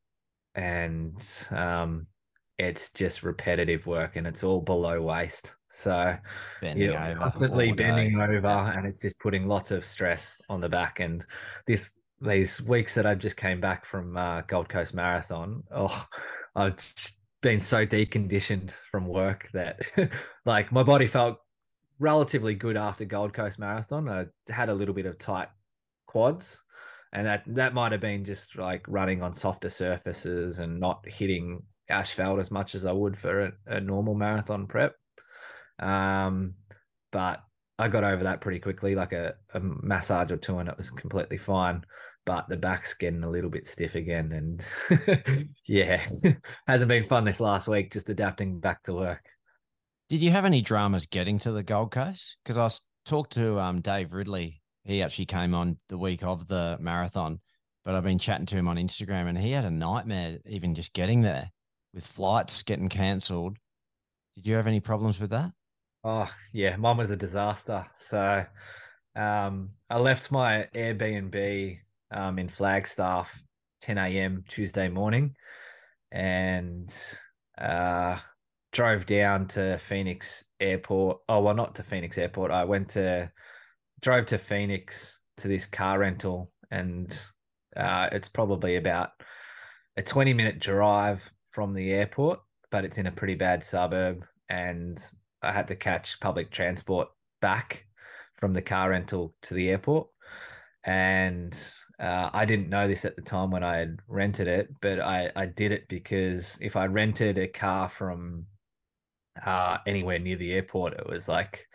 And 0.54 1.20
um 1.50 2.06
it's 2.58 2.90
just 2.92 3.22
repetitive 3.24 3.86
work 3.86 4.16
and 4.16 4.26
it's 4.26 4.44
all 4.44 4.60
below 4.60 5.02
waist 5.02 5.56
so 5.70 6.16
Bending 6.60 6.84
you're 6.84 6.96
over 6.96 7.18
constantly 7.18 7.72
bending 7.72 8.20
over 8.20 8.40
Yeah. 8.40 8.78
and 8.78 8.86
it's 8.86 9.02
just 9.02 9.18
putting 9.18 9.48
lots 9.48 9.72
of 9.72 9.84
stress 9.84 10.40
on 10.48 10.60
the 10.60 10.68
back 10.68 11.00
and 11.00 11.26
this 11.66 11.94
these 12.20 12.62
weeks 12.62 12.94
that 12.94 13.06
i 13.06 13.14
just 13.16 13.36
came 13.36 13.60
back 13.60 13.84
from 13.84 14.16
uh, 14.16 14.42
gold 14.42 14.68
coast 14.68 14.94
marathon 14.94 15.64
oh 15.74 16.06
i've 16.54 16.76
just 16.76 17.22
been 17.42 17.58
so 17.58 17.84
deconditioned 17.84 18.70
from 18.90 19.06
work 19.06 19.48
that 19.52 19.80
like 20.46 20.70
my 20.70 20.84
body 20.84 21.08
felt 21.08 21.38
relatively 22.04 22.54
good 22.54 22.76
after 22.76 23.04
gold 23.04 23.32
coast 23.32 23.58
marathon 23.58 24.08
i 24.08 24.24
had 24.52 24.68
a 24.68 24.74
little 24.74 24.94
bit 24.94 25.06
of 25.06 25.18
tight 25.18 25.48
quads 26.06 26.62
and 27.14 27.26
that 27.26 27.44
that 27.46 27.74
might 27.74 27.92
have 27.92 28.00
been 28.00 28.24
just 28.24 28.56
like 28.58 28.84
running 28.88 29.22
on 29.22 29.32
softer 29.32 29.68
surfaces 29.68 30.58
and 30.58 30.78
not 30.78 31.04
hitting 31.08 31.62
asphalt 31.88 32.40
as 32.40 32.50
much 32.50 32.74
as 32.74 32.84
I 32.84 32.92
would 32.92 33.16
for 33.16 33.40
a, 33.40 33.52
a 33.66 33.80
normal 33.80 34.14
marathon 34.14 34.66
prep. 34.66 34.94
Um, 35.78 36.54
but 37.12 37.42
I 37.78 37.88
got 37.88 38.04
over 38.04 38.24
that 38.24 38.40
pretty 38.40 38.60
quickly, 38.60 38.94
like 38.94 39.12
a, 39.12 39.34
a 39.54 39.60
massage 39.60 40.32
or 40.32 40.36
two, 40.36 40.58
and 40.58 40.68
it 40.68 40.76
was 40.76 40.90
completely 40.90 41.38
fine. 41.38 41.84
But 42.26 42.48
the 42.48 42.56
back's 42.56 42.94
getting 42.94 43.22
a 43.22 43.30
little 43.30 43.50
bit 43.50 43.66
stiff 43.66 43.94
again, 43.94 44.32
and 44.32 45.48
yeah, 45.66 46.04
hasn't 46.66 46.88
been 46.88 47.04
fun 47.04 47.24
this 47.24 47.40
last 47.40 47.68
week. 47.68 47.92
Just 47.92 48.08
adapting 48.08 48.60
back 48.60 48.82
to 48.84 48.94
work. 48.94 49.22
Did 50.14 50.22
you 50.22 50.30
have 50.30 50.44
any 50.44 50.60
dramas 50.60 51.06
getting 51.06 51.40
to 51.40 51.50
the 51.50 51.64
Gold 51.64 51.90
Coast? 51.90 52.36
Because 52.44 52.56
I 52.56 52.70
talked 53.04 53.32
to 53.32 53.58
um, 53.58 53.80
Dave 53.80 54.12
Ridley. 54.12 54.62
He 54.84 55.02
actually 55.02 55.26
came 55.26 55.56
on 55.56 55.76
the 55.88 55.98
week 55.98 56.22
of 56.22 56.46
the 56.46 56.76
marathon, 56.78 57.40
but 57.84 57.96
I've 57.96 58.04
been 58.04 58.20
chatting 58.20 58.46
to 58.46 58.56
him 58.56 58.68
on 58.68 58.76
Instagram 58.76 59.28
and 59.28 59.36
he 59.36 59.50
had 59.50 59.64
a 59.64 59.72
nightmare 59.72 60.38
even 60.46 60.76
just 60.76 60.92
getting 60.92 61.22
there 61.22 61.50
with 61.92 62.06
flights 62.06 62.62
getting 62.62 62.88
cancelled. 62.88 63.56
Did 64.36 64.46
you 64.46 64.54
have 64.54 64.68
any 64.68 64.78
problems 64.78 65.18
with 65.18 65.30
that? 65.30 65.50
Oh 66.04 66.30
yeah, 66.52 66.76
mine 66.76 66.96
was 66.96 67.10
a 67.10 67.16
disaster. 67.16 67.84
So 67.96 68.44
um, 69.16 69.70
I 69.90 69.98
left 69.98 70.30
my 70.30 70.68
Airbnb 70.76 71.76
um, 72.12 72.38
in 72.38 72.46
Flagstaff 72.46 73.36
10 73.80 73.98
a.m. 73.98 74.44
Tuesday 74.46 74.88
morning, 74.88 75.34
and 76.12 76.96
uh, 77.58 78.16
drove 78.74 79.06
down 79.06 79.46
to 79.46 79.78
Phoenix 79.78 80.44
Airport. 80.60 81.18
Oh 81.28 81.40
well, 81.40 81.54
not 81.54 81.76
to 81.76 81.82
Phoenix 81.82 82.18
Airport. 82.18 82.50
I 82.50 82.64
went 82.64 82.88
to 82.90 83.30
drove 84.02 84.26
to 84.26 84.36
Phoenix 84.36 85.20
to 85.38 85.48
this 85.48 85.64
car 85.64 86.00
rental, 86.00 86.50
and 86.70 87.18
uh, 87.76 88.08
it's 88.12 88.28
probably 88.28 88.76
about 88.76 89.10
a 89.96 90.02
20 90.02 90.34
minute 90.34 90.58
drive 90.58 91.32
from 91.50 91.72
the 91.72 91.92
airport, 91.92 92.40
but 92.70 92.84
it's 92.84 92.98
in 92.98 93.06
a 93.06 93.12
pretty 93.12 93.36
bad 93.36 93.64
suburb, 93.64 94.24
and 94.48 95.02
I 95.40 95.52
had 95.52 95.68
to 95.68 95.76
catch 95.76 96.18
public 96.20 96.50
transport 96.50 97.08
back 97.40 97.86
from 98.34 98.52
the 98.52 98.62
car 98.62 98.90
rental 98.90 99.34
to 99.42 99.54
the 99.54 99.70
airport. 99.70 100.08
And 100.84 101.56
uh, 102.00 102.28
I 102.32 102.44
didn't 102.44 102.68
know 102.68 102.88
this 102.88 103.04
at 103.04 103.16
the 103.16 103.22
time 103.22 103.50
when 103.50 103.62
I 103.62 103.76
had 103.76 104.00
rented 104.08 104.48
it, 104.48 104.68
but 104.82 105.00
I, 105.00 105.30
I 105.36 105.46
did 105.46 105.72
it 105.72 105.88
because 105.88 106.58
if 106.60 106.76
I 106.76 106.86
rented 106.86 107.38
a 107.38 107.46
car 107.46 107.88
from 107.88 108.46
uh, 109.44 109.78
anywhere 109.86 110.18
near 110.18 110.36
the 110.36 110.52
airport, 110.52 110.94
it 110.94 111.06
was 111.06 111.28
like 111.28 111.66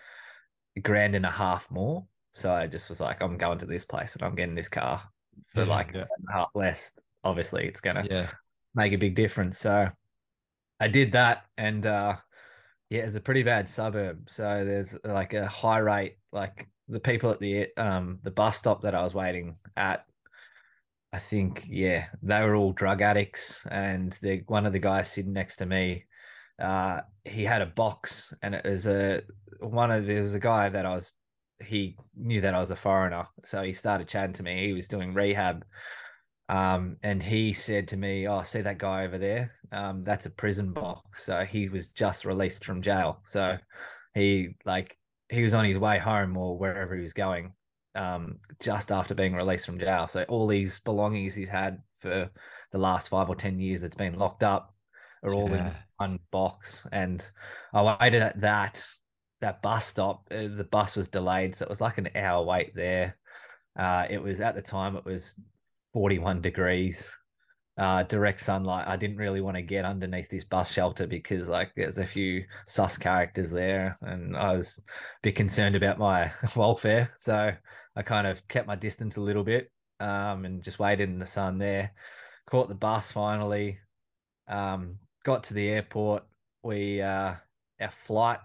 a 0.76 0.80
grand 0.80 1.16
and 1.16 1.26
a 1.26 1.32
half 1.32 1.70
more. 1.72 2.05
So 2.32 2.51
I 2.51 2.68
just 2.68 2.89
was 2.89 2.99
like, 2.99 3.22
I'm 3.22 3.38
going 3.38 3.57
to 3.60 3.66
this 3.66 3.86
place 3.86 4.16
and 4.16 4.24
I'm 4.24 4.36
getting 4.36 4.55
this 4.55 4.70
car 4.70 5.01
for 5.47 5.66
like 5.66 5.93
Yeah. 5.93 6.05
a 6.30 6.32
half 6.32 6.49
less. 6.55 6.93
Obviously, 7.24 7.66
it's 7.66 7.82
going 7.82 7.97
to 7.97 8.07
Yeah. 8.10 8.28
make 8.76 8.93
a 8.93 8.97
big 8.97 9.16
difference. 9.16 9.57
So 9.57 9.89
I 10.80 10.88
did 10.88 11.12
that, 11.14 11.45
and 11.57 11.86
uh, 11.86 12.16
yeah, 12.89 13.01
it's 13.01 13.16
a 13.16 13.22
pretty 13.22 13.43
bad 13.43 13.68
suburb. 13.68 14.30
So 14.30 14.64
there's 14.64 14.95
like 15.03 15.34
a 15.34 15.47
high 15.47 15.80
rate, 15.80 16.18
like 16.32 16.70
the 16.88 16.99
people 16.99 17.30
at 17.30 17.39
the 17.39 17.68
um 17.78 18.20
the 18.24 18.32
bus 18.32 18.57
stop 18.57 18.82
that 18.82 18.95
I 18.95 19.03
was 19.03 19.14
waiting 19.14 19.57
at. 19.76 20.05
I 21.12 21.18
think 21.18 21.66
yeah, 21.68 22.05
they 22.22 22.41
were 22.41 22.55
all 22.55 22.72
drug 22.72 23.01
addicts, 23.01 23.66
and 23.66 24.14
the 24.22 24.43
one 24.47 24.66
of 24.66 24.74
the 24.74 24.80
guys 24.80 25.12
sitting 25.12 25.34
next 25.34 25.57
to 25.57 25.66
me, 25.66 26.05
uh, 26.60 27.01
he 27.26 27.43
had 27.43 27.62
a 27.62 27.68
box, 27.68 28.34
and 28.41 28.55
it 28.55 28.66
was 28.66 28.88
a 28.88 29.22
one 29.60 29.91
of 29.91 30.05
there 30.05 30.22
was 30.22 30.36
a 30.36 30.39
guy 30.39 30.70
that 30.70 30.86
I 30.86 30.93
was. 30.93 31.14
He 31.62 31.97
knew 32.16 32.39
that 32.41 32.53
I 32.53 32.60
was 32.60 32.72
a 32.72 32.76
foreigner, 32.76 33.26
so 33.43 33.62
he 33.64 33.74
started 33.74 34.07
chatting 34.07 34.34
to 34.34 34.43
me. 34.43 34.68
He 34.68 34.74
was 34.74 34.88
doing 34.88 35.14
rehab, 35.14 35.66
um, 36.47 36.97
and 37.03 37.22
he 37.22 37.53
said 37.53 37.88
to 37.89 37.97
me, 37.97 38.28
"Oh, 38.28 38.43
see 38.43 38.62
that 38.62 38.78
guy 38.78 39.05
over 39.05 39.18
there? 39.18 39.51
Um, 39.72 40.03
that's 40.03 40.26
a 40.26 40.32
prison 40.32 40.74
box. 40.74 41.24
So 41.24 41.43
he 41.43 41.70
was 41.70 41.89
just 41.89 42.26
released 42.26 42.66
from 42.66 42.82
jail. 42.82 43.20
So 43.24 43.57
he 44.14 44.55
like 44.66 44.97
he 45.30 45.43
was 45.43 45.53
on 45.53 45.66
his 45.66 45.78
way 45.78 45.99
home 45.99 46.36
or 46.38 46.57
wherever 46.57 46.95
he 46.95 47.01
was 47.01 47.14
going, 47.14 47.53
um, 47.95 48.39
just 48.60 48.91
after 48.91 49.14
being 49.14 49.36
released 49.36 49.66
from 49.66 49.80
jail. 49.80 50.07
So 50.07 50.24
all 50.24 50.47
these 50.47 50.80
belongings 50.80 51.36
he's 51.36 51.49
had 51.49 51.82
for 51.97 52.30
the 52.72 52.78
last 52.78 53.10
five 53.10 53.30
or 53.30 53.36
ten 53.36 53.60
years 53.60 53.82
that's 53.82 53.95
been 53.95 54.18
locked 54.18 54.43
up 54.43 54.74
are 55.24 55.34
all 55.34 55.47
in 55.47 55.57
Yeah. 55.65 55.70
this 55.70 55.86
one 55.97 56.20
box. 56.32 56.88
And 56.91 57.28
I 57.74 57.97
waited 58.01 58.22
at 58.22 58.39
that 58.41 58.86
that 59.41 59.61
bus 59.61 59.86
stop. 59.86 60.28
Uh, 60.32 60.49
the 60.49 60.67
bus 60.70 60.97
was 60.97 61.07
delayed, 61.07 61.55
so 61.55 61.63
it 61.63 61.70
was 61.70 61.80
like 61.82 61.97
an 61.97 62.09
hour 62.15 62.43
wait 62.43 62.76
there. 62.76 63.17
Uh, 63.78 64.05
it 64.09 64.22
was 64.22 64.41
at 64.41 64.53
the 64.55 64.61
time 64.61 64.97
it 64.97 65.05
was 65.05 65.36
41 65.93 66.41
degrees, 66.41 67.15
uh, 67.78 68.03
direct 68.03 68.41
sunlight. 68.41 68.86
I 68.88 68.97
didn't 68.97 69.15
really 69.15 69.39
want 69.39 69.55
to 69.55 69.61
get 69.61 69.86
underneath 69.86 70.28
this 70.30 70.43
bus 70.43 70.74
shelter 70.74 71.07
because 71.07 71.47
like 71.47 71.72
there's 71.76 71.99
a 71.99 72.05
few 72.05 72.43
sus 72.67 72.97
characters 72.97 73.49
there, 73.49 73.97
and 74.01 74.36
I 74.36 74.53
was 74.55 74.80
a 74.80 74.91
bit 75.24 75.36
concerned 75.36 75.76
about 75.78 75.97
my 75.99 76.32
welfare. 76.57 77.11
So 77.15 77.53
I 77.95 78.01
kind 78.01 78.28
of 78.28 78.45
kept 78.49 78.67
my 78.67 78.76
distance 78.76 79.15
a 79.15 79.22
little 79.22 79.43
bit 79.45 79.72
um, 80.01 80.43
and 80.43 80.61
just 80.63 80.80
waited 80.80 81.09
in 81.09 81.20
the 81.20 81.26
sun 81.26 81.57
there. 81.59 81.93
Caught 82.47 82.67
the 82.67 82.76
bus 82.76 83.11
finally. 83.13 83.80
Um, 84.49 84.99
got 85.30 85.43
to 85.43 85.53
the 85.53 85.69
airport. 85.69 86.23
We 86.63 87.03
uh, 87.03 87.36
our 87.80 87.91
flight 87.91 88.39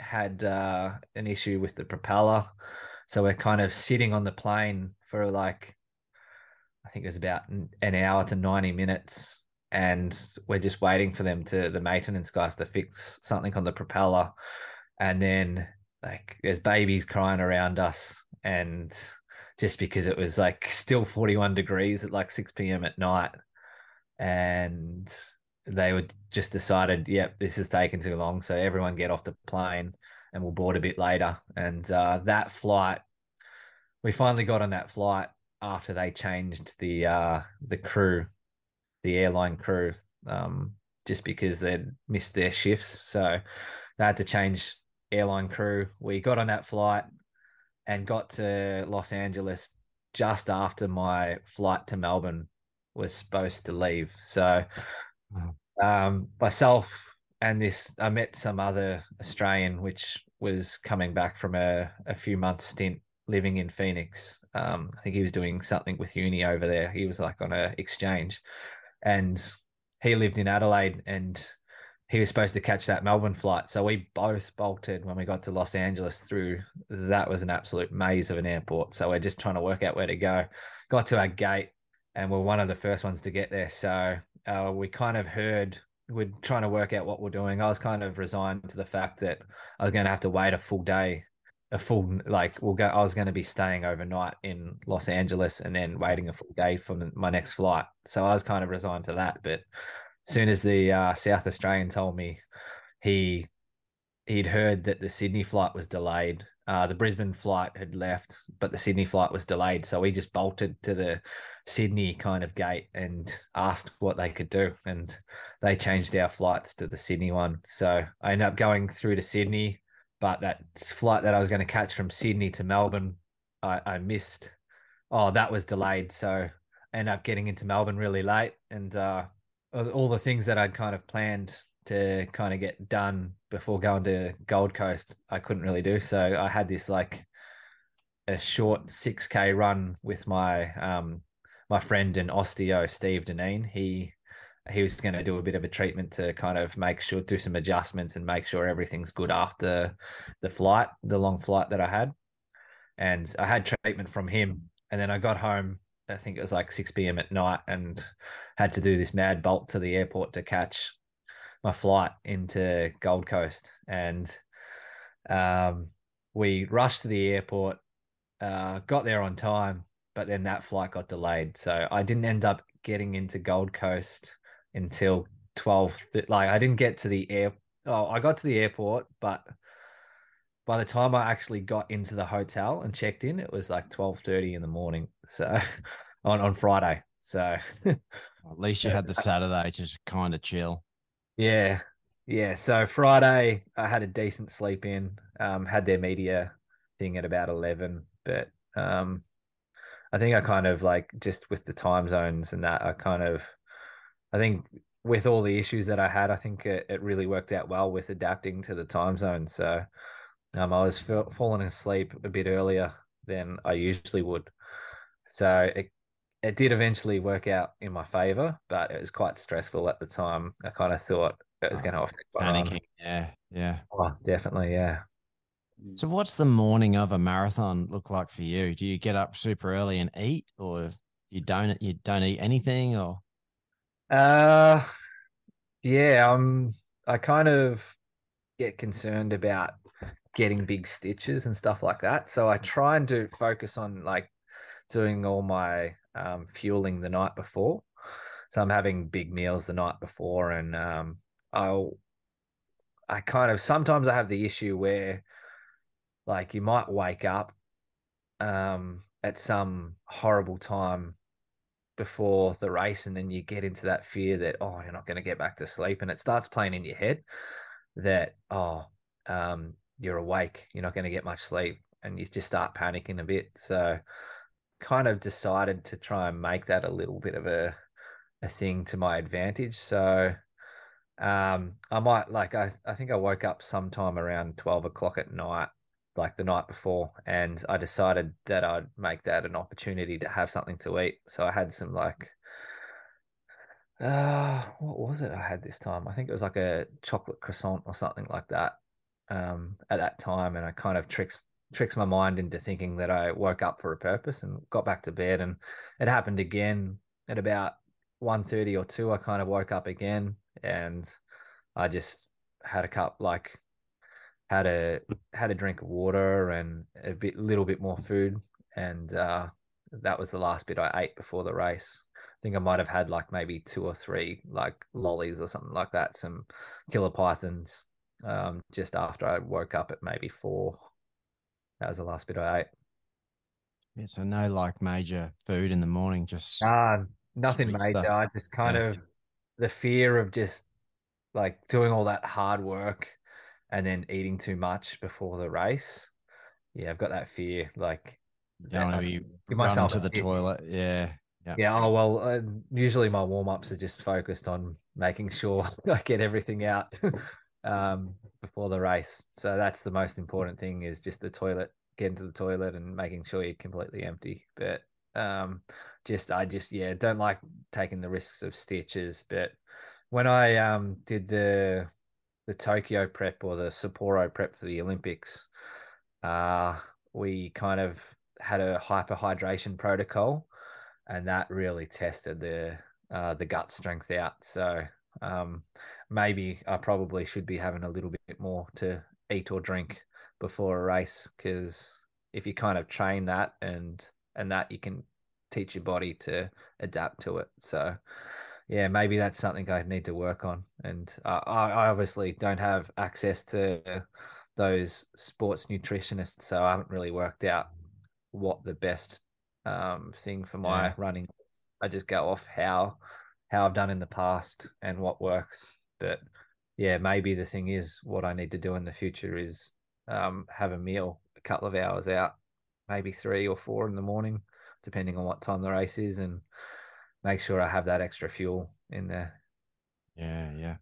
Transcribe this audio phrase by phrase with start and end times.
[0.00, 2.44] had uh, an issue with the propeller,
[3.06, 5.76] so we're kind of sitting on the plane for like
[6.84, 10.10] I think it was about an hour to ninety minutes, and
[10.48, 14.32] we're just waiting for them to the maintenance guys to fix something on the propeller,
[14.98, 15.68] and then
[16.02, 18.92] like there's babies crying around us, and
[19.56, 22.84] just because it was like still 41 degrees at like 6 p.m.
[22.84, 23.30] at night.
[24.20, 25.08] And
[25.68, 28.42] they would just decided, yep, this is taking too long.
[28.42, 29.94] So everyone get off the plane
[30.32, 31.36] and we'll board a bit later.
[31.56, 33.00] And uh, that flight,
[34.02, 35.28] we finally got on that flight
[35.60, 38.26] after they changed the uh, the crew,
[39.02, 39.92] the airline crew,
[40.26, 40.72] um,
[41.06, 43.08] just because they'd missed their shifts.
[43.08, 43.40] So
[43.98, 44.76] they had to change
[45.10, 45.88] airline crew.
[45.98, 47.04] We got on that flight
[47.86, 49.70] and got to Los Angeles
[50.14, 52.48] just after my flight to Melbourne
[52.94, 54.12] was supposed to leave.
[54.20, 54.64] So
[55.82, 56.92] um, myself
[57.40, 62.36] and this, I met some other Australian, which was coming back from a, a few
[62.36, 64.44] months stint living in Phoenix.
[64.54, 66.90] Um, I think he was doing something with uni over there.
[66.90, 68.40] He was like on a exchange,
[69.02, 69.40] and
[70.02, 71.44] he lived in Adelaide, and
[72.08, 73.68] he was supposed to catch that Melbourne flight.
[73.68, 77.92] So we both bolted when we got to Los Angeles through that was an absolute
[77.92, 78.94] maze of an airport.
[78.94, 80.46] So we're just trying to work out where to go.
[80.90, 81.68] Got to our gate
[82.14, 83.68] and we're one of the first ones to get there.
[83.68, 84.16] So
[84.46, 85.78] uh, we kind of heard
[86.10, 87.60] we're trying to work out what we're doing.
[87.60, 89.38] I was kind of resigned to the fact that
[89.78, 91.24] I was going to have to wait a full day,
[91.70, 92.86] a full like we'll go.
[92.86, 96.54] I was going to be staying overnight in Los Angeles and then waiting a full
[96.56, 97.84] day for my next flight.
[98.06, 99.60] So I was kind of resigned to that, but
[100.22, 102.38] soon as the uh, South Australian told me
[103.02, 103.46] he
[104.26, 106.44] he'd heard that the Sydney flight was delayed.
[106.68, 109.86] Uh, the Brisbane flight had left, but the Sydney flight was delayed.
[109.86, 111.18] So we just bolted to the
[111.66, 114.72] Sydney kind of gate and asked what they could do.
[114.84, 115.16] And
[115.62, 117.60] they changed our flights to the Sydney one.
[117.66, 119.80] So I ended up going through to Sydney,
[120.20, 123.14] but that flight that I was going to catch from Sydney to Melbourne,
[123.62, 124.50] I, I missed.
[125.10, 126.12] Oh, that was delayed.
[126.12, 126.50] So
[126.92, 128.52] I ended up getting into Melbourne really late.
[128.70, 129.24] And uh,
[129.72, 131.56] all the things that I'd kind of planned
[131.88, 135.98] to kind of get done before going to Gold Coast, I couldn't really do.
[136.00, 137.24] So I had this like
[138.26, 141.22] a short 6k run with my um
[141.70, 143.66] my friend and osteo Steve Deneen.
[143.66, 144.12] He
[144.70, 147.22] he was going to do a bit of a treatment to kind of make sure
[147.22, 149.96] do some adjustments and make sure everything's good after
[150.42, 152.12] the flight, the long flight that I had.
[152.98, 155.78] And I had treatment from him and then I got home
[156.08, 157.18] I think it was like 6 p.m.
[157.18, 158.02] at night and
[158.56, 160.92] had to do this mad bolt to the airport to catch
[161.64, 163.70] my flight into Gold Coast.
[163.88, 164.34] And
[165.28, 165.88] um,
[166.34, 167.78] we rushed to the airport,
[168.40, 169.84] uh, got there on time,
[170.14, 171.56] but then that flight got delayed.
[171.56, 174.36] So I didn't end up getting into Gold Coast
[174.74, 175.98] until 12.
[176.28, 177.52] Like I didn't get to the air.
[177.86, 179.44] Oh, I got to the airport, but
[180.66, 183.88] by the time I actually got into the hotel and checked in, it was like
[183.88, 185.08] twelve thirty in the morning.
[185.26, 185.58] So
[186.24, 187.02] on on Friday.
[187.20, 187.56] So
[187.86, 187.98] at
[188.56, 190.84] least you had the Saturday to kind of chill.
[191.38, 191.80] Yeah,
[192.26, 192.54] yeah.
[192.54, 195.18] So Friday, I had a decent sleep in.
[195.40, 196.52] Um, had their media
[196.98, 199.22] thing at about eleven, but um,
[200.12, 203.22] I think I kind of like just with the time zones and that, I kind
[203.22, 203.42] of,
[204.32, 204.66] I think
[205.04, 207.92] with all the issues that I had, I think it, it really worked out well
[207.92, 209.46] with adapting to the time zone.
[209.48, 209.84] So
[210.54, 212.94] um, I was f- falling asleep a bit earlier
[213.26, 214.50] than I usually would.
[215.28, 215.90] So it
[216.42, 220.06] it did eventually work out in my favor, but it was quite stressful at the
[220.06, 220.54] time.
[220.64, 222.70] I kind of thought it was oh, going to affect my panicking.
[222.72, 222.80] Run.
[223.00, 223.78] Yeah, yeah.
[223.92, 225.00] Oh, definitely, yeah.
[225.94, 228.74] So, what's the morning of a marathon look like for you?
[228.74, 230.90] Do you get up super early and eat, or
[231.30, 231.80] you don't?
[231.80, 233.18] You don't eat anything, or?
[234.10, 234.82] Uh,
[235.82, 236.32] yeah.
[236.32, 236.74] I'm.
[237.06, 237.96] I kind of
[238.58, 239.70] get concerned about
[240.34, 242.28] getting big stitches and stuff like that.
[242.28, 244.28] So I try and do focus on like
[244.90, 247.82] doing all my um, fueling the night before.
[248.50, 251.18] So I'm having big meals the night before, and um,
[251.52, 251.98] I'll
[253.08, 255.22] I kind of sometimes I have the issue where
[256.26, 257.52] like you might wake up
[258.40, 261.14] um, at some horrible time
[261.96, 265.16] before the race, and then you get into that fear that oh you're not going
[265.16, 267.22] to get back to sleep, and it starts playing in your head
[267.96, 268.86] that oh
[269.26, 273.20] um, you're awake, you're not going to get much sleep, and you just start panicking
[273.20, 273.50] a bit.
[273.56, 273.98] So
[274.80, 277.74] kind of decided to try and make that a little bit of a
[278.42, 279.76] a thing to my advantage.
[279.76, 280.34] So
[281.20, 285.32] um, I might like I I think I woke up sometime around twelve o'clock at
[285.32, 285.68] night,
[286.16, 290.50] like the night before, and I decided that I'd make that an opportunity to have
[290.50, 291.18] something to eat.
[291.28, 292.28] So I had some like
[294.00, 296.06] uh what was it I had this time?
[296.06, 298.74] I think it was like a chocolate croissant or something like that
[299.28, 301.40] um at that time and I kind of tricks
[301.72, 305.02] tricks my mind into thinking that I woke up for a purpose and got back
[305.02, 305.56] to bed and
[306.00, 306.98] it happened again
[307.28, 307.74] at about
[308.22, 311.08] 1.30 or 2 I kind of woke up again and
[311.76, 312.18] I just
[312.64, 313.58] had a cup like
[314.50, 315.00] had a
[315.34, 318.40] had a drink of water and a bit little bit more food
[318.76, 319.48] and uh
[319.92, 322.04] that was the last bit I ate before the race.
[322.16, 325.72] I think I might have had like maybe two or three like lollies or something
[325.72, 326.44] like that, some
[326.90, 327.84] killer pythons
[328.24, 330.78] um, just after I woke up at maybe four.
[331.80, 332.66] That was the last bit I ate.
[333.96, 336.62] Yeah, so no like major food in the morning, just
[337.34, 338.00] nothing major.
[338.00, 338.06] stuff.
[338.06, 338.90] I just kind Yeah.
[338.90, 338.96] of
[339.58, 340.64] the fear of just
[341.34, 343.08] like doing all that hard work
[343.70, 346.10] and then eating too much before the race.
[346.74, 347.70] Yeah, I've got that fear.
[347.76, 348.20] Like,
[348.62, 350.62] you don't want to be myself to the toilet.
[350.66, 351.12] Yeah.
[351.46, 351.54] Yeah.
[351.56, 356.20] Yeah, oh well, uh, usually my warm-ups are just focused on making sure I get
[356.20, 356.92] everything out
[357.64, 359.26] um, before the race.
[359.30, 362.94] So that's the most important thing is just the toilet, getting to the toilet and
[362.94, 364.46] making sure you're completely empty.
[364.56, 364.82] But
[365.14, 365.62] um,
[366.04, 367.38] just I just yeah, don't like
[367.72, 369.24] taking the risks of stitches.
[369.28, 369.52] But
[370.10, 371.88] when I um did the
[372.46, 375.48] the Tokyo prep or the Sapporo prep for the Olympics,
[376.22, 376.76] uh,
[377.12, 378.00] we kind of
[378.40, 380.46] had a hyperhydration protocol
[381.08, 382.78] and that really tested the
[383.10, 384.34] uh, the gut strength out.
[384.42, 384.82] So
[385.22, 385.62] um,
[386.10, 390.02] maybe I probably should be having a little bit more to eat or drink
[390.40, 392.00] before a race because
[392.32, 394.06] if you kind of train that and
[394.36, 395.02] and that you can
[395.50, 396.50] teach your body to
[396.80, 397.48] adapt to it.
[397.60, 397.94] So
[398.68, 400.62] yeah, maybe that's something I need to work on.
[400.84, 403.80] And uh, I, obviously don't have access to
[404.56, 407.68] those sports nutritionists, so I haven't really worked out
[408.32, 409.20] what the best
[409.64, 410.94] um, thing for my Yeah.
[410.98, 411.62] running is.
[411.80, 412.96] I just go off how
[413.50, 415.77] how I've done in the past and what works.
[416.00, 416.20] But
[416.76, 419.72] yeah, maybe the thing is what I need to do in the future is
[420.06, 422.34] um, have a meal a couple of hours out,
[422.88, 424.40] maybe three or four in the morning,
[424.82, 426.40] depending on what time the race is, and
[427.24, 429.40] make sure I have that extra fuel in there.
[430.16, 430.76] Yeah, yeah.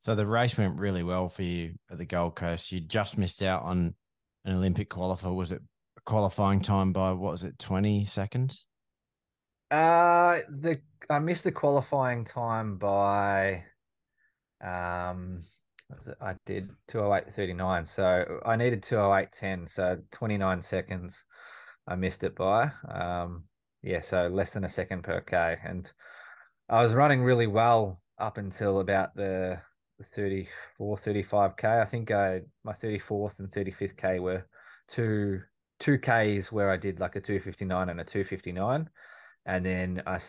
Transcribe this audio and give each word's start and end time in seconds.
So 0.00 0.14
the 0.14 0.26
race 0.26 0.56
went 0.56 0.78
really 0.78 1.02
well 1.02 1.28
for 1.28 1.42
you 1.42 1.74
at 1.90 1.98
the 1.98 2.06
Gold 2.06 2.36
Coast. 2.36 2.72
You 2.72 2.80
just 2.80 3.18
missed 3.18 3.42
out 3.42 3.62
on 3.62 3.94
an 4.44 4.56
Olympic 4.56 4.88
qualifier. 4.88 5.34
Was 5.34 5.52
it 5.52 5.60
qualifying 6.06 6.60
time 6.60 6.92
by 6.92 7.12
what 7.12 7.32
was 7.32 7.44
it, 7.44 7.58
twenty 7.58 8.04
seconds? 8.04 8.66
Uh 9.70 10.40
the 10.48 10.80
I 11.08 11.18
missed 11.18 11.44
the 11.44 11.52
qualifying 11.52 12.24
time 12.24 12.76
by 12.76 13.64
um? 14.62 15.42
I 16.20 16.36
did 16.46 16.70
208.39. 16.88 17.86
So 17.86 18.40
I 18.46 18.56
needed 18.56 18.82
208.10, 18.82 19.68
so 19.68 19.98
29 20.12 20.62
seconds 20.62 21.24
I 21.88 21.96
missed 21.96 22.24
it 22.24 22.36
by. 22.36 22.70
Um 22.88 23.44
yeah, 23.82 24.00
so 24.00 24.28
less 24.28 24.52
than 24.52 24.64
a 24.64 24.68
second 24.68 25.02
per 25.02 25.20
K. 25.20 25.56
And 25.64 25.90
I 26.68 26.82
was 26.82 26.94
running 26.94 27.22
really 27.22 27.46
well 27.46 28.02
up 28.18 28.36
until 28.36 28.80
about 28.80 29.14
the 29.14 29.60
34, 30.02 30.98
35K. 30.98 31.64
I 31.64 31.84
think 31.84 32.10
I 32.10 32.42
my 32.62 32.72
34th 32.72 33.38
and 33.38 33.50
35th 33.50 33.96
K 33.96 34.20
were 34.20 34.46
two 34.88 35.40
two 35.78 35.98
Ks 35.98 36.52
where 36.52 36.70
I 36.70 36.76
did 36.76 37.00
like 37.00 37.16
a 37.16 37.20
259 37.20 37.88
and 37.88 38.00
a 38.00 38.04
259 38.04 38.88
and 39.46 39.64
then 39.64 40.02
I 40.06 40.20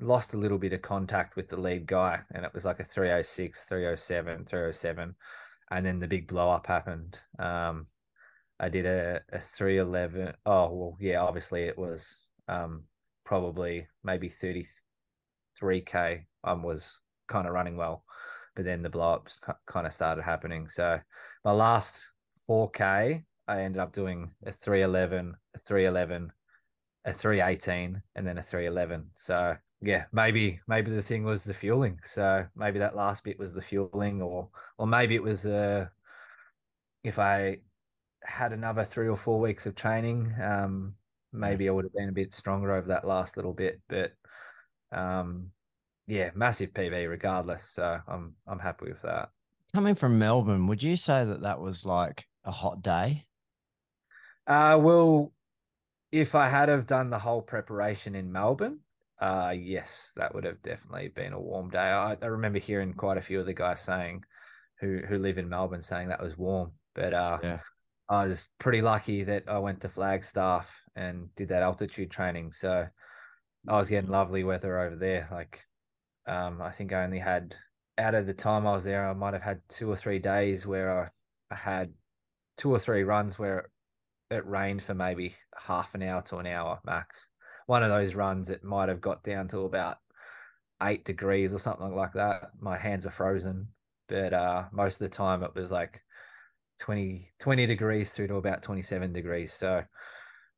lost 0.00 0.34
a 0.34 0.38
little 0.38 0.58
bit 0.58 0.72
of 0.72 0.82
contact 0.82 1.36
with 1.36 1.48
the 1.48 1.56
lead 1.56 1.86
guy, 1.86 2.20
and 2.34 2.44
it 2.44 2.52
was 2.54 2.64
like 2.64 2.80
a 2.80 2.84
306, 2.84 3.64
307, 3.64 4.44
307, 4.44 5.14
and 5.70 5.86
then 5.86 5.98
the 5.98 6.08
big 6.08 6.28
blow 6.28 6.50
up 6.50 6.66
happened. 6.66 7.18
Um, 7.38 7.86
I 8.58 8.68
did 8.68 8.86
a, 8.86 9.20
a 9.32 9.40
311. 9.40 10.34
Oh, 10.46 10.72
well, 10.72 10.96
yeah, 11.00 11.20
obviously 11.20 11.64
it 11.64 11.76
was 11.76 12.30
um, 12.48 12.84
probably 13.24 13.86
maybe 14.04 14.30
33K. 14.30 16.24
I 16.44 16.52
was 16.52 17.00
kind 17.28 17.46
of 17.46 17.52
running 17.52 17.76
well, 17.76 18.04
but 18.54 18.64
then 18.64 18.82
the 18.82 18.90
blow 18.90 19.14
ups 19.14 19.38
kind 19.66 19.86
of 19.86 19.92
started 19.92 20.22
happening. 20.22 20.68
So 20.68 21.00
my 21.44 21.52
last 21.52 22.08
4K, 22.48 23.24
I 23.48 23.60
ended 23.60 23.80
up 23.80 23.92
doing 23.92 24.30
a 24.44 24.52
311, 24.52 25.34
a 25.54 25.58
311, 25.58 26.32
a 27.06 27.12
318 27.12 28.02
and 28.16 28.26
then 28.26 28.38
a 28.38 28.42
311 28.42 29.06
so 29.16 29.56
yeah 29.82 30.04
maybe 30.12 30.60
maybe 30.66 30.90
the 30.90 31.02
thing 31.02 31.24
was 31.24 31.44
the 31.44 31.54
fueling. 31.54 31.98
So 32.04 32.46
maybe 32.56 32.78
that 32.78 32.96
last 32.96 33.24
bit 33.24 33.38
was 33.38 33.52
the 33.52 33.62
fueling 33.62 34.22
or 34.22 34.48
or 34.78 34.86
maybe 34.86 35.14
it 35.14 35.22
was 35.22 35.46
uh 35.46 35.86
if 37.04 37.18
i 37.18 37.58
had 38.22 38.52
another 38.52 38.84
three 38.84 39.08
or 39.08 39.16
four 39.16 39.38
weeks 39.38 39.66
of 39.66 39.74
training 39.76 40.34
um 40.42 40.94
maybe 41.32 41.68
i 41.68 41.72
would 41.72 41.84
have 41.84 41.92
been 41.92 42.08
a 42.08 42.12
bit 42.12 42.34
stronger 42.34 42.72
over 42.72 42.88
that 42.88 43.06
last 43.06 43.36
little 43.36 43.52
bit 43.52 43.80
but 43.88 44.12
um 44.90 45.50
yeah 46.08 46.30
massive 46.34 46.72
PB 46.72 47.08
regardless 47.08 47.70
so 47.70 47.98
i'm 48.08 48.34
i'm 48.46 48.58
happy 48.58 48.86
with 48.86 49.02
that. 49.02 49.30
Coming 49.74 49.94
from 49.94 50.18
Melbourne, 50.18 50.68
would 50.68 50.82
you 50.82 50.96
say 50.96 51.24
that 51.24 51.42
that 51.42 51.60
was 51.60 51.84
like 51.84 52.26
a 52.44 52.50
hot 52.50 52.82
day? 52.82 53.26
uh 54.46 54.78
well 54.80 55.32
if 56.12 56.34
I 56.34 56.48
had 56.48 56.68
have 56.68 56.86
done 56.86 57.10
the 57.10 57.18
whole 57.18 57.42
preparation 57.42 58.14
in 58.14 58.32
Melbourne, 58.32 58.78
uh, 59.20 59.54
yes, 59.56 60.12
that 60.16 60.34
would 60.34 60.44
have 60.44 60.62
definitely 60.62 61.08
been 61.08 61.32
a 61.32 61.40
warm 61.40 61.70
day. 61.70 61.78
I, 61.78 62.16
I 62.20 62.26
remember 62.26 62.58
hearing 62.58 62.92
quite 62.92 63.18
a 63.18 63.22
few 63.22 63.40
of 63.40 63.46
the 63.46 63.54
guys 63.54 63.80
saying, 63.80 64.24
who 64.80 64.98
who 65.08 65.18
live 65.18 65.38
in 65.38 65.48
Melbourne, 65.48 65.82
saying 65.82 66.08
that 66.08 66.22
was 66.22 66.36
warm. 66.36 66.72
But 66.94 67.14
uh, 67.14 67.38
Yeah. 67.42 67.60
I 68.08 68.26
was 68.26 68.48
pretty 68.58 68.82
lucky 68.82 69.24
that 69.24 69.44
I 69.48 69.58
went 69.58 69.80
to 69.80 69.88
Flagstaff 69.88 70.80
and 70.94 71.34
did 71.34 71.48
that 71.48 71.62
altitude 71.62 72.10
training, 72.10 72.52
so 72.52 72.86
I 73.68 73.76
was 73.76 73.88
getting 73.88 74.10
lovely 74.10 74.44
weather 74.44 74.78
over 74.78 74.96
there. 74.96 75.28
Like, 75.30 75.64
um, 76.26 76.62
I 76.62 76.70
think 76.70 76.92
I 76.92 77.04
only 77.04 77.18
had 77.18 77.56
out 77.98 78.14
of 78.14 78.26
the 78.26 78.34
time 78.34 78.66
I 78.66 78.72
was 78.72 78.84
there, 78.84 79.08
I 79.08 79.12
might 79.14 79.32
have 79.32 79.42
had 79.42 79.60
two 79.68 79.90
or 79.90 79.96
three 79.96 80.18
days 80.18 80.66
where 80.66 81.10
I, 81.50 81.54
I 81.54 81.56
had 81.56 81.92
two 82.56 82.70
or 82.70 82.78
three 82.78 83.02
runs 83.02 83.38
where 83.38 83.70
it 84.30 84.46
rained 84.46 84.82
for 84.82 84.94
maybe 84.94 85.34
half 85.56 85.94
an 85.94 86.02
hour 86.02 86.22
to 86.22 86.36
an 86.36 86.46
hour 86.46 86.80
max. 86.84 87.28
One 87.66 87.82
of 87.82 87.90
those 87.90 88.14
runs, 88.14 88.50
it 88.50 88.64
might 88.64 88.88
have 88.88 89.00
got 89.00 89.22
down 89.24 89.48
to 89.48 89.60
about 89.60 89.98
eight 90.82 91.04
degrees 91.04 91.54
or 91.54 91.58
something 91.58 91.94
like 91.94 92.12
that. 92.14 92.50
My 92.60 92.76
hands 92.76 93.06
are 93.06 93.10
frozen, 93.10 93.68
but 94.08 94.32
uh, 94.32 94.64
most 94.72 94.94
of 95.00 95.10
the 95.10 95.16
time 95.16 95.42
it 95.42 95.54
was 95.54 95.70
like 95.70 96.00
20, 96.80 97.32
20 97.40 97.66
degrees 97.66 98.12
through 98.12 98.28
to 98.28 98.36
about 98.36 98.62
27 98.62 99.12
degrees. 99.12 99.52
So 99.52 99.82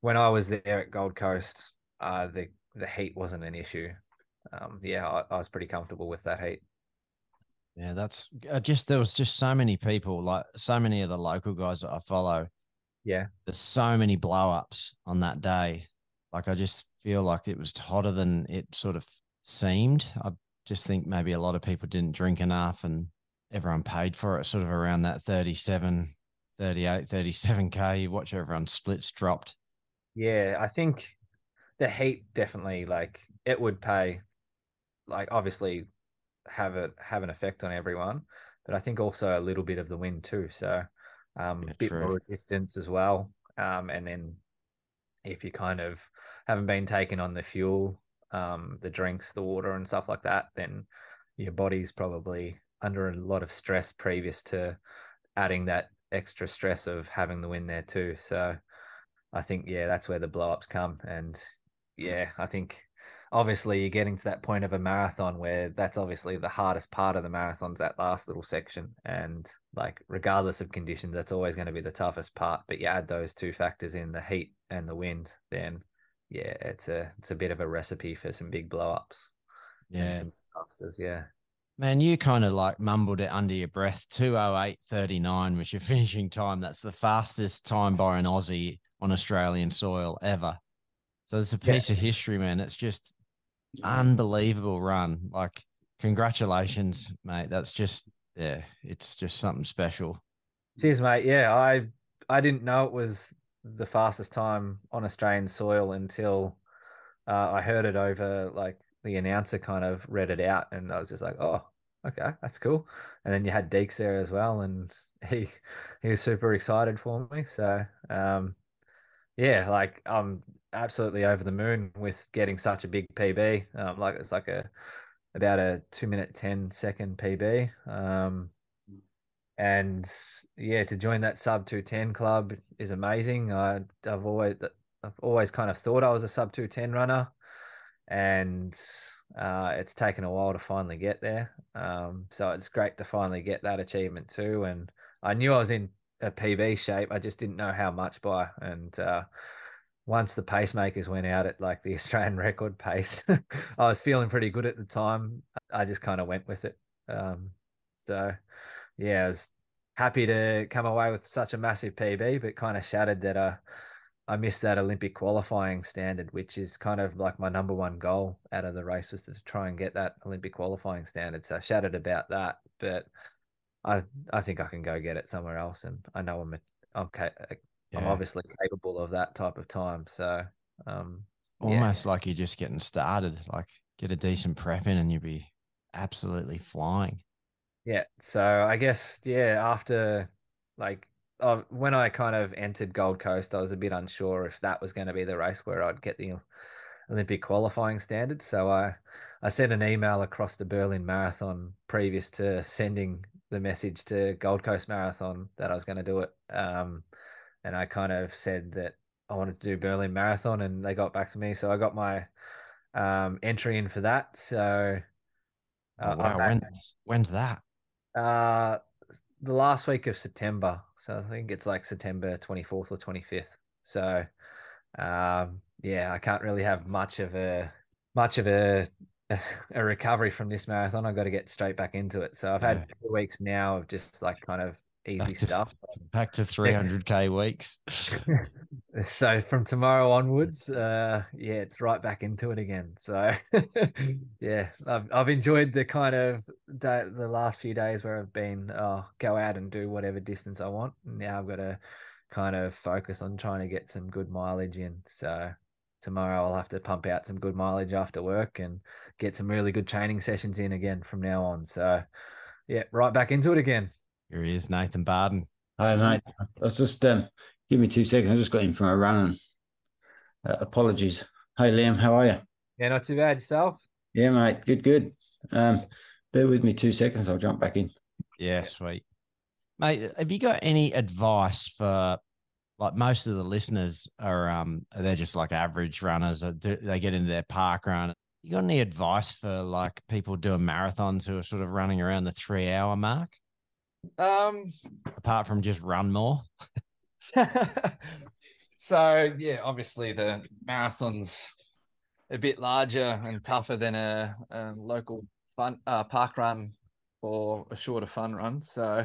when 0.00 0.16
I 0.16 0.28
was 0.28 0.48
there 0.48 0.80
at 0.80 0.90
Gold 0.90 1.16
Coast, 1.16 1.72
uh, 2.00 2.28
the 2.28 2.48
the 2.74 2.86
heat 2.86 3.16
wasn't 3.16 3.44
an 3.44 3.54
issue. 3.54 3.88
Um, 4.52 4.80
yeah, 4.82 5.06
I, 5.06 5.24
I 5.30 5.38
was 5.38 5.48
pretty 5.48 5.66
comfortable 5.66 6.08
with 6.08 6.22
that 6.24 6.40
heat. 6.40 6.60
Yeah, 7.76 7.92
that's 7.92 8.28
uh, 8.50 8.60
just 8.60 8.88
there 8.88 8.98
was 8.98 9.14
just 9.14 9.36
so 9.36 9.54
many 9.54 9.76
people, 9.76 10.22
like 10.22 10.44
so 10.56 10.80
many 10.80 11.02
of 11.02 11.10
the 11.10 11.18
local 11.18 11.54
guys 11.54 11.80
that 11.80 11.92
I 11.92 11.98
follow. 12.00 12.48
Yeah, 13.04 13.26
There's 13.46 13.58
so 13.58 13.96
many 13.96 14.16
blow 14.16 14.50
ups 14.50 14.94
on 15.06 15.20
that 15.20 15.40
day. 15.40 15.84
Like 16.32 16.48
I 16.48 16.54
just 16.54 16.86
feel 17.04 17.22
like 17.22 17.48
it 17.48 17.58
was 17.58 17.76
hotter 17.76 18.12
than 18.12 18.46
it 18.48 18.74
sort 18.74 18.96
of 18.96 19.06
seemed. 19.42 20.06
I 20.22 20.32
just 20.66 20.86
think 20.86 21.06
maybe 21.06 21.32
a 21.32 21.40
lot 21.40 21.54
of 21.54 21.62
people 21.62 21.88
didn't 21.88 22.16
drink 22.16 22.40
enough 22.40 22.84
and 22.84 23.08
everyone 23.50 23.82
paid 23.82 24.14
for 24.16 24.38
it 24.38 24.44
sort 24.44 24.62
of 24.64 24.70
around 24.70 25.02
that 25.02 25.22
37, 25.22 26.14
38, 26.58 27.08
37K. 27.08 27.96
You 27.96 28.10
watch 28.10 28.34
everyone 28.34 28.66
splits 28.66 29.10
dropped. 29.12 29.56
yeah. 30.14 30.56
I 30.58 30.68
think 30.68 31.08
the 31.78 31.88
heat 31.90 32.32
definitely 32.34 32.86
like 32.86 33.20
it 33.44 33.60
would 33.60 33.80
pay, 33.82 34.22
like 35.08 35.30
obviously 35.32 35.88
have 36.48 36.76
it 36.76 36.92
have 36.98 37.22
an 37.22 37.30
effect 37.30 37.64
on 37.64 37.72
everyone, 37.72 38.22
but 38.66 38.74
I 38.76 38.80
think 38.80 39.00
also 39.00 39.38
a 39.38 39.42
little 39.42 39.64
bit 39.64 39.78
of 39.78 39.88
the 39.88 39.98
wind 39.98 40.24
too. 40.24 40.48
So 40.50 40.84
um, 41.38 41.62
Yeah, 41.66 41.74
bit 41.78 41.94
true. 41.94 41.98
more 41.98 42.14
resistance 42.14 42.76
as 42.76 42.88
well. 42.88 43.32
Um, 43.58 43.90
and 43.90 44.06
then 44.06 44.36
if 45.24 45.44
you 45.44 45.52
kind 45.52 45.80
of 45.80 46.00
haven't 46.48 46.66
been 46.66 46.86
taking 46.86 47.20
on 47.20 47.34
the 47.34 47.42
fuel, 47.42 48.00
um, 48.32 48.78
the 48.80 48.90
drinks, 48.90 49.32
the 49.32 49.42
water, 49.42 49.72
and 49.74 49.86
stuff 49.86 50.08
like 50.08 50.22
that, 50.22 50.46
then 50.56 50.86
your 51.36 51.52
body's 51.52 51.92
probably 51.92 52.58
under 52.82 53.10
a 53.10 53.16
lot 53.16 53.42
of 53.42 53.52
stress 53.52 53.92
previous 53.92 54.42
to 54.42 54.76
adding 55.36 55.66
that 55.66 55.90
extra 56.10 56.48
stress 56.48 56.86
of 56.86 57.06
having 57.08 57.40
the 57.40 57.48
wind 57.48 57.68
there 57.68 57.82
too. 57.82 58.16
So 58.18 58.56
I 59.32 59.42
think 59.42 59.64
yeah, 59.68 59.86
that's 59.86 60.08
where 60.08 60.18
the 60.18 60.26
blow 60.26 60.50
ups 60.50 60.66
come. 60.66 60.98
And 61.06 61.40
yeah, 61.96 62.30
I 62.38 62.46
think 62.46 62.80
obviously 63.30 63.80
you're 63.80 63.90
getting 63.90 64.16
to 64.16 64.24
that 64.24 64.42
point 64.42 64.64
of 64.64 64.72
a 64.72 64.78
marathon 64.78 65.38
where 65.38 65.68
that's 65.70 65.98
obviously 65.98 66.38
the 66.38 66.48
hardest 66.48 66.90
part 66.90 67.14
of 67.14 67.22
the 67.22 67.28
marathon's 67.28 67.78
that 67.78 67.98
last 67.98 68.26
little 68.26 68.42
section. 68.42 68.94
And 69.04 69.46
like 69.76 70.00
regardless 70.08 70.60
of 70.60 70.72
conditions, 70.72 71.12
that's 71.12 71.32
always 71.32 71.56
going 71.56 71.66
to 71.66 71.72
be 71.72 71.82
the 71.82 71.90
toughest 71.90 72.34
part. 72.34 72.62
But 72.68 72.80
you 72.80 72.86
add 72.86 73.06
those 73.06 73.34
two 73.34 73.52
factors 73.52 73.94
in 73.94 74.12
the 74.12 74.22
heat 74.22 74.52
and 74.70 74.88
the 74.88 74.96
wind, 74.96 75.32
then 75.50 75.82
yeah, 76.30 76.54
it's 76.60 76.88
a 76.88 77.12
it's 77.18 77.30
a 77.30 77.34
bit 77.34 77.50
of 77.50 77.60
a 77.60 77.68
recipe 77.68 78.14
for 78.14 78.32
some 78.32 78.50
big 78.50 78.68
blow 78.68 78.90
ups 78.90 79.30
and 79.92 80.04
Yeah. 80.04 80.18
some 80.18 80.32
disasters. 80.54 80.98
Yeah. 80.98 81.24
Man, 81.78 82.00
you 82.00 82.18
kind 82.18 82.44
of 82.44 82.52
like 82.52 82.80
mumbled 82.80 83.20
it 83.20 83.30
under 83.32 83.54
your 83.54 83.68
breath. 83.68 84.06
208.39 84.10 85.56
was 85.56 85.72
your 85.72 85.80
finishing 85.92 86.28
time. 86.28 86.60
That's 86.60 86.80
the 86.80 86.92
fastest 86.92 87.66
time 87.66 87.96
by 87.96 88.18
an 88.18 88.24
Aussie 88.24 88.80
on 89.00 89.12
Australian 89.12 89.70
soil 89.70 90.18
ever. 90.22 90.58
So 91.26 91.38
it's 91.38 91.52
a 91.52 91.58
Yeah. 91.62 91.74
piece 91.74 91.90
of 91.90 91.98
history, 91.98 92.38
man. 92.38 92.58
It's 92.60 92.74
just 92.74 93.14
unbelievable 93.82 94.80
run. 94.80 95.30
Like, 95.32 95.62
congratulations, 96.00 97.12
mate. 97.24 97.50
That's 97.50 97.72
just, 97.72 98.08
yeah, 98.34 98.62
it's 98.82 99.14
just 99.14 99.38
something 99.38 99.64
special. 99.64 100.20
Cheers, 100.80 101.00
mate. 101.00 101.24
Yeah, 101.24 101.54
I 101.54 101.86
I 102.28 102.40
didn't 102.40 102.62
know 102.62 102.84
it 102.84 102.92
was 102.92 103.32
the 103.64 103.86
fastest 103.86 104.32
time 104.32 104.80
on 104.92 105.04
Australian 105.04 105.48
soil 105.48 105.92
until 105.92 106.56
uh, 107.26 107.52
I 107.52 107.60
heard 107.60 107.84
it 107.84 107.96
over 107.96 108.50
like 108.50 108.78
the 109.04 109.16
announcer 109.16 109.58
kind 109.58 109.84
of 109.84 110.04
read 110.08 110.30
it 110.30 110.40
out, 110.40 110.68
and 110.72 110.92
I 110.92 111.00
was 111.00 111.08
just 111.10 111.22
like, 111.22 111.36
oh, 111.40 111.66
okay, 112.06 112.30
that's 112.42 112.58
cool. 112.58 112.88
And 113.24 113.32
then 113.32 113.44
you 113.44 113.50
had 113.50 113.70
Deeks 113.70 113.96
there 113.96 114.18
as 114.20 114.30
well, 114.30 114.62
and 114.62 114.92
he 115.28 115.48
he 116.02 116.08
was 116.10 116.20
super 116.20 116.54
excited 116.54 116.98
for 116.98 117.28
me. 117.32 117.44
So 117.44 117.84
um, 118.10 118.54
yeah, 119.36 119.68
like 119.68 120.02
I'm 120.06 120.42
absolutely 120.72 121.24
over 121.24 121.44
the 121.44 121.52
moon 121.52 121.92
with 121.96 122.26
getting 122.32 122.58
such 122.58 122.84
a 122.84 122.88
big 122.88 123.06
PB. 123.14 123.66
Um, 123.74 123.98
like 123.98 124.16
it's 124.16 124.32
like 124.32 124.48
a 124.48 124.70
about 125.34 125.58
a 125.58 125.82
two 125.90 126.06
minute 126.06 126.34
ten 126.34 126.70
second 126.70 127.18
PB. 127.18 127.70
Um, 127.86 128.50
and 129.58 130.10
yeah, 130.56 130.84
to 130.84 130.96
join 130.96 131.20
that 131.22 131.38
sub 131.38 131.66
two 131.66 131.82
ten 131.82 132.12
club 132.12 132.54
is 132.78 132.92
amazing. 132.92 133.52
I 133.52 133.80
I've 134.06 134.24
always 134.24 134.56
I've 135.02 135.18
always 135.22 135.50
kind 135.50 135.70
of 135.70 135.78
thought 135.78 136.04
I 136.04 136.10
was 136.10 136.22
a 136.22 136.28
sub 136.28 136.52
two 136.52 136.68
ten 136.68 136.92
runner, 136.92 137.28
and 138.08 138.78
uh, 139.36 139.74
it's 139.76 139.94
taken 139.94 140.24
a 140.24 140.30
while 140.30 140.52
to 140.52 140.58
finally 140.58 140.96
get 140.96 141.20
there. 141.20 141.50
Um, 141.74 142.26
so 142.30 142.50
it's 142.50 142.68
great 142.68 142.96
to 142.98 143.04
finally 143.04 143.42
get 143.42 143.62
that 143.62 143.80
achievement 143.80 144.28
too. 144.28 144.64
And 144.64 144.90
I 145.22 145.34
knew 145.34 145.52
I 145.52 145.58
was 145.58 145.70
in 145.70 145.90
a 146.20 146.30
PB 146.30 146.78
shape. 146.78 147.12
I 147.12 147.18
just 147.18 147.38
didn't 147.38 147.56
know 147.56 147.72
how 147.72 147.90
much 147.90 148.20
by. 148.22 148.48
And 148.62 148.98
uh, 148.98 149.24
once 150.06 150.34
the 150.34 150.42
pacemakers 150.42 151.08
went 151.08 151.26
out 151.26 151.46
at 151.46 151.60
like 151.60 151.82
the 151.82 151.94
Australian 151.96 152.36
record 152.36 152.78
pace, 152.78 153.22
I 153.28 153.86
was 153.88 154.00
feeling 154.00 154.28
pretty 154.28 154.50
good 154.50 154.66
at 154.66 154.76
the 154.76 154.84
time. 154.84 155.42
I 155.72 155.84
just 155.84 156.00
kind 156.00 156.20
of 156.20 156.26
went 156.26 156.46
with 156.48 156.64
it. 156.64 156.78
Um, 157.08 157.50
so 157.96 158.32
yeah, 158.98 159.24
I 159.24 159.28
was 159.28 159.48
happy 159.94 160.26
to 160.26 160.66
come 160.70 160.86
away 160.86 161.10
with 161.10 161.26
such 161.26 161.54
a 161.54 161.58
massive 161.58 161.96
PB, 161.96 162.42
but 162.42 162.56
kind 162.56 162.76
of 162.76 162.84
shattered 162.84 163.20
that 163.22 163.36
uh, 163.36 163.54
I 164.26 164.36
missed 164.36 164.62
that 164.62 164.78
Olympic 164.78 165.14
qualifying 165.14 165.82
standard, 165.84 166.32
which 166.32 166.58
is 166.58 166.76
kind 166.76 167.00
of 167.00 167.16
like 167.16 167.38
my 167.38 167.48
number 167.48 167.74
one 167.74 167.98
goal 167.98 168.38
out 168.52 168.64
of 168.64 168.74
the 168.74 168.84
race 168.84 169.12
was 169.12 169.22
to 169.22 169.34
try 169.44 169.68
and 169.68 169.78
get 169.78 169.94
that 169.94 170.16
Olympic 170.26 170.52
qualifying 170.52 171.06
standard. 171.06 171.44
So 171.44 171.56
I 171.56 171.60
shattered 171.60 171.94
about 171.94 172.28
that, 172.28 172.56
but 172.78 173.06
I 173.84 174.02
I 174.32 174.42
think 174.42 174.60
I 174.60 174.66
can 174.66 174.82
go 174.82 175.00
get 175.00 175.16
it 175.16 175.28
somewhere 175.28 175.56
else, 175.56 175.84
and 175.84 175.98
I 176.14 176.22
know 176.22 176.40
I'm 176.40 176.54
a, 176.54 176.58
I'm 176.94 177.08
ca- 177.08 177.30
I'm 177.94 178.06
obviously 178.06 178.42
capable 178.62 178.98
of 178.98 179.10
that 179.12 179.34
type 179.34 179.56
of 179.56 179.66
time. 179.68 180.04
So 180.08 180.42
um, 180.86 181.24
yeah. 181.62 181.70
Almost 181.70 182.06
like 182.06 182.26
you're 182.26 182.34
just 182.34 182.58
getting 182.58 182.78
started. 182.78 183.40
Like, 183.52 183.68
get 183.98 184.12
a 184.12 184.16
decent 184.16 184.56
prep 184.56 184.86
in 184.86 184.96
and 184.96 185.10
you'd 185.10 185.22
be 185.22 185.46
absolutely 185.94 186.58
flying. 186.58 187.20
Yeah, 187.88 188.04
so 188.18 188.66
I 188.68 188.76
guess 188.76 189.18
yeah, 189.24 189.62
after 189.64 190.28
like 190.76 191.08
uh, 191.40 191.62
when 191.70 191.94
I 191.94 192.10
kind 192.10 192.36
of 192.36 192.52
entered 192.52 192.92
Gold 192.92 193.18
Coast, 193.18 193.54
I 193.54 193.62
was 193.62 193.72
a 193.72 193.78
bit 193.78 193.92
unsure 193.92 194.44
if 194.44 194.60
that 194.60 194.82
was 194.82 194.92
going 194.92 195.06
to 195.06 195.14
be 195.14 195.24
the 195.24 195.38
race 195.38 195.64
where 195.64 195.82
I'd 195.82 196.02
get 196.02 196.18
the 196.18 196.34
Olympic 197.10 197.40
qualifying 197.40 197.98
standard. 197.98 198.42
So 198.42 198.68
I 198.68 198.94
I 199.42 199.48
sent 199.48 199.72
an 199.72 199.82
email 199.82 200.20
across 200.20 200.56
the 200.56 200.66
Berlin 200.66 201.06
Marathon 201.06 201.72
previous 201.86 202.28
to 202.32 202.62
sending 202.62 203.24
the 203.48 203.58
message 203.58 204.04
to 204.04 204.34
Gold 204.34 204.62
Coast 204.62 204.86
Marathon 204.90 205.48
that 205.56 205.70
I 205.70 205.74
was 205.74 205.86
going 205.86 205.96
to 205.96 206.02
do 206.02 206.18
it. 206.18 206.30
Um, 206.50 207.04
and 207.64 207.74
I 207.74 207.86
kind 207.86 208.12
of 208.12 208.34
said 208.34 208.70
that 208.72 208.96
I 209.30 209.34
wanted 209.34 209.60
to 209.60 209.66
do 209.66 209.78
Berlin 209.78 210.12
Marathon, 210.12 210.60
and 210.60 210.84
they 210.84 210.94
got 210.94 211.14
back 211.14 211.30
to 211.30 211.38
me. 211.38 211.54
So 211.54 211.72
I 211.72 211.78
got 211.78 211.94
my 211.94 212.26
um, 212.92 213.38
entry 213.42 213.78
in 213.78 213.88
for 213.88 214.02
that. 214.02 214.36
So 214.36 215.00
Oh, 216.00 216.12
uh, 216.12 216.16
wow. 216.16 216.38
When's, 216.38 216.94
when's 217.04 217.30
that? 217.30 217.62
Uh, 218.18 218.78
the 219.42 219.52
last 219.52 219.86
week 219.86 220.06
of 220.06 220.16
September. 220.16 220.80
So 220.96 221.22
I 221.26 221.30
think 221.30 221.50
it's 221.50 221.66
like 221.66 221.84
September 221.84 222.36
24th 222.36 222.90
or 222.90 222.96
25th. 222.98 223.44
So, 223.82 224.24
um, 224.98 225.60
yeah, 225.82 226.12
I 226.12 226.18
can't 226.18 226.42
really 226.42 226.62
have 226.62 226.86
much 226.86 227.20
of 227.20 227.34
a 227.34 227.72
much 228.14 228.38
of 228.38 228.46
a 228.46 228.88
a 229.74 229.84
recovery 229.84 230.30
from 230.30 230.48
this 230.48 230.66
marathon. 230.66 231.06
I've 231.06 231.14
got 231.14 231.24
to 231.24 231.30
get 231.30 231.48
straight 231.50 231.76
back 231.76 231.94
into 231.94 232.22
it. 232.22 232.36
So 232.36 232.52
I've 232.54 232.62
Yeah. 232.62 232.68
had 232.68 232.88
two 233.02 233.12
weeks 233.12 233.40
now 233.40 233.76
of 233.78 233.88
just 233.88 234.22
like 234.22 234.40
kind 234.40 234.60
of 234.62 234.76
easy 235.06 235.18
Back 235.18 235.28
to- 235.28 235.46
stuff. 235.46 235.74
Back 236.12 236.32
to 236.32 236.42
300K 236.42 237.34
weeks. 237.34 237.78
so 239.02 239.40
from 239.40 239.64
tomorrow 239.64 240.10
onwards, 240.10 240.68
uh, 240.70 241.22
yeah, 241.36 241.54
it's 241.54 241.80
right 241.80 242.02
back 242.02 242.22
into 242.22 242.50
it 242.50 242.58
again. 242.58 242.94
So 242.98 243.32
yeah, 244.40 244.68
I've 244.86 245.12
I've 245.12 245.28
enjoyed 245.28 245.72
the 245.72 245.84
kind 245.84 246.14
of 246.14 246.42
day, 246.76 247.04
the 247.10 247.28
last 247.28 247.60
few 247.60 247.74
days 247.74 248.04
where 248.04 248.18
I've 248.18 248.32
been 248.32 248.70
oh, 248.70 249.04
go 249.18 249.36
out 249.36 249.56
and 249.56 249.70
do 249.70 249.88
whatever 249.88 250.20
distance 250.20 250.60
I 250.60 250.68
want. 250.68 250.92
Now 251.04 251.38
I've 251.38 251.48
got 251.48 251.56
to 251.56 251.78
kind 252.30 252.54
of 252.54 252.74
focus 252.74 253.22
on 253.22 253.36
trying 253.36 253.60
to 253.60 253.68
get 253.68 253.90
some 253.90 254.10
good 254.10 254.30
mileage 254.30 254.76
in. 254.76 254.96
So 255.06 255.50
tomorrow 256.02 256.44
I'll 256.44 256.56
have 256.56 256.68
to 256.70 256.80
pump 256.80 257.06
out 257.06 257.26
some 257.26 257.38
good 257.38 257.56
mileage 257.56 257.92
after 257.92 258.22
work 258.22 258.58
and 258.58 258.80
get 259.18 259.36
some 259.36 259.48
really 259.48 259.72
good 259.72 259.86
training 259.86 260.20
sessions 260.20 260.58
in 260.58 260.72
again 260.72 261.02
from 261.02 261.22
now 261.22 261.42
on. 261.44 261.64
So 261.64 262.02
yeah, 262.66 262.84
right 262.92 263.12
back 263.12 263.32
into 263.32 263.52
it 263.52 263.58
again. 263.58 263.90
Here 264.30 264.44
he 264.44 264.54
is, 264.54 264.68
Nathan 264.68 265.04
Barden. 265.04 265.46
Hi, 265.78 265.96
mate. 265.96 266.20
I 266.38 266.44
was 266.60 266.76
just 266.76 267.04
um, 267.04 267.28
give 267.70 267.80
me 267.80 267.88
two 267.88 268.04
seconds. 268.04 268.32
I 268.32 268.36
just 268.36 268.50
got 268.50 268.62
in 268.62 268.72
from 268.72 268.88
a 268.88 268.96
run. 268.96 269.16
And, 270.44 270.54
uh, 270.54 270.58
apologies. 270.60 271.24
Hey, 271.56 271.72
Liam, 271.72 271.96
how 271.96 272.14
are 272.14 272.26
you? 272.26 272.38
Yeah, 272.78 272.90
not 272.90 273.04
too 273.04 273.16
bad 273.16 273.38
yourself. 273.38 273.80
Yeah, 274.12 274.30
mate. 274.30 274.58
Good, 274.66 274.82
good. 274.82 275.12
Um, 275.50 275.84
bear 276.32 276.46
with 276.46 276.64
me 276.64 276.74
two 276.74 276.92
seconds. 276.92 277.28
I'll 277.28 277.38
jump 277.38 277.60
back 277.60 277.76
in. 277.76 277.90
Yeah, 278.38 278.62
sweet. 278.62 279.04
Mate, 279.78 280.12
have 280.16 280.30
you 280.32 280.38
got 280.38 280.60
any 280.62 280.92
advice 280.92 281.68
for 281.68 282.18
like 282.78 282.94
most 282.94 283.26
of 283.26 283.36
the 283.36 283.44
listeners 283.44 284.08
are 284.20 284.48
um 284.48 284.86
they're 284.96 285.16
just 285.16 285.34
like 285.34 285.52
average 285.52 286.00
runners 286.02 286.42
or 286.42 286.52
do, 286.52 286.76
they 286.76 287.00
get 287.00 287.14
into 287.14 287.28
their 287.28 287.42
park 287.42 287.86
run. 287.86 288.14
You 288.42 288.52
got 288.52 288.64
any 288.64 288.80
advice 288.80 289.32
for 289.32 289.62
like 289.62 290.00
people 290.08 290.36
doing 290.36 290.60
marathons 290.60 291.26
who 291.26 291.38
are 291.38 291.42
sort 291.42 291.62
of 291.62 291.70
running 291.70 292.00
around 292.00 292.24
the 292.24 292.32
three 292.32 292.70
hour 292.70 292.96
mark, 292.96 293.30
Um, 294.16 294.72
apart 295.16 295.46
from 295.46 295.62
just 295.62 295.80
run 295.80 296.12
more? 296.12 296.42
So 298.80 299.34
yeah, 299.36 299.58
obviously 299.62 300.14
the 300.14 300.42
marathon's 300.64 301.52
a 302.30 302.38
bit 302.38 302.58
larger 302.58 303.20
and 303.22 303.44
tougher 303.44 303.76
than 303.76 303.94
a, 303.94 304.34
a 304.50 304.72
local 304.76 305.26
fun 305.58 305.76
uh, 305.88 306.04
park 306.04 306.38
run 306.38 306.70
or 307.20 307.66
a 307.72 307.76
shorter 307.76 308.06
fun 308.06 308.32
run. 308.34 308.62
So 308.62 309.04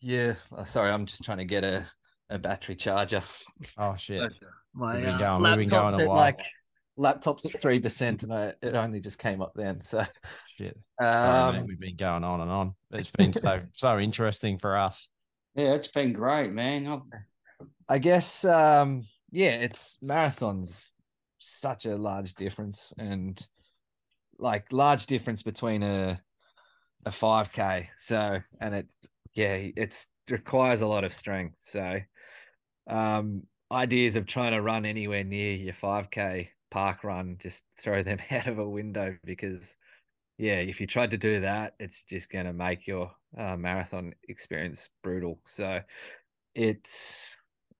yeah, 0.00 0.32
uh, 0.56 0.64
sorry, 0.64 0.90
I'm 0.90 1.04
just 1.04 1.22
trying 1.22 1.38
to 1.38 1.44
get 1.44 1.64
a, 1.64 1.84
a 2.30 2.38
battery 2.38 2.74
charger. 2.76 3.22
Oh 3.78 3.94
shit! 3.94 4.32
My 4.74 4.94
We've 4.94 5.04
been 5.04 5.14
uh, 5.14 5.18
going- 5.18 5.42
we've 5.42 5.58
been 5.58 5.68
going 5.68 5.84
laptop's 5.84 5.98
a 5.98 6.02
at 6.02 6.08
while. 6.08 6.16
like 6.16 6.40
laptop's 6.96 7.44
at 7.44 7.60
three 7.60 7.78
percent, 7.78 8.22
and 8.22 8.32
I, 8.32 8.54
it 8.62 8.74
only 8.74 9.00
just 9.00 9.18
came 9.18 9.42
up 9.42 9.52
then. 9.54 9.82
So 9.82 10.02
Shit. 10.46 10.78
Sorry, 10.98 11.52
mate, 11.52 11.58
um, 11.60 11.66
we've 11.66 11.78
been 11.78 11.96
going 11.96 12.24
on 12.24 12.40
and 12.40 12.50
on. 12.50 12.74
It's 12.92 13.10
been 13.10 13.34
so 13.34 13.60
so 13.74 13.98
interesting 13.98 14.58
for 14.58 14.76
us. 14.78 15.10
Yeah, 15.54 15.74
it's 15.74 15.88
been 15.88 16.14
great, 16.14 16.52
man. 16.52 16.86
I've, 16.86 17.66
I 17.88 17.98
guess 17.98 18.44
um 18.46 19.04
yeah, 19.30 19.56
it's 19.56 19.98
marathons 20.02 20.92
such 21.38 21.84
a 21.84 21.96
large 21.96 22.34
difference 22.34 22.94
and 22.98 23.46
like 24.38 24.72
large 24.72 25.06
difference 25.06 25.42
between 25.42 25.82
a 25.82 26.20
a 27.04 27.12
5k. 27.12 27.88
So 27.96 28.40
and 28.60 28.74
it 28.74 28.86
yeah, 29.34 29.68
it's 29.76 30.08
requires 30.30 30.80
a 30.82 30.86
lot 30.86 31.04
of 31.04 31.14
strength. 31.14 31.56
So 31.60 32.00
um 32.88 33.42
ideas 33.72 34.16
of 34.16 34.26
trying 34.26 34.52
to 34.52 34.62
run 34.62 34.86
anywhere 34.86 35.24
near 35.24 35.54
your 35.54 35.74
5k 35.74 36.50
park 36.70 37.04
run 37.04 37.36
just 37.40 37.64
throw 37.80 38.02
them 38.02 38.18
out 38.30 38.46
of 38.46 38.58
a 38.58 38.68
window 38.68 39.16
because 39.24 39.76
yeah, 40.38 40.60
if 40.60 40.80
you 40.80 40.86
tried 40.86 41.12
to 41.12 41.18
do 41.18 41.40
that, 41.42 41.74
it's 41.80 42.02
just 42.02 42.30
going 42.30 42.46
to 42.46 42.52
make 42.52 42.86
your 42.86 43.10
uh, 43.38 43.56
marathon 43.56 44.14
experience 44.28 44.88
brutal. 45.02 45.40
So 45.46 45.80
it's 46.54 47.36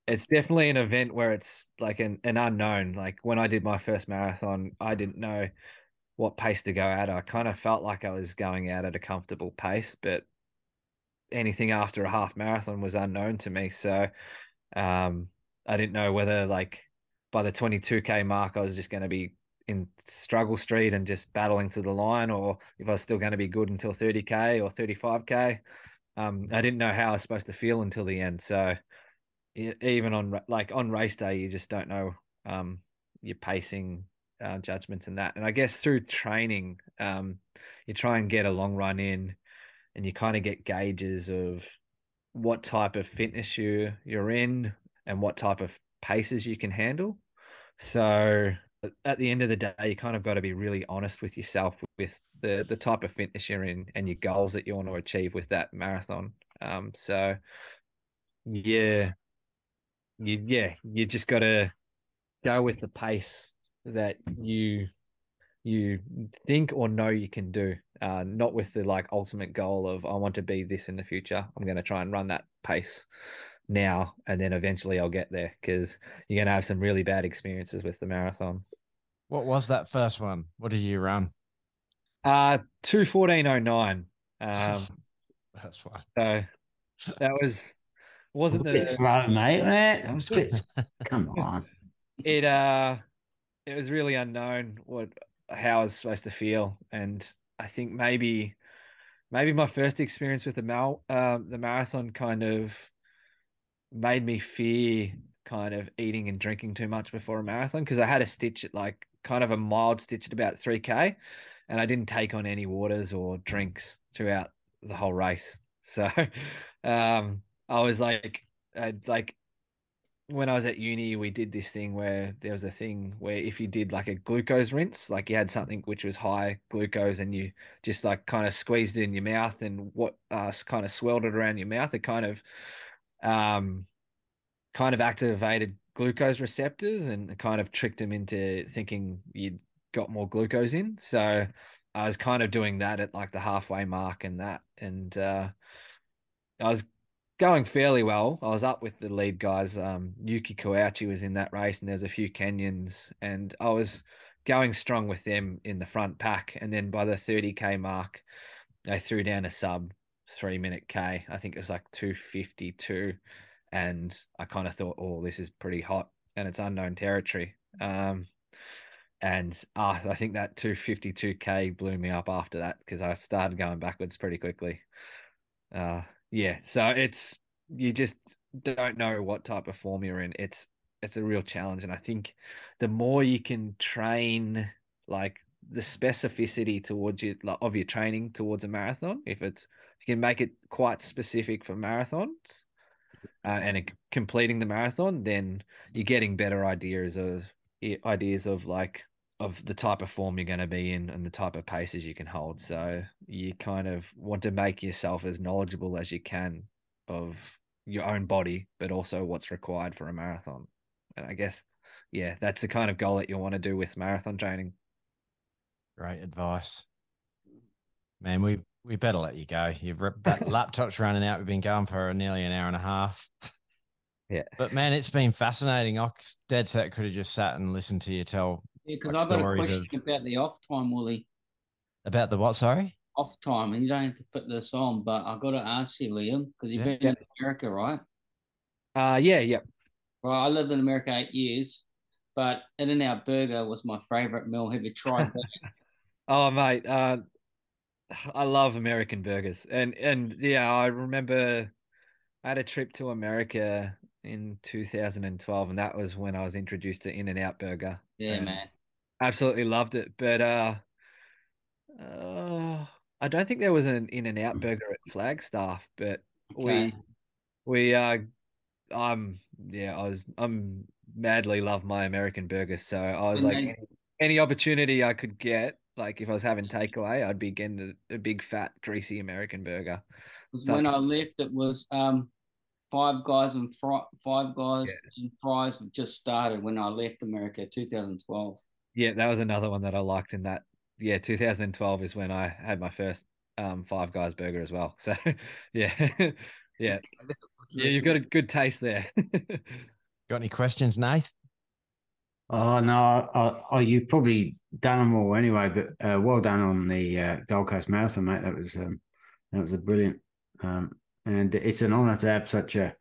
it's 0.07 0.27
definitely 0.27 0.71
an 0.71 0.77
event 0.77 1.15
where 1.15 1.33
it's 1.33 1.71
like 1.81 2.01
an, 2.01 2.21
an 2.25 2.37
unknown. 2.37 2.93
Like 2.93 3.19
when 3.23 3.39
I 3.39 3.49
did 3.49 3.65
my 3.65 3.79
first 3.79 4.09
marathon, 4.09 4.73
I 4.81 4.95
didn't 4.95 5.19
know 5.19 5.49
what 6.17 6.37
pace 6.37 6.63
to 6.65 6.73
go 6.73 6.83
at. 6.83 7.11
I 7.11 7.21
kind 7.21 7.49
of 7.49 7.59
felt 7.59 7.83
like 7.83 8.05
I 8.05 8.11
was 8.11 8.35
going 8.35 8.71
out 8.71 8.85
at 8.85 8.97
a 8.97 9.01
comfortable 9.01 9.53
pace, 9.57 9.97
but 10.01 10.25
anything 11.31 11.71
after 11.71 12.05
a 12.05 12.11
half 12.11 12.37
marathon 12.37 12.81
was 12.81 12.95
unknown 12.95 13.39
to 13.39 13.51
me. 13.51 13.71
So 13.71 14.09
um, 14.75 15.29
I 15.67 15.77
didn't 15.77 15.93
know 15.93 16.13
whether 16.13 16.47
like 16.47 16.81
by 17.33 17.43
the 17.43 17.53
22k 17.53 18.25
mark 18.27 18.57
I 18.57 18.61
was 18.61 18.77
just 18.77 18.91
going 18.91 19.03
to 19.03 19.09
be 19.09 19.33
in 19.69 19.89
struggle 20.07 20.57
street 20.57 20.95
and 20.95 21.07
just 21.07 21.33
battling 21.33 21.69
to 21.71 21.83
the 21.83 21.91
line, 21.91 22.31
or 22.31 22.59
if 22.79 22.89
I 22.89 22.93
was 22.93 23.03
still 23.03 23.19
going 23.19 23.33
to 23.33 23.37
be 23.37 23.49
good 23.49 23.69
until 23.69 23.93
30k 23.93 24.63
or 24.63 24.71
35k. 24.71 25.59
Um, 26.17 26.49
I 26.53 26.63
didn't 26.63 26.79
know 26.79 26.93
how 26.93 27.11
I 27.11 27.13
was 27.13 27.23
supposed 27.23 27.47
to 27.47 27.53
feel 27.53 27.83
until 27.83 28.05
the 28.05 28.21
end. 28.21 28.41
So 28.41 28.75
even 29.55 30.15
on 30.15 30.41
like 30.49 30.71
on 30.75 30.91
race 30.91 31.17
day, 31.17 31.39
you 31.39 31.49
just 31.49 31.69
don't 31.69 31.89
know 31.89 32.15
um, 32.47 32.79
your 33.23 33.37
pacing 33.37 34.05
uh, 34.41 34.59
judgments 34.59 35.09
and 35.09 35.19
that. 35.19 35.37
And 35.37 35.45
I 35.45 35.51
guess 35.51 35.77
through 35.77 36.01
training, 36.07 36.81
um, 36.99 37.41
you 37.87 37.95
try 37.95 38.19
and 38.19 38.31
get 38.31 38.47
a 38.47 38.51
long 38.51 38.75
run 38.75 39.01
in, 39.01 39.37
and 39.95 40.05
you 40.05 40.13
kind 40.13 40.37
of 40.37 40.43
get 40.43 40.65
gauges 40.65 41.29
of 41.29 41.67
what 42.33 42.63
type 42.63 42.97
of 42.97 43.07
fitness 43.07 43.57
you 43.57 43.93
you're 44.05 44.31
in 44.31 44.73
and 45.07 45.23
what 45.23 45.37
type 45.37 45.61
of 45.61 45.79
paces 46.03 46.45
you 46.47 46.57
can 46.57 46.71
handle. 46.71 47.19
So 47.79 48.53
at- 49.05 49.19
the 49.19 49.31
end 49.31 49.43
of 49.43 49.49
the 49.49 49.57
day, 49.57 49.75
you 49.85 49.97
kind 49.97 50.17
of 50.17 50.23
got 50.23 50.35
to 50.35 50.43
be 50.43 50.53
really 50.53 50.85
honest 50.87 51.23
with 51.23 51.37
yourself 51.37 51.83
with 51.99 52.19
the 52.43 52.65
the 52.69 52.77
type 52.77 53.03
of 53.03 53.13
fitness 53.13 53.49
you're 53.49 53.65
in 53.65 53.87
and 53.95 54.07
your 54.09 54.17
goals 54.17 54.53
that 54.53 54.67
you 54.67 54.77
want 54.77 54.89
to 54.89 54.95
achieve 54.95 55.35
with 55.35 55.49
that 55.49 55.73
marathon. 55.73 56.35
Um, 56.61 56.93
so 56.95 57.37
yeah, 58.45 59.15
you 60.19 60.43
yeah, 60.47 60.75
you 60.83 61.07
just 61.07 61.27
got 61.27 61.41
to 61.41 61.73
go 62.45 62.63
with 62.63 62.81
the 62.81 62.89
pace 62.89 63.53
that 63.87 64.17
you 64.39 64.89
you 65.65 65.99
think 66.47 66.73
or 66.73 66.89
know 66.89 67.09
you 67.09 67.29
can 67.29 67.51
do, 67.51 67.75
uh, 68.01 68.25
not 68.25 68.55
with 68.55 68.73
the 68.73 68.85
like 68.85 69.07
ultimate 69.13 69.53
goal 69.53 69.89
of 69.89 70.07
I 70.07 70.15
want 70.15 70.35
to 70.37 70.43
be 70.43 70.63
this 70.63 70.89
in 70.89 70.97
the 70.97 71.03
future. 71.05 71.45
I'm 71.57 71.65
going 71.65 71.77
to 71.77 71.83
try 71.83 72.03
and 72.03 72.13
run 72.13 72.29
that 72.29 72.45
pace 72.63 73.07
now, 73.69 74.15
and 74.29 74.41
then 74.41 74.53
eventually 74.53 75.01
I'll 75.01 75.09
get 75.09 75.31
there 75.33 75.53
because 75.61 75.99
you're 76.29 76.37
going 76.37 76.47
to 76.47 76.53
have 76.53 76.65
some 76.65 76.79
really 76.79 77.03
bad 77.03 77.25
experiences 77.25 77.83
with 77.83 77.99
the 77.99 78.07
marathon. 78.07 78.65
What 79.29 79.45
was 79.45 79.67
that 79.69 79.91
first 79.91 80.21
one? 80.21 80.45
What 80.59 80.71
did 80.71 80.81
you 80.81 81.01
run? 81.01 81.31
Uh, 82.23 82.59
two 82.83 83.05
fourteen 83.05 83.47
oh 83.47 83.59
nine. 83.59 84.07
Um, 84.41 84.87
That's 85.63 85.79
fine. 85.79 86.03
so 86.17 86.45
that 87.19 87.33
was 87.43 87.75
wasn't 88.35 88.69
a 88.69 88.73
bit 88.73 88.89
the 88.89 88.95
slow, 88.95 89.27
mate. 89.29 89.61
eh? 89.63 90.03
That 90.03 90.15
was 90.15 90.31
a 90.31 90.35
bit. 90.35 90.61
Come 91.07 91.31
on. 91.39 91.65
it 92.25 92.45
uh 92.45 92.97
it 93.67 93.75
was 93.75 93.91
really 93.91 94.15
unknown 94.15 94.79
what 94.87 95.13
how 95.51 95.81
I 95.81 95.83
was 95.85 95.95
supposed 95.95 96.25
to 96.25 96.31
feel. 96.31 96.79
And 96.93 97.31
I 97.59 97.67
think 97.69 97.93
maybe 97.93 98.55
maybe 99.31 99.53
my 99.53 99.67
first 99.67 100.01
experience 100.01 100.47
with 100.47 100.57
the 100.57 100.63
mal 100.63 101.05
um 101.09 101.51
the 101.51 101.59
marathon 101.59 102.11
kind 102.11 102.43
of 102.43 102.79
made 103.93 104.25
me 104.25 104.39
fear 104.39 105.13
kind 105.45 105.75
of 105.75 105.89
eating 105.97 106.29
and 106.29 106.41
drinking 106.41 106.75
too 106.75 106.89
much 106.89 107.13
before 107.13 107.39
a 107.39 107.45
marathon 107.45 107.85
because 107.85 107.99
I 107.99 108.07
had 108.07 108.23
a 108.23 108.27
stitch 108.27 108.65
at 108.65 108.75
like 108.75 109.07
kind 109.23 109.45
of 109.45 109.51
a 109.53 109.57
mild 109.57 110.01
stitch 110.01 110.27
at 110.27 110.33
about 110.33 110.59
3k 110.59 111.17
and 111.69 111.81
I 111.81 111.87
didn't 111.87 112.09
take 112.09 112.35
on 112.35 112.47
any 112.47 112.67
waters 112.67 113.13
or 113.13 113.39
drinks 113.39 113.99
throughout 114.15 114.53
the 114.83 114.97
whole 114.97 115.13
race. 115.13 115.59
So 115.83 116.05
um 116.85 117.43
I 117.69 117.81
was 117.81 118.01
like 118.01 118.45
I'd 118.75 119.07
like 119.09 119.35
when 120.29 120.49
I 120.49 120.55
was 120.55 120.67
at 120.67 120.79
uni, 120.79 121.15
we 121.15 121.31
did 121.31 121.53
this 121.53 121.71
thing 121.71 121.95
where 121.95 122.35
there 122.41 122.53
was 122.53 122.65
a 122.65 122.71
thing 122.71 123.15
where 123.21 123.37
if 123.37 123.61
you 123.61 123.69
did 123.69 123.93
like 123.93 124.09
a 124.09 124.17
glucose 124.17 124.73
rinse, 124.73 125.09
like 125.09 125.31
you 125.31 125.37
had 125.37 125.51
something 125.51 125.83
which 125.85 126.03
was 126.03 126.17
high 126.17 126.59
glucose 126.69 127.21
and 127.21 127.33
you 127.33 127.53
just 127.85 128.03
like 128.03 128.27
kind 128.27 128.47
of 128.47 128.53
squeezed 128.53 128.97
it 128.97 129.05
in 129.05 129.13
your 129.13 129.23
mouth 129.23 129.63
and 129.63 129.91
what 129.95 130.17
uh, 130.33 130.51
kind 130.65 130.85
of 130.85 130.91
swelled 130.91 131.25
it 131.25 131.35
around 131.35 131.59
your 131.59 131.69
mouth, 131.69 131.95
it 131.95 132.01
kind 132.01 132.27
of, 132.27 132.43
um, 133.23 133.87
kind 134.75 134.95
of 134.95 135.01
activated 135.01 135.77
glucose 135.95 136.41
receptors 136.41 137.09
and 137.09 137.39
kind 137.39 137.61
of 137.61 137.71
tricked 137.71 137.99
them 137.99 138.13
into 138.13 138.65
thinking 138.71 139.21
you'd 139.33 139.61
got 139.93 140.11
more 140.11 140.29
glucose 140.29 140.75
in. 140.75 140.99
So 140.99 141.47
I 141.95 142.07
was 142.07 142.17
kind 142.17 142.43
of 142.43 142.51
doing 142.51 142.79
that 142.79 142.99
at 142.99 143.15
like 143.15 143.31
the 143.31 143.41
halfway 143.41 143.85
mark 143.85 144.25
and 144.25 144.41
that, 144.41 144.63
and 144.79 145.17
uh, 145.17 145.49
I 146.61 146.69
was 146.69 146.85
going 147.39 147.65
fairly 147.65 148.03
well. 148.03 148.39
I 148.43 148.49
was 148.49 148.65
up 148.65 148.83
with 148.83 148.99
the 148.99 149.09
lead 149.09 149.39
guys. 149.39 149.77
Um, 149.77 150.15
Yuki 150.25 150.55
Kawauchi 150.55 151.07
was 151.07 151.23
in 151.23 151.35
that 151.35 151.53
race, 151.53 151.81
and 151.81 151.89
there's 151.89 152.03
a 152.03 152.09
few 152.09 152.31
Kenyans, 152.31 153.13
and 153.21 153.55
I 153.61 153.69
was 153.71 154.03
going 154.47 154.73
strong 154.73 155.09
with 155.09 155.23
them 155.25 155.61
in 155.65 155.79
the 155.79 155.87
front 155.87 156.19
pack. 156.19 156.57
And 156.61 156.73
then 156.73 156.91
by 156.91 157.05
the 157.05 157.17
30k 157.17 157.79
mark, 157.79 158.23
they 158.85 158.99
threw 158.99 159.23
down 159.23 159.45
a 159.45 159.51
sub 159.51 159.93
three 160.31 160.59
minute 160.59 160.85
K. 160.89 161.25
I 161.29 161.37
think 161.37 161.55
it 161.55 161.59
was 161.59 161.71
like 161.71 161.83
252. 161.93 163.13
And 163.73 164.19
I 164.39 164.45
kind 164.45 164.67
of 164.67 164.75
thought, 164.75 164.97
oh, 164.99 165.23
this 165.23 165.39
is 165.39 165.51
pretty 165.51 165.81
hot 165.81 166.09
and 166.37 166.47
it's 166.47 166.61
unknown 166.61 166.95
territory. 166.95 167.55
Um, 167.81 168.27
and 169.21 169.61
uh, 169.75 169.99
I 170.09 170.15
think 170.15 170.35
that 170.35 170.57
252k 170.57 171.77
blew 171.77 171.99
me 171.99 172.11
up 172.11 172.29
after 172.29 172.59
that 172.59 172.79
because 172.79 173.03
I 173.03 173.15
started 173.15 173.59
going 173.59 173.79
backwards 173.79 174.17
pretty 174.17 174.39
quickly. 174.39 174.81
Uh, 175.75 176.03
yeah, 176.31 176.59
so 176.65 176.89
it's 176.89 177.39
you 177.69 177.93
just 177.93 178.15
don't 178.63 178.99
know 178.99 179.23
what 179.23 179.45
type 179.45 179.69
of 179.69 179.77
form 179.77 180.05
you're 180.05 180.21
in. 180.21 180.33
It's 180.39 180.67
it's 181.03 181.17
a 181.17 181.23
real 181.23 181.43
challenge, 181.43 181.85
and 181.85 181.93
I 181.93 181.97
think 181.97 182.35
the 182.81 182.89
more 182.89 183.23
you 183.23 183.41
can 183.41 183.77
train, 183.79 184.69
like 185.09 185.37
the 185.71 185.81
specificity 185.81 186.83
towards 186.83 187.23
you 187.23 187.37
like, 187.43 187.59
of 187.61 187.77
your 187.77 187.85
training 187.85 188.33
towards 188.33 188.65
a 188.65 188.69
marathon, 188.69 189.23
if 189.27 189.43
it's 189.43 189.67
you 190.01 190.15
can 190.15 190.21
make 190.21 190.41
it 190.41 190.51
quite 190.69 191.03
specific 191.03 191.65
for 191.65 191.75
marathons, 191.75 192.63
uh, 193.45 193.49
and 193.49 193.91
completing 194.11 194.59
the 194.59 194.67
marathon, 194.67 195.23
then 195.23 195.63
you're 195.93 196.05
getting 196.05 196.37
better 196.37 196.67
ideas 196.67 197.17
of 197.17 197.45
ideas 198.05 198.47
of 198.47 198.67
like 198.67 199.03
of 199.39 199.63
the 199.65 199.75
type 199.75 200.01
of 200.01 200.11
form 200.11 200.39
you're 200.39 200.47
going 200.47 200.61
to 200.61 200.67
be 200.67 200.93
in 200.93 201.11
and 201.11 201.25
the 201.25 201.31
type 201.31 201.57
of 201.57 201.67
paces 201.67 202.05
you 202.05 202.15
can 202.15 202.27
hold. 202.27 202.61
So 202.61 203.03
you 203.27 203.55
kind 203.55 203.87
of 203.87 204.05
want 204.17 204.43
to 204.45 204.51
make 204.51 204.83
yourself 204.83 205.25
as 205.25 205.39
knowledgeable 205.39 205.99
as 205.99 206.11
you 206.11 206.21
can 206.21 206.63
of 207.09 207.37
your 207.87 208.05
own 208.05 208.25
body, 208.25 208.67
but 208.81 208.91
also 208.91 209.25
what's 209.25 209.51
required 209.51 209.95
for 209.95 210.09
a 210.09 210.13
marathon. 210.13 210.67
And 211.17 211.27
I 211.27 211.35
guess, 211.35 211.61
yeah, 212.13 212.37
that's 212.41 212.63
the 212.63 212.69
kind 212.69 212.91
of 212.91 212.99
goal 212.99 213.19
that 213.19 213.29
you 213.29 213.37
want 213.37 213.53
to 213.53 213.59
do 213.59 213.77
with 213.77 213.97
marathon 213.97 214.39
training. 214.39 214.73
Great 215.99 216.23
advice. 216.23 216.87
Man, 218.21 218.43
we 218.43 218.61
we 218.85 218.97
better 218.97 219.19
let 219.19 219.37
you 219.37 219.47
go. 219.47 219.73
Your 219.81 220.15
laptop's 220.47 220.99
running 220.99 221.25
out. 221.25 221.39
We've 221.39 221.47
been 221.47 221.61
going 221.61 221.87
for 221.87 222.13
nearly 222.15 222.43
an 222.43 222.53
hour 222.53 222.69
and 222.69 222.77
a 222.77 222.81
half. 222.81 223.29
Yeah. 224.31 224.43
But 224.59 224.73
man, 224.73 224.93
it's 224.93 225.11
been 225.11 225.33
fascinating. 225.33 225.99
I 225.99 226.11
dead 226.49 226.69
set 226.69 226.93
could 226.93 227.05
have 227.05 227.15
just 227.15 227.35
sat 227.35 227.57
and 227.57 227.73
listened 227.73 228.03
to 228.03 228.15
you 228.15 228.25
tell 228.25 228.63
because 228.87 229.13
Like 229.13 229.23
I've 229.23 229.29
got 229.29 229.41
a 229.41 229.43
question 229.57 229.87
of- 229.95 230.03
about 230.03 230.25
the 230.25 230.37
off 230.37 230.59
time, 230.67 230.95
Willie. 230.95 231.27
about 232.05 232.31
the 232.31 232.39
what? 232.39 232.55
Sorry. 232.55 232.97
Off 233.17 233.39
time, 233.41 233.73
and 233.73 233.83
you 233.83 233.89
don't 233.89 234.03
have 234.05 234.15
to 234.17 234.25
put 234.33 234.49
this 234.49 234.75
on, 234.75 235.03
but 235.03 235.25
I've 235.25 235.41
got 235.41 235.53
to 235.53 235.59
ask 235.59 235.99
you, 236.01 236.11
Liam, 236.13 236.53
because 236.53 236.73
you've 236.73 236.87
Yeah. 236.87 236.97
been 236.97 237.09
in 237.17 237.27
America, 237.41 237.71
right? 237.71 238.01
Uh, 238.95 239.17
yeah, 239.23 239.41
yep. 239.41 239.67
Well, 240.23 240.33
I 240.35 240.49
lived 240.49 240.71
in 240.71 240.81
America 240.81 241.15
eight 241.17 241.33
years, 241.35 241.85
but 242.35 242.63
In-N-Out 242.79 243.25
Burger 243.25 243.65
was 243.65 243.85
my 243.85 243.99
favorite 244.11 244.49
meal. 244.49 244.69
Have 244.69 244.85
you 244.85 244.93
tried 244.93 245.33
that? 245.33 245.45
Oh, 246.29 246.51
mate, 246.51 246.85
uh, 246.87 247.19
I 248.35 248.43
love 248.43 248.75
American 248.77 249.23
burgers, 249.23 249.65
and 249.71 249.95
and 249.97 250.33
yeah, 250.41 250.69
I 250.73 250.87
remember 250.87 251.73
I 252.43 252.49
had 252.49 252.59
a 252.59 252.65
trip 252.65 252.93
to 252.95 253.11
America 253.11 253.97
in 254.25 254.59
2012, 254.63 255.71
and 255.71 255.79
that 255.79 255.97
was 255.97 256.17
when 256.17 256.35
I 256.35 256.43
was 256.43 256.57
introduced 256.57 257.03
to 257.05 257.13
In-N-Out 257.13 257.59
Burger. 257.61 258.01
yeah, 258.19 258.35
and 258.35 258.45
man. 258.47 258.69
Absolutely 259.21 259.65
loved 259.65 259.95
it. 259.95 260.13
But 260.17 260.41
uh, 260.41 260.75
uh, 262.01 262.87
I 263.21 263.29
don't 263.29 263.47
think 263.49 263.61
there 263.61 263.73
was 263.73 263.87
an 263.87 264.09
In-N-Out 264.09 264.61
Burger 264.61 264.93
at 264.93 265.13
Flagstaff, 265.13 265.87
but 265.97 266.21
Okay. 266.57 266.93
we 267.65 267.91
we 267.91 267.95
uh, 267.95 268.19
I'm 268.95 269.41
yeah, 269.59 269.97
I 269.99 270.09
was 270.09 270.25
I'm 270.39 270.85
madly 271.15 271.61
love 271.61 271.83
my 271.85 272.05
American 272.05 272.47
burger, 272.47 272.77
so 272.77 272.99
I 272.99 273.33
was 273.33 273.43
And 273.43 273.53
like 273.53 273.57
any, 273.63 273.75
any 274.21 274.39
opportunity 274.39 275.03
I 275.03 275.15
could 275.15 275.39
get. 275.39 275.79
Like 275.97 276.21
if 276.21 276.29
I 276.29 276.33
was 276.33 276.43
having 276.43 276.69
takeaway, 276.69 277.27
I'd 277.27 277.39
be 277.39 277.51
getting 277.51 277.95
a, 278.11 278.15
a 278.15 278.19
big 278.19 278.43
fat 278.43 278.73
greasy 278.83 279.19
American 279.21 279.65
burger. 279.65 280.03
So- 280.61 280.75
when 280.75 280.87
I 280.87 280.99
left, 280.99 281.41
it 281.41 281.53
was 281.53 281.87
um, 281.91 282.31
Five 282.93 283.25
Guys 283.25 283.55
and 283.55 283.75
fri- 283.75 284.07
Five 284.23 284.55
Guys 284.55 284.95
and 285.17 285.33
Fries 285.41 285.79
just 285.91 286.15
started 286.15 286.63
when 286.63 286.79
I 286.79 286.89
left 286.89 287.23
America, 287.23 287.67
2012. 287.67 288.59
Yeah, 288.97 289.13
that 289.13 289.27
was 289.27 289.41
another 289.41 289.69
one 289.69 289.83
that 289.83 289.95
I 289.95 289.99
liked 289.99 290.33
in 290.33 290.45
that. 290.45 290.63
Yeah, 290.99 291.19
2012 291.19 292.03
is 292.03 292.17
when 292.17 292.33
I 292.33 292.49
had 292.49 292.81
my 292.81 292.89
first 292.89 293.25
um 293.59 293.85
Five 293.85 294.13
Guys 294.13 294.35
burger 294.35 294.63
as 294.63 294.73
well. 294.73 294.97
So 294.99 295.15
yeah, 295.73 295.93
yeah, 296.79 296.99
yeah, 297.71 297.89
you've 297.89 298.05
got 298.05 298.17
a 298.17 298.21
good 298.21 298.49
taste 298.49 298.81
there. 298.81 299.07
Got 300.29 300.37
any 300.37 300.49
questions, 300.49 300.99
Nath? 300.99 301.31
Oh 302.49 302.81
no, 302.81 303.29
I, 303.35 303.77
I, 303.77 303.81
you've 303.81 304.09
probably 304.09 304.55
done 304.81 304.99
them 304.99 305.15
all 305.15 305.37
anyway. 305.37 305.69
But 305.69 305.89
uh, 306.01 306.19
well 306.19 306.41
done 306.41 306.63
on 306.63 306.89
the 306.89 307.21
uh, 307.21 307.37
Gold 307.49 307.69
Coast 307.69 307.91
Marathon, 307.91 308.25
mate. 308.25 308.43
That 308.43 308.55
was 308.55 308.75
um, 308.77 308.99
that 309.53 309.61
was 309.61 309.75
a 309.75 309.79
brilliant, 309.79 310.21
um, 310.63 310.91
and 311.27 311.55
it's 311.55 311.83
an 311.83 311.93
honour 311.93 312.17
to 312.17 312.29
have 312.29 312.49
such 312.49 312.77
a 312.77 312.95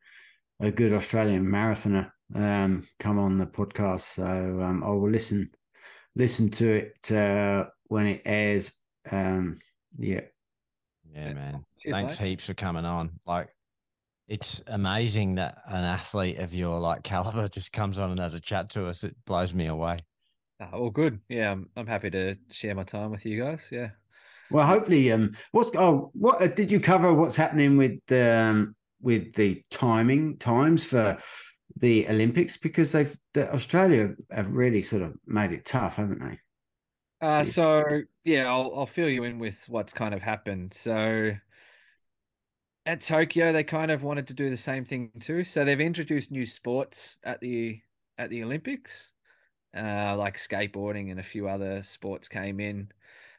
a 0.60 0.72
good 0.72 0.92
Australian 0.92 1.46
marathoner 1.46 2.12
um, 2.34 2.88
come 3.00 3.20
on 3.20 3.38
the 3.38 3.46
podcast. 3.46 4.16
So 4.16 4.26
um, 4.26 4.84
I 4.84 4.90
will 4.90 5.10
listen 5.10 5.50
listen 6.16 6.50
to 6.50 6.72
it 6.74 7.12
uh, 7.12 7.66
when 7.88 8.08
it 8.08 8.22
airs. 8.26 8.74
Um, 9.12 9.60
yeah, 9.98 10.22
Yeah, 11.14 11.34
man. 11.34 11.66
Cheers, 11.80 11.94
Thanks 11.96 12.20
mate. 12.20 12.30
heaps 12.30 12.46
for 12.46 12.54
coming 12.54 12.86
on. 12.86 13.12
Like, 13.26 13.50
it's 14.28 14.64
amazing 14.68 15.36
that 15.36 15.60
an 15.68 15.84
athlete 15.84 16.40
of 16.40 16.54
your 16.54 16.80
like 16.80 17.04
caliber 17.04 17.48
just 17.50 17.72
comes 17.72 17.98
on 17.98 18.12
and 18.12 18.20
has 18.20 18.34
a 18.34 18.40
chat 18.40 18.70
to 18.72 18.88
us. 18.88 19.04
It 19.04 19.16
blows 19.26 19.54
me 19.54 19.68
away. 19.68 20.00
Ah, 20.60 20.70
well, 20.74 20.90
good. 20.90 21.20
Yeah, 21.30 21.52
I'm 21.52 21.70
I'm 21.76 21.88
happy 21.88 22.10
to 22.12 22.36
share 22.50 22.76
my 22.76 22.84
time 22.84 23.12
with 23.12 23.26
you 23.26 23.42
guys. 23.44 23.68
Yeah. 23.72 23.90
Well, 24.50 24.66
hopefully, 24.66 25.12
um, 25.12 25.36
what's 25.52 25.72
oh, 25.76 26.12
what 26.14 26.42
uh, 26.42 26.48
did 26.48 26.72
you 26.72 26.80
cover? 26.80 27.14
What's 27.14 27.36
happening 27.36 27.78
with 27.78 28.00
um 28.12 28.76
with 29.02 29.34
the 29.34 29.62
timing 29.70 30.38
times 30.38 30.86
for 30.86 31.18
the 31.78 32.08
Olympics? 32.10 32.58
Because 32.58 32.92
they've 32.92 33.18
the, 33.34 33.52
Australia 33.54 34.16
have 34.32 34.52
really 34.52 34.82
sort 34.82 35.02
of 35.04 35.16
made 35.26 35.52
it 35.52 35.66
tough, 35.66 35.98
haven't 35.98 36.22
they? 36.22 36.40
Uh, 37.22 37.44
Yeah. 37.44 37.54
so 37.54 38.02
yeah, 38.24 38.46
I'll 38.50 38.72
I'll 38.76 38.86
fill 38.86 39.10
you 39.10 39.24
in 39.24 39.40
with 39.40 39.68
what's 39.70 39.94
kind 39.94 40.14
of 40.14 40.22
happened. 40.22 40.74
So 40.74 41.34
at 42.86 43.02
Tokyo, 43.02 43.52
they 43.52 43.64
kind 43.64 43.92
of 43.92 44.04
wanted 44.04 44.28
to 44.28 44.34
do 44.34 44.50
the 44.50 44.58
same 44.58 44.86
thing 44.86 45.12
too. 45.20 45.44
So 45.44 45.66
they've 45.66 45.80
introduced 45.82 46.32
new 46.32 46.46
sports 46.46 47.20
at 47.24 47.40
the 47.42 47.82
at 48.18 48.30
the 48.30 48.44
Olympics, 48.44 49.14
uh, 49.78 50.16
like 50.18 50.38
skateboarding 50.38 51.12
and 51.12 51.20
a 51.20 51.24
few 51.24 51.50
other 51.50 51.84
sports 51.84 52.30
came 52.30 52.60
in. 52.60 52.92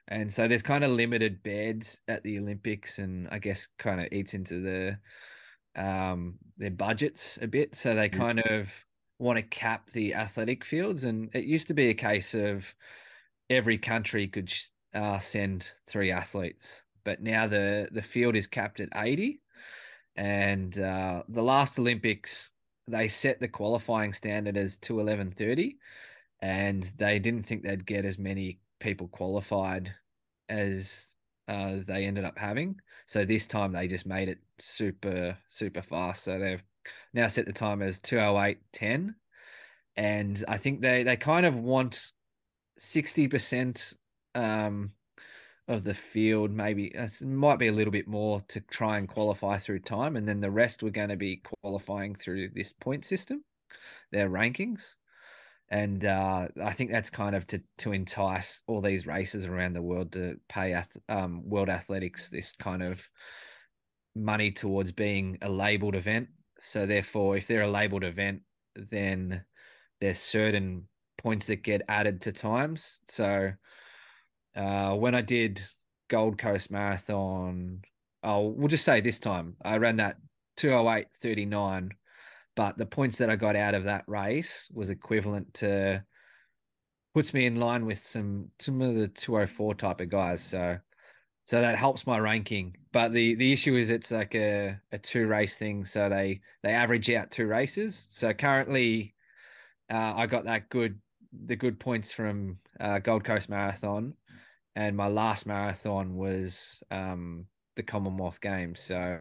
And 0.08 0.32
so 0.32 0.48
there's 0.48 0.62
kind 0.64 0.84
of 0.84 0.90
limited 0.92 1.42
beds 1.42 2.02
at 2.08 2.22
the 2.24 2.38
Olympics, 2.38 2.98
and 3.00 3.28
I 3.30 3.38
guess 3.40 3.68
kind 3.78 4.00
of 4.00 4.08
eats 4.12 4.34
into 4.34 4.62
the 4.62 4.98
um 5.76 6.38
their 6.56 6.70
budgets 6.70 7.38
a 7.42 7.46
bit. 7.48 7.74
So 7.76 7.94
they 7.94 8.08
Yeah. 8.10 8.22
kind 8.24 8.40
of 8.40 8.84
want 9.18 9.38
to 9.38 9.42
cap 9.42 9.90
the 9.90 10.14
athletic 10.14 10.64
fields, 10.64 11.04
and 11.04 11.30
it 11.34 11.44
used 11.44 11.68
to 11.68 11.74
be 11.74 11.88
a 11.90 11.94
case 11.94 12.34
of 12.34 12.74
every 13.50 13.78
country 13.78 14.28
could 14.28 14.52
uh, 14.94 15.18
send 15.18 15.72
three 15.86 16.10
athletes, 16.10 16.84
but 17.04 17.22
now 17.22 17.46
the 17.46 17.88
the 17.92 18.02
field 18.02 18.36
is 18.36 18.46
capped 18.46 18.80
at 18.80 18.88
80. 18.94 19.42
And 20.16 20.78
uh, 20.78 21.24
the 21.28 21.42
last 21.42 21.78
Olympics, 21.78 22.52
they 22.86 23.08
set 23.08 23.40
the 23.40 23.48
qualifying 23.48 24.14
standard 24.14 24.56
as 24.56 24.78
211.30, 24.78 25.78
and 26.40 26.82
they 26.96 27.18
didn't 27.18 27.44
think 27.44 27.62
they'd 27.62 27.86
get 27.86 28.04
as 28.04 28.18
many 28.18 28.60
people 28.80 29.08
qualified 29.08 29.94
as 30.48 31.16
uh, 31.48 31.78
they 31.86 32.06
ended 32.06 32.24
up 32.24 32.38
having. 32.38 32.80
So 33.06 33.24
this 33.24 33.46
time 33.46 33.72
they 33.72 33.88
just 33.88 34.06
made 34.06 34.28
it 34.28 34.38
super 34.58 35.36
super 35.48 35.82
fast. 35.82 36.24
So 36.24 36.38
they've 36.38 36.62
now 37.14 37.28
set 37.28 37.46
the 37.46 37.52
time 37.52 37.82
as 37.82 38.00
208.10, 38.00 39.14
and 39.96 40.44
I 40.48 40.58
think 40.58 40.80
they 40.80 41.02
they 41.02 41.16
kind 41.16 41.46
of 41.46 41.56
want 41.56 42.12
sixty 42.78 43.28
percent 43.28 43.94
um, 44.34 44.92
of 45.68 45.82
the 45.82 45.94
field, 45.94 46.50
maybe 46.50 46.94
uh, 46.96 47.04
it 47.04 47.22
might 47.22 47.58
be 47.58 47.68
a 47.68 47.72
little 47.72 47.90
bit 47.90 48.06
more 48.06 48.40
to 48.48 48.60
try 48.60 48.98
and 48.98 49.08
qualify 49.08 49.58
through 49.58 49.80
time, 49.80 50.16
and 50.16 50.28
then 50.28 50.40
the 50.40 50.50
rest 50.50 50.82
were 50.82 50.90
going 50.90 51.08
to 51.08 51.16
be 51.16 51.42
qualifying 51.62 52.14
through 52.14 52.50
this 52.50 52.72
point 52.72 53.04
system, 53.04 53.42
their 54.12 54.30
rankings, 54.30 54.94
and 55.68 56.04
uh, 56.04 56.48
I 56.62 56.72
think 56.72 56.90
that's 56.90 57.10
kind 57.10 57.34
of 57.34 57.46
to 57.48 57.60
to 57.78 57.92
entice 57.92 58.62
all 58.66 58.80
these 58.80 59.06
races 59.06 59.46
around 59.46 59.72
the 59.72 59.82
world 59.82 60.12
to 60.12 60.36
pay 60.48 60.74
ath- 60.74 60.96
um, 61.08 61.48
World 61.48 61.68
Athletics 61.68 62.28
this 62.28 62.52
kind 62.52 62.82
of 62.82 63.08
money 64.14 64.50
towards 64.50 64.92
being 64.92 65.38
a 65.42 65.50
labeled 65.50 65.96
event. 65.96 66.28
So 66.60 66.86
therefore, 66.86 67.36
if 67.36 67.46
they're 67.46 67.62
a 67.62 67.70
labeled 67.70 68.04
event, 68.04 68.42
then 68.74 69.44
there's 70.00 70.18
certain 70.18 70.88
points 71.18 71.46
that 71.46 71.62
get 71.62 71.82
added 71.88 72.20
to 72.22 72.32
times. 72.32 73.00
So 73.08 73.52
uh, 74.54 74.94
when 74.94 75.14
I 75.14 75.20
did 75.20 75.60
Gold 76.08 76.38
Coast 76.38 76.70
Marathon, 76.70 77.82
oh, 78.22 78.48
we'll 78.48 78.68
just 78.68 78.84
say 78.84 79.00
this 79.00 79.18
time 79.18 79.56
I 79.62 79.78
ran 79.78 79.96
that 79.96 80.16
208.39, 80.58 81.90
but 82.56 82.76
the 82.78 82.86
points 82.86 83.18
that 83.18 83.30
I 83.30 83.36
got 83.36 83.54
out 83.54 83.74
of 83.74 83.84
that 83.84 84.04
race 84.08 84.68
was 84.72 84.90
equivalent 84.90 85.54
to 85.54 86.02
puts 87.14 87.32
me 87.32 87.46
in 87.46 87.56
line 87.56 87.86
with 87.86 88.04
some 88.04 88.50
some 88.58 88.80
of 88.82 88.94
the 88.94 89.08
204 89.08 89.74
type 89.74 90.00
of 90.00 90.08
guys. 90.08 90.42
So 90.42 90.78
so 91.44 91.60
that 91.60 91.78
helps 91.78 92.06
my 92.06 92.18
ranking. 92.18 92.76
But 92.92 93.12
the 93.12 93.36
the 93.36 93.52
issue 93.52 93.76
is 93.76 93.90
it's 93.90 94.10
like 94.10 94.34
a, 94.34 94.80
a 94.90 94.98
two 94.98 95.28
race 95.28 95.56
thing. 95.56 95.84
So 95.84 96.08
they 96.08 96.40
they 96.62 96.70
average 96.70 97.08
out 97.10 97.30
two 97.30 97.46
races. 97.46 98.06
So 98.10 98.32
currently 98.32 99.14
uh, 99.90 100.14
I 100.16 100.26
got 100.26 100.44
that 100.44 100.68
good 100.70 100.98
the 101.46 101.56
good 101.56 101.78
points 101.78 102.10
from 102.10 102.58
uh, 102.80 102.98
Gold 102.98 103.24
Coast 103.24 103.48
Marathon, 103.48 104.14
and 104.74 104.96
my 104.96 105.08
last 105.08 105.46
marathon 105.46 106.16
was 106.16 106.82
um, 106.90 107.46
the 107.76 107.82
Commonwealth 107.82 108.40
Games. 108.40 108.80
So 108.80 109.20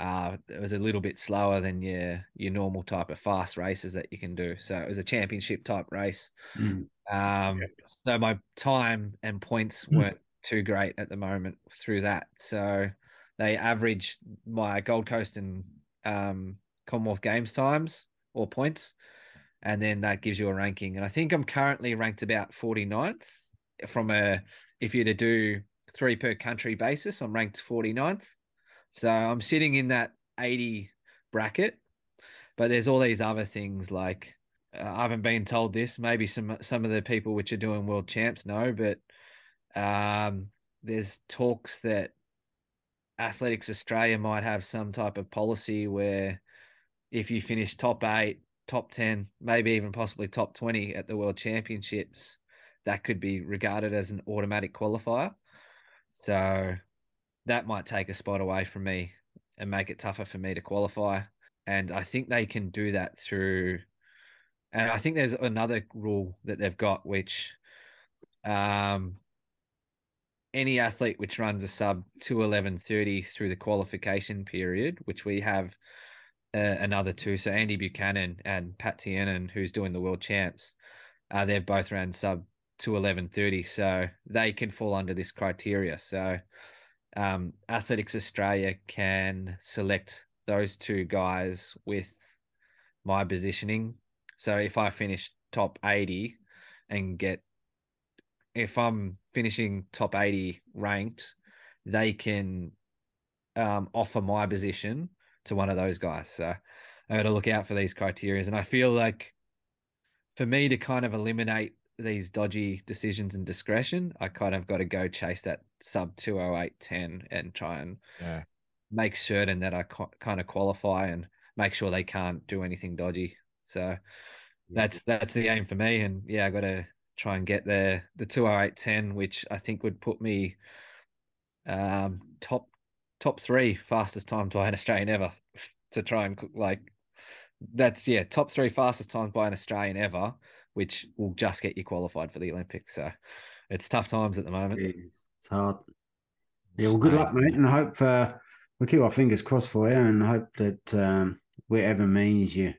uh, 0.00 0.38
it 0.48 0.60
was 0.60 0.72
a 0.72 0.78
little 0.78 1.00
bit 1.00 1.18
slower 1.18 1.60
than 1.60 1.82
your 1.82 2.24
your 2.34 2.50
normal 2.50 2.82
type 2.82 3.10
of 3.10 3.20
fast 3.20 3.58
races 3.58 3.92
that 3.92 4.06
you 4.10 4.18
can 4.18 4.34
do. 4.34 4.56
So 4.58 4.78
it 4.78 4.88
was 4.88 4.96
a 4.96 5.04
championship 5.04 5.62
type 5.62 5.84
race. 5.90 6.30
Mm. 6.56 6.86
Um, 7.10 7.60
so 7.86 8.18
my 8.18 8.38
time 8.56 9.12
and 9.22 9.42
points 9.42 9.86
weren't 9.88 10.16
too 10.42 10.62
great 10.62 10.94
at 10.96 11.10
the 11.10 11.16
moment 11.16 11.58
through 11.70 12.00
that. 12.02 12.28
So 12.36 12.88
they 13.38 13.56
averaged 13.58 14.18
my 14.46 14.80
Gold 14.80 15.04
Coast 15.04 15.36
and 15.36 15.64
um, 16.06 16.56
Commonwealth 16.86 17.20
Games 17.20 17.52
times 17.52 18.06
or 18.32 18.46
points, 18.46 18.94
and 19.62 19.82
then 19.82 20.00
that 20.00 20.22
gives 20.22 20.38
you 20.38 20.48
a 20.48 20.54
ranking. 20.54 20.96
And 20.96 21.04
I 21.04 21.08
think 21.08 21.34
I'm 21.34 21.44
currently 21.44 21.94
ranked 21.94 22.22
about 22.22 22.52
49th 22.52 23.26
from 23.86 24.10
a 24.10 24.40
if 24.80 24.94
you're 24.94 25.04
to 25.04 25.12
do 25.12 25.60
three 25.94 26.16
per 26.16 26.34
country 26.34 26.74
basis, 26.74 27.20
I'm 27.20 27.34
ranked 27.34 27.62
49th. 27.62 28.24
So 28.92 29.08
I'm 29.08 29.40
sitting 29.40 29.74
in 29.74 29.88
that 29.88 30.12
80 30.38 30.90
bracket. 31.32 31.78
But 32.56 32.68
there's 32.68 32.88
all 32.88 33.00
these 33.00 33.20
other 33.20 33.44
things 33.44 33.90
like 33.90 34.34
uh, 34.76 34.82
I 34.82 35.02
haven't 35.02 35.22
been 35.22 35.44
told 35.44 35.72
this. 35.72 35.98
Maybe 35.98 36.26
some 36.26 36.58
some 36.60 36.84
of 36.84 36.90
the 36.90 37.02
people 37.02 37.34
which 37.34 37.52
are 37.52 37.56
doing 37.56 37.86
world 37.86 38.06
champs 38.06 38.46
know, 38.46 38.72
but 38.72 38.98
um, 39.74 40.48
there's 40.82 41.20
talks 41.28 41.80
that 41.80 42.12
Athletics 43.18 43.70
Australia 43.70 44.18
might 44.18 44.44
have 44.44 44.64
some 44.64 44.92
type 44.92 45.18
of 45.18 45.30
policy 45.30 45.86
where 45.86 46.40
if 47.10 47.30
you 47.30 47.40
finish 47.40 47.76
top 47.76 48.04
eight, 48.04 48.40
top 48.68 48.90
ten, 48.90 49.26
maybe 49.40 49.72
even 49.72 49.92
possibly 49.92 50.28
top 50.28 50.54
twenty 50.54 50.94
at 50.94 51.06
the 51.06 51.16
World 51.16 51.36
Championships, 51.36 52.38
that 52.84 53.04
could 53.04 53.20
be 53.20 53.40
regarded 53.40 53.92
as 53.92 54.10
an 54.10 54.22
automatic 54.28 54.74
qualifier. 54.74 55.34
So 56.10 56.74
that 57.46 57.66
might 57.66 57.86
take 57.86 58.08
a 58.08 58.14
spot 58.14 58.40
away 58.40 58.64
from 58.64 58.84
me 58.84 59.12
and 59.58 59.70
make 59.70 59.90
it 59.90 59.98
tougher 59.98 60.24
for 60.24 60.38
me 60.38 60.54
to 60.54 60.60
qualify. 60.60 61.20
and 61.70 61.92
I 61.92 62.02
think 62.02 62.28
they 62.28 62.46
can 62.46 62.70
do 62.70 62.92
that 62.92 63.16
through. 63.16 63.78
And 64.72 64.90
I 64.90 64.98
think 64.98 65.16
there's 65.16 65.34
another 65.34 65.86
rule 65.94 66.36
that 66.44 66.58
they've 66.58 66.76
got, 66.76 67.06
which 67.06 67.54
um, 68.44 69.16
any 70.52 70.80
athlete 70.80 71.18
which 71.18 71.38
runs 71.38 71.62
a 71.62 71.68
sub 71.68 72.04
two 72.20 72.42
eleven 72.42 72.78
thirty 72.78 73.22
through 73.22 73.50
the 73.50 73.56
qualification 73.56 74.44
period, 74.44 74.98
which 75.04 75.24
we 75.24 75.40
have 75.40 75.76
uh, 76.54 76.58
another 76.58 77.12
two. 77.12 77.36
So 77.36 77.50
Andy 77.52 77.76
Buchanan 77.76 78.38
and 78.44 78.76
Pat 78.78 78.98
Tiernan, 78.98 79.48
who's 79.48 79.72
doing 79.72 79.92
the 79.92 80.00
world 80.00 80.20
champs, 80.20 80.74
uh, 81.30 81.44
they've 81.44 81.64
both 81.64 81.92
ran 81.92 82.12
sub 82.12 82.44
two 82.78 82.96
eleven 82.96 83.28
thirty, 83.28 83.62
so 83.62 84.08
they 84.26 84.52
can 84.52 84.70
fall 84.70 84.94
under 84.94 85.14
this 85.14 85.30
criteria. 85.30 85.98
So 85.98 86.38
um, 87.16 87.52
Athletics 87.68 88.14
Australia 88.14 88.74
can 88.86 89.58
select 89.60 90.24
those 90.46 90.76
two 90.76 91.04
guys 91.04 91.76
with 91.84 92.12
my 93.04 93.24
positioning. 93.24 93.94
So 94.36 94.56
if 94.56 94.78
I 94.78 94.90
finish 94.90 95.30
top 95.52 95.78
80 95.84 96.36
and 96.88 97.18
get, 97.18 97.42
if 98.54 98.78
I'm 98.78 99.16
finishing 99.34 99.84
top 99.92 100.14
80 100.14 100.60
ranked, 100.74 101.34
they 101.86 102.12
can 102.12 102.72
um, 103.56 103.88
offer 103.94 104.20
my 104.20 104.46
position 104.46 105.08
to 105.44 105.54
one 105.54 105.70
of 105.70 105.76
those 105.76 105.98
guys. 105.98 106.28
So 106.28 106.54
I 107.08 107.16
got 107.16 107.24
to 107.24 107.30
look 107.30 107.48
out 107.48 107.66
for 107.66 107.74
these 107.74 107.94
criteria. 107.94 108.44
And 108.44 108.56
I 108.56 108.62
feel 108.62 108.90
like 108.90 109.32
for 110.36 110.46
me 110.46 110.68
to 110.68 110.76
kind 110.76 111.04
of 111.04 111.14
eliminate 111.14 111.74
these 112.02 112.28
dodgy 112.30 112.82
decisions 112.86 113.34
and 113.34 113.46
discretion, 113.46 114.12
I 114.20 114.28
kind 114.28 114.54
of 114.54 114.66
got 114.66 114.78
to 114.78 114.84
go 114.84 115.08
chase 115.08 115.42
that 115.42 115.62
sub 115.80 116.16
208.10 116.16 117.26
and 117.30 117.54
try 117.54 117.80
and 117.80 117.98
Yeah. 118.20 118.44
make 118.90 119.16
certain 119.16 119.60
that 119.60 119.74
I 119.74 119.84
kind 120.20 120.40
of 120.40 120.46
qualify 120.46 121.08
and 121.08 121.26
make 121.56 121.74
sure 121.74 121.90
they 121.90 122.04
can't 122.04 122.46
do 122.46 122.62
anything 122.62 122.96
dodgy. 122.96 123.36
So 123.64 123.96
that's 124.70 125.02
that's 125.02 125.34
the 125.34 125.48
aim 125.48 125.66
for 125.66 125.74
me. 125.74 126.00
And 126.00 126.22
yeah, 126.26 126.46
I 126.46 126.50
got 126.50 126.62
to 126.62 126.86
try 127.16 127.36
and 127.36 127.46
get 127.46 127.64
there 127.64 128.08
the 128.16 128.26
208.10, 128.26 129.14
which 129.14 129.44
I 129.50 129.58
think 129.58 129.82
would 129.82 130.00
put 130.00 130.20
me 130.20 130.56
um, 131.66 132.20
top 132.40 132.68
top 133.20 133.40
three 133.40 133.74
fastest 133.74 134.28
times 134.28 134.52
by 134.52 134.68
an 134.68 134.74
Australian 134.74 135.08
ever 135.08 135.32
to 135.92 136.02
try 136.02 136.24
and 136.26 136.38
like 136.54 136.80
that's 137.74 138.08
yeah 138.08 138.24
top 138.24 138.50
three 138.50 138.68
fastest 138.68 139.10
times 139.10 139.32
by 139.32 139.46
an 139.46 139.52
Australian 139.52 139.96
ever, 139.96 140.34
which 140.74 141.06
will 141.16 141.34
just 141.34 141.62
get 141.62 141.76
you 141.76 141.84
qualified 141.84 142.32
for 142.32 142.38
the 142.38 142.52
Olympics. 142.52 142.94
So 142.94 143.10
it's 143.70 143.88
tough 143.88 144.08
times 144.08 144.38
at 144.38 144.44
the 144.44 144.50
moment. 144.50 144.80
It's 144.80 145.48
hard. 145.48 145.76
Yeah, 146.76 146.88
well, 146.88 146.98
good 146.98 147.12
luck, 147.14 147.34
mate, 147.34 147.54
and 147.54 147.66
I 147.66 147.70
hope 147.70 148.00
uh, 148.00 148.32
we'll 148.78 148.86
keep 148.86 149.00
our 149.00 149.10
fingers 149.10 149.42
crossed 149.42 149.68
for 149.68 149.88
you, 149.88 149.96
and 149.96 150.22
hope 150.22 150.48
that 150.56 150.94
um, 150.94 151.40
whatever 151.68 152.06
means 152.06 152.56
you 152.56 152.72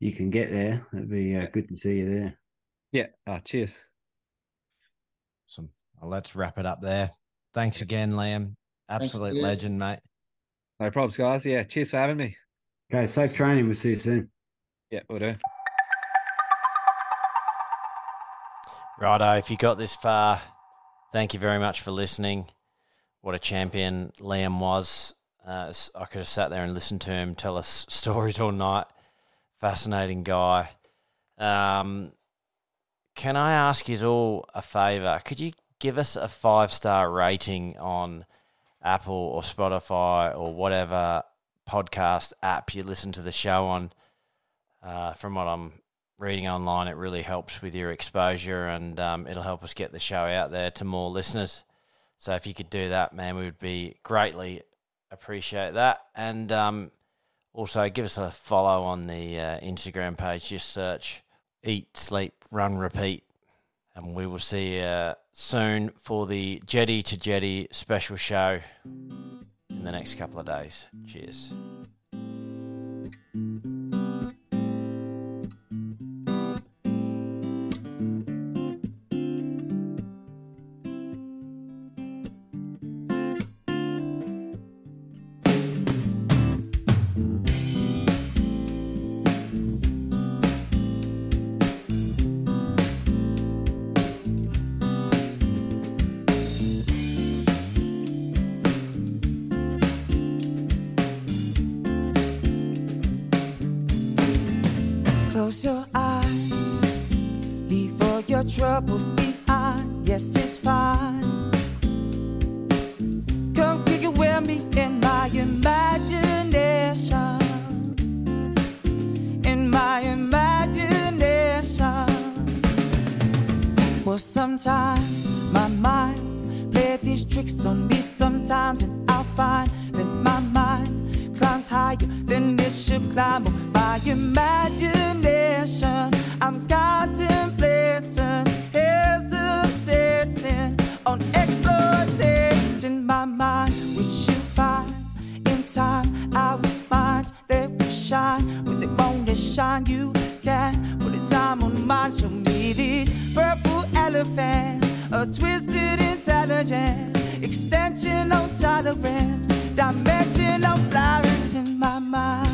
you 0.00 0.12
can 0.12 0.30
get 0.30 0.50
there, 0.50 0.86
it'd 0.92 1.10
be 1.10 1.36
uh, 1.36 1.46
good 1.52 1.68
to 1.68 1.76
see 1.76 1.98
you 1.98 2.08
there. 2.10 2.38
Yeah. 2.92 3.06
Oh, 3.26 3.38
cheers. 3.44 3.78
Awesome. 5.48 5.70
Well, 6.00 6.10
let's 6.10 6.36
wrap 6.36 6.58
it 6.58 6.66
up 6.66 6.82
there. 6.82 7.10
Thanks 7.54 7.80
again, 7.80 8.12
Liam. 8.12 8.54
Absolute 8.88 9.36
you. 9.36 9.42
legend, 9.42 9.78
mate. 9.78 10.00
No 10.78 10.90
problems, 10.90 11.16
guys. 11.16 11.46
Yeah. 11.46 11.62
Cheers 11.62 11.92
for 11.92 11.96
having 11.96 12.18
me. 12.18 12.36
Okay, 12.92 13.06
safe 13.06 13.34
training. 13.34 13.66
We'll 13.66 13.74
see 13.74 13.90
you 13.90 13.96
soon. 13.96 14.30
Yeah, 14.90 15.00
we'll 15.08 15.20
do. 15.20 15.34
Righto, 18.96 19.36
if 19.36 19.50
you 19.50 19.56
got 19.56 19.76
this 19.76 19.96
far, 19.96 20.40
thank 21.12 21.34
you 21.34 21.40
very 21.40 21.58
much 21.58 21.80
for 21.80 21.90
listening. 21.90 22.46
What 23.22 23.34
a 23.34 23.40
champion 23.40 24.12
Liam 24.20 24.60
was. 24.60 25.14
Uh, 25.44 25.72
I 25.96 26.04
could 26.04 26.18
have 26.18 26.28
sat 26.28 26.50
there 26.50 26.62
and 26.62 26.74
listened 26.74 27.00
to 27.02 27.10
him 27.10 27.34
tell 27.34 27.56
us 27.56 27.86
stories 27.90 28.38
all 28.38 28.52
night. 28.52 28.86
Fascinating 29.60 30.22
guy. 30.22 30.70
Um, 31.38 32.12
can 33.16 33.36
I 33.36 33.52
ask 33.52 33.88
you 33.88 34.00
all 34.06 34.46
a 34.54 34.62
favour? 34.62 35.20
Could 35.24 35.40
you 35.40 35.52
give 35.80 35.98
us 35.98 36.14
a 36.14 36.28
five 36.28 36.70
star 36.70 37.10
rating 37.10 37.76
on 37.78 38.24
Apple 38.80 39.12
or 39.12 39.42
Spotify 39.42 40.36
or 40.38 40.54
whatever 40.54 41.24
podcast 41.68 42.32
app 42.44 42.72
you 42.76 42.84
listen 42.84 43.10
to 43.12 43.22
the 43.22 43.32
show 43.32 43.66
on? 43.66 43.92
Uh, 44.84 45.14
from 45.14 45.34
what 45.34 45.48
I'm 45.48 45.72
reading 46.24 46.48
online, 46.48 46.88
it 46.88 46.96
really 46.96 47.22
helps 47.22 47.60
with 47.60 47.74
your 47.74 47.90
exposure 47.92 48.66
and 48.66 48.98
um, 48.98 49.26
it'll 49.26 49.42
help 49.42 49.62
us 49.62 49.74
get 49.74 49.92
the 49.92 49.98
show 49.98 50.16
out 50.16 50.50
there 50.50 50.70
to 50.72 50.84
more 50.84 51.10
listeners. 51.10 51.62
So 52.16 52.32
if 52.32 52.46
you 52.46 52.54
could 52.54 52.70
do 52.70 52.88
that, 52.88 53.12
man, 53.12 53.36
we 53.36 53.44
would 53.44 53.58
be 53.58 53.96
greatly 54.02 54.62
appreciate 55.10 55.74
that. 55.74 56.00
And 56.14 56.50
um, 56.50 56.90
also 57.52 57.88
give 57.90 58.06
us 58.06 58.16
a 58.16 58.30
follow 58.30 58.84
on 58.84 59.06
the 59.06 59.38
uh, 59.38 59.60
Instagram 59.60 60.16
page. 60.16 60.48
Just 60.48 60.70
search 60.70 61.22
Eat, 61.62 61.94
Sleep, 61.96 62.32
Run, 62.50 62.76
Repeat. 62.76 63.24
And 63.94 64.14
we 64.14 64.26
will 64.26 64.38
see 64.38 64.78
you 64.78 65.12
soon 65.32 65.90
for 66.02 66.26
the 66.26 66.62
Jetty 66.66 67.02
to 67.04 67.16
Jetty 67.16 67.68
special 67.70 68.16
show 68.16 68.60
in 68.84 69.84
the 69.84 69.92
next 69.92 70.14
couple 70.14 70.40
of 70.40 70.46
days. 70.46 70.86
Cheers. 71.06 71.52
Extension 156.70 158.32
on 158.32 158.54
tolerance, 158.54 159.44
dimension 159.74 160.64
on 160.64 160.78
flowers 160.90 161.52
in 161.52 161.78
my 161.78 161.98
mind. 161.98 162.48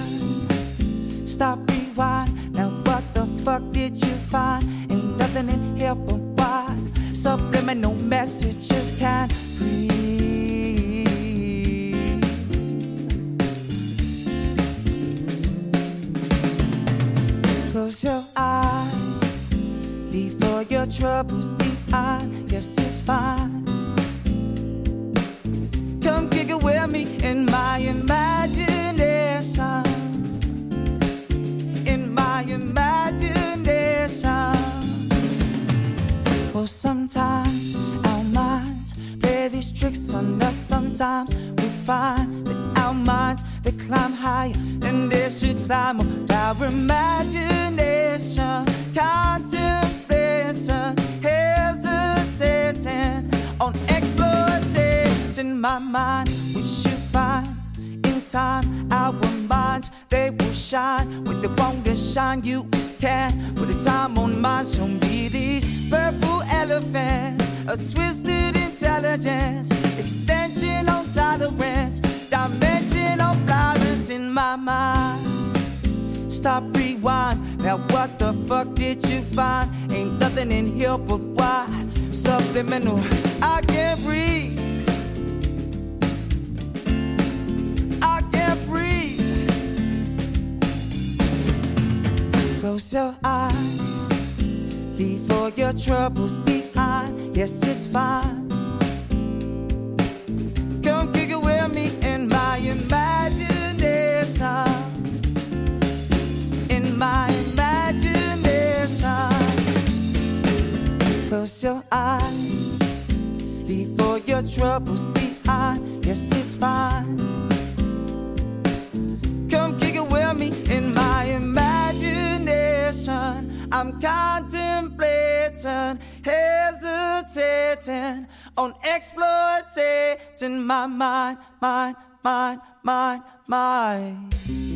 Stop, 1.28 1.58
rewind. 1.70 2.52
Now 2.52 2.70
what 2.84 3.04
the 3.14 3.26
fuck 3.44 3.62
did 3.72 4.02
you 4.02 4.12
find? 4.28 4.64
Ain't 4.90 5.16
nothing 5.16 5.48
in 5.48 5.76
here 5.76 5.94
but 5.94 6.18
why 6.38 6.76
subliminal 7.12 7.94
messages 7.94 8.92
can't 8.98 9.32
breathe. 9.58 11.06
Close 17.70 18.02
your 18.02 18.24
eyes, 18.36 19.22
leave 20.10 20.42
all 20.44 20.62
your 20.62 20.86
troubles 20.86 21.52
behind. 21.52 22.50
Yes, 22.50 22.76
it's 22.78 22.98
fine. 22.98 23.49
With 26.62 26.90
me 26.90 27.18
in 27.22 27.46
my 27.46 27.78
imagination. 27.78 29.84
In 31.86 32.12
my 32.14 32.42
imagination. 32.42 34.56
Oh, 36.54 36.66
sometimes 36.66 37.76
our 38.04 38.24
minds 38.24 38.92
play 39.20 39.48
these 39.48 39.72
tricks 39.72 40.12
on 40.12 40.42
us. 40.42 40.56
Sometimes 40.56 41.34
we 41.34 41.68
find 41.86 42.46
that 42.46 42.78
our 42.78 42.92
minds 42.94 43.42
they 43.62 43.72
climb 43.72 44.12
higher, 44.12 44.52
and 44.82 45.10
they 45.10 45.30
should 45.30 45.64
climb 45.66 46.00
up 46.00 46.30
our 46.30 46.66
imagination, 46.66 48.66
contemplation, 48.94 50.96
hesitating 51.22 53.30
on 53.60 53.74
exploiting 55.30 55.60
my 55.60 55.78
mind. 55.78 56.28
We 56.54 56.62
should 56.62 57.02
find 57.12 57.46
in 58.04 58.22
time 58.22 58.92
our 58.92 59.12
minds, 59.12 59.90
they 60.08 60.30
will 60.30 60.52
shine 60.52 61.24
with 61.24 61.42
the 61.42 61.48
won't 61.48 61.86
shine. 61.96 62.42
You 62.42 62.66
can 63.00 63.54
put 63.54 63.70
a 63.70 63.84
time 63.84 64.18
on 64.18 64.40
minds, 64.40 64.74
don't 64.74 64.98
be 64.98 65.28
these 65.28 65.88
purple 65.90 66.42
elephants, 66.42 67.44
a 67.68 67.76
twisted 67.76 68.56
intelligence, 68.56 69.70
extension 69.98 70.88
on 70.88 71.08
tolerance, 71.12 72.00
dimension 72.28 73.20
on 73.20 73.36
flowers 73.46 74.10
in 74.10 74.32
my 74.32 74.56
mind. 74.56 75.20
Stop, 76.32 76.64
rewind. 76.76 77.62
Now, 77.62 77.78
what 77.92 78.18
the 78.18 78.32
fuck 78.48 78.74
did 78.74 79.06
you 79.08 79.20
find? 79.36 79.70
Ain't 79.92 80.18
nothing 80.18 80.50
in 80.50 80.66
here 80.66 80.98
but 80.98 81.20
why? 81.20 81.66
Subliminal, 82.10 82.98
I 83.42 83.60
can't 83.62 84.00
breathe. 84.02 84.60
I 88.02 88.22
can't 88.32 88.66
breathe. 88.66 89.20
Close 92.60 92.92
your 92.92 93.14
eyes. 93.24 93.80
Leave 94.98 95.30
all 95.30 95.48
your 95.50 95.72
troubles 95.72 96.36
behind. 96.36 97.36
Yes, 97.36 97.62
it's 97.62 97.86
fine. 97.86 98.48
Come 100.82 101.12
kick 101.12 101.30
it 101.30 101.40
with 101.40 101.74
me 101.74 101.92
in 102.02 102.28
my 102.28 102.58
imagination. 102.58 104.66
In 106.68 106.98
my 106.98 107.28
imagination. 107.52 109.30
Close 111.28 111.62
your 111.62 111.82
eyes. 111.90 112.78
Leave 113.66 113.98
all 114.00 114.18
your 114.18 114.42
troubles 114.42 115.06
behind. 115.06 116.04
Yes, 116.04 116.30
it's 116.32 116.54
fine. 116.54 117.16
I'm 123.08 124.00
contemplating, 124.00 125.98
hesitating 126.22 128.26
on 128.56 128.74
exploiting 128.84 130.66
my 130.66 130.86
mind, 130.86 131.38
mind, 131.60 131.96
mind, 132.22 132.60
mind, 132.82 133.22
mind. 133.46 134.69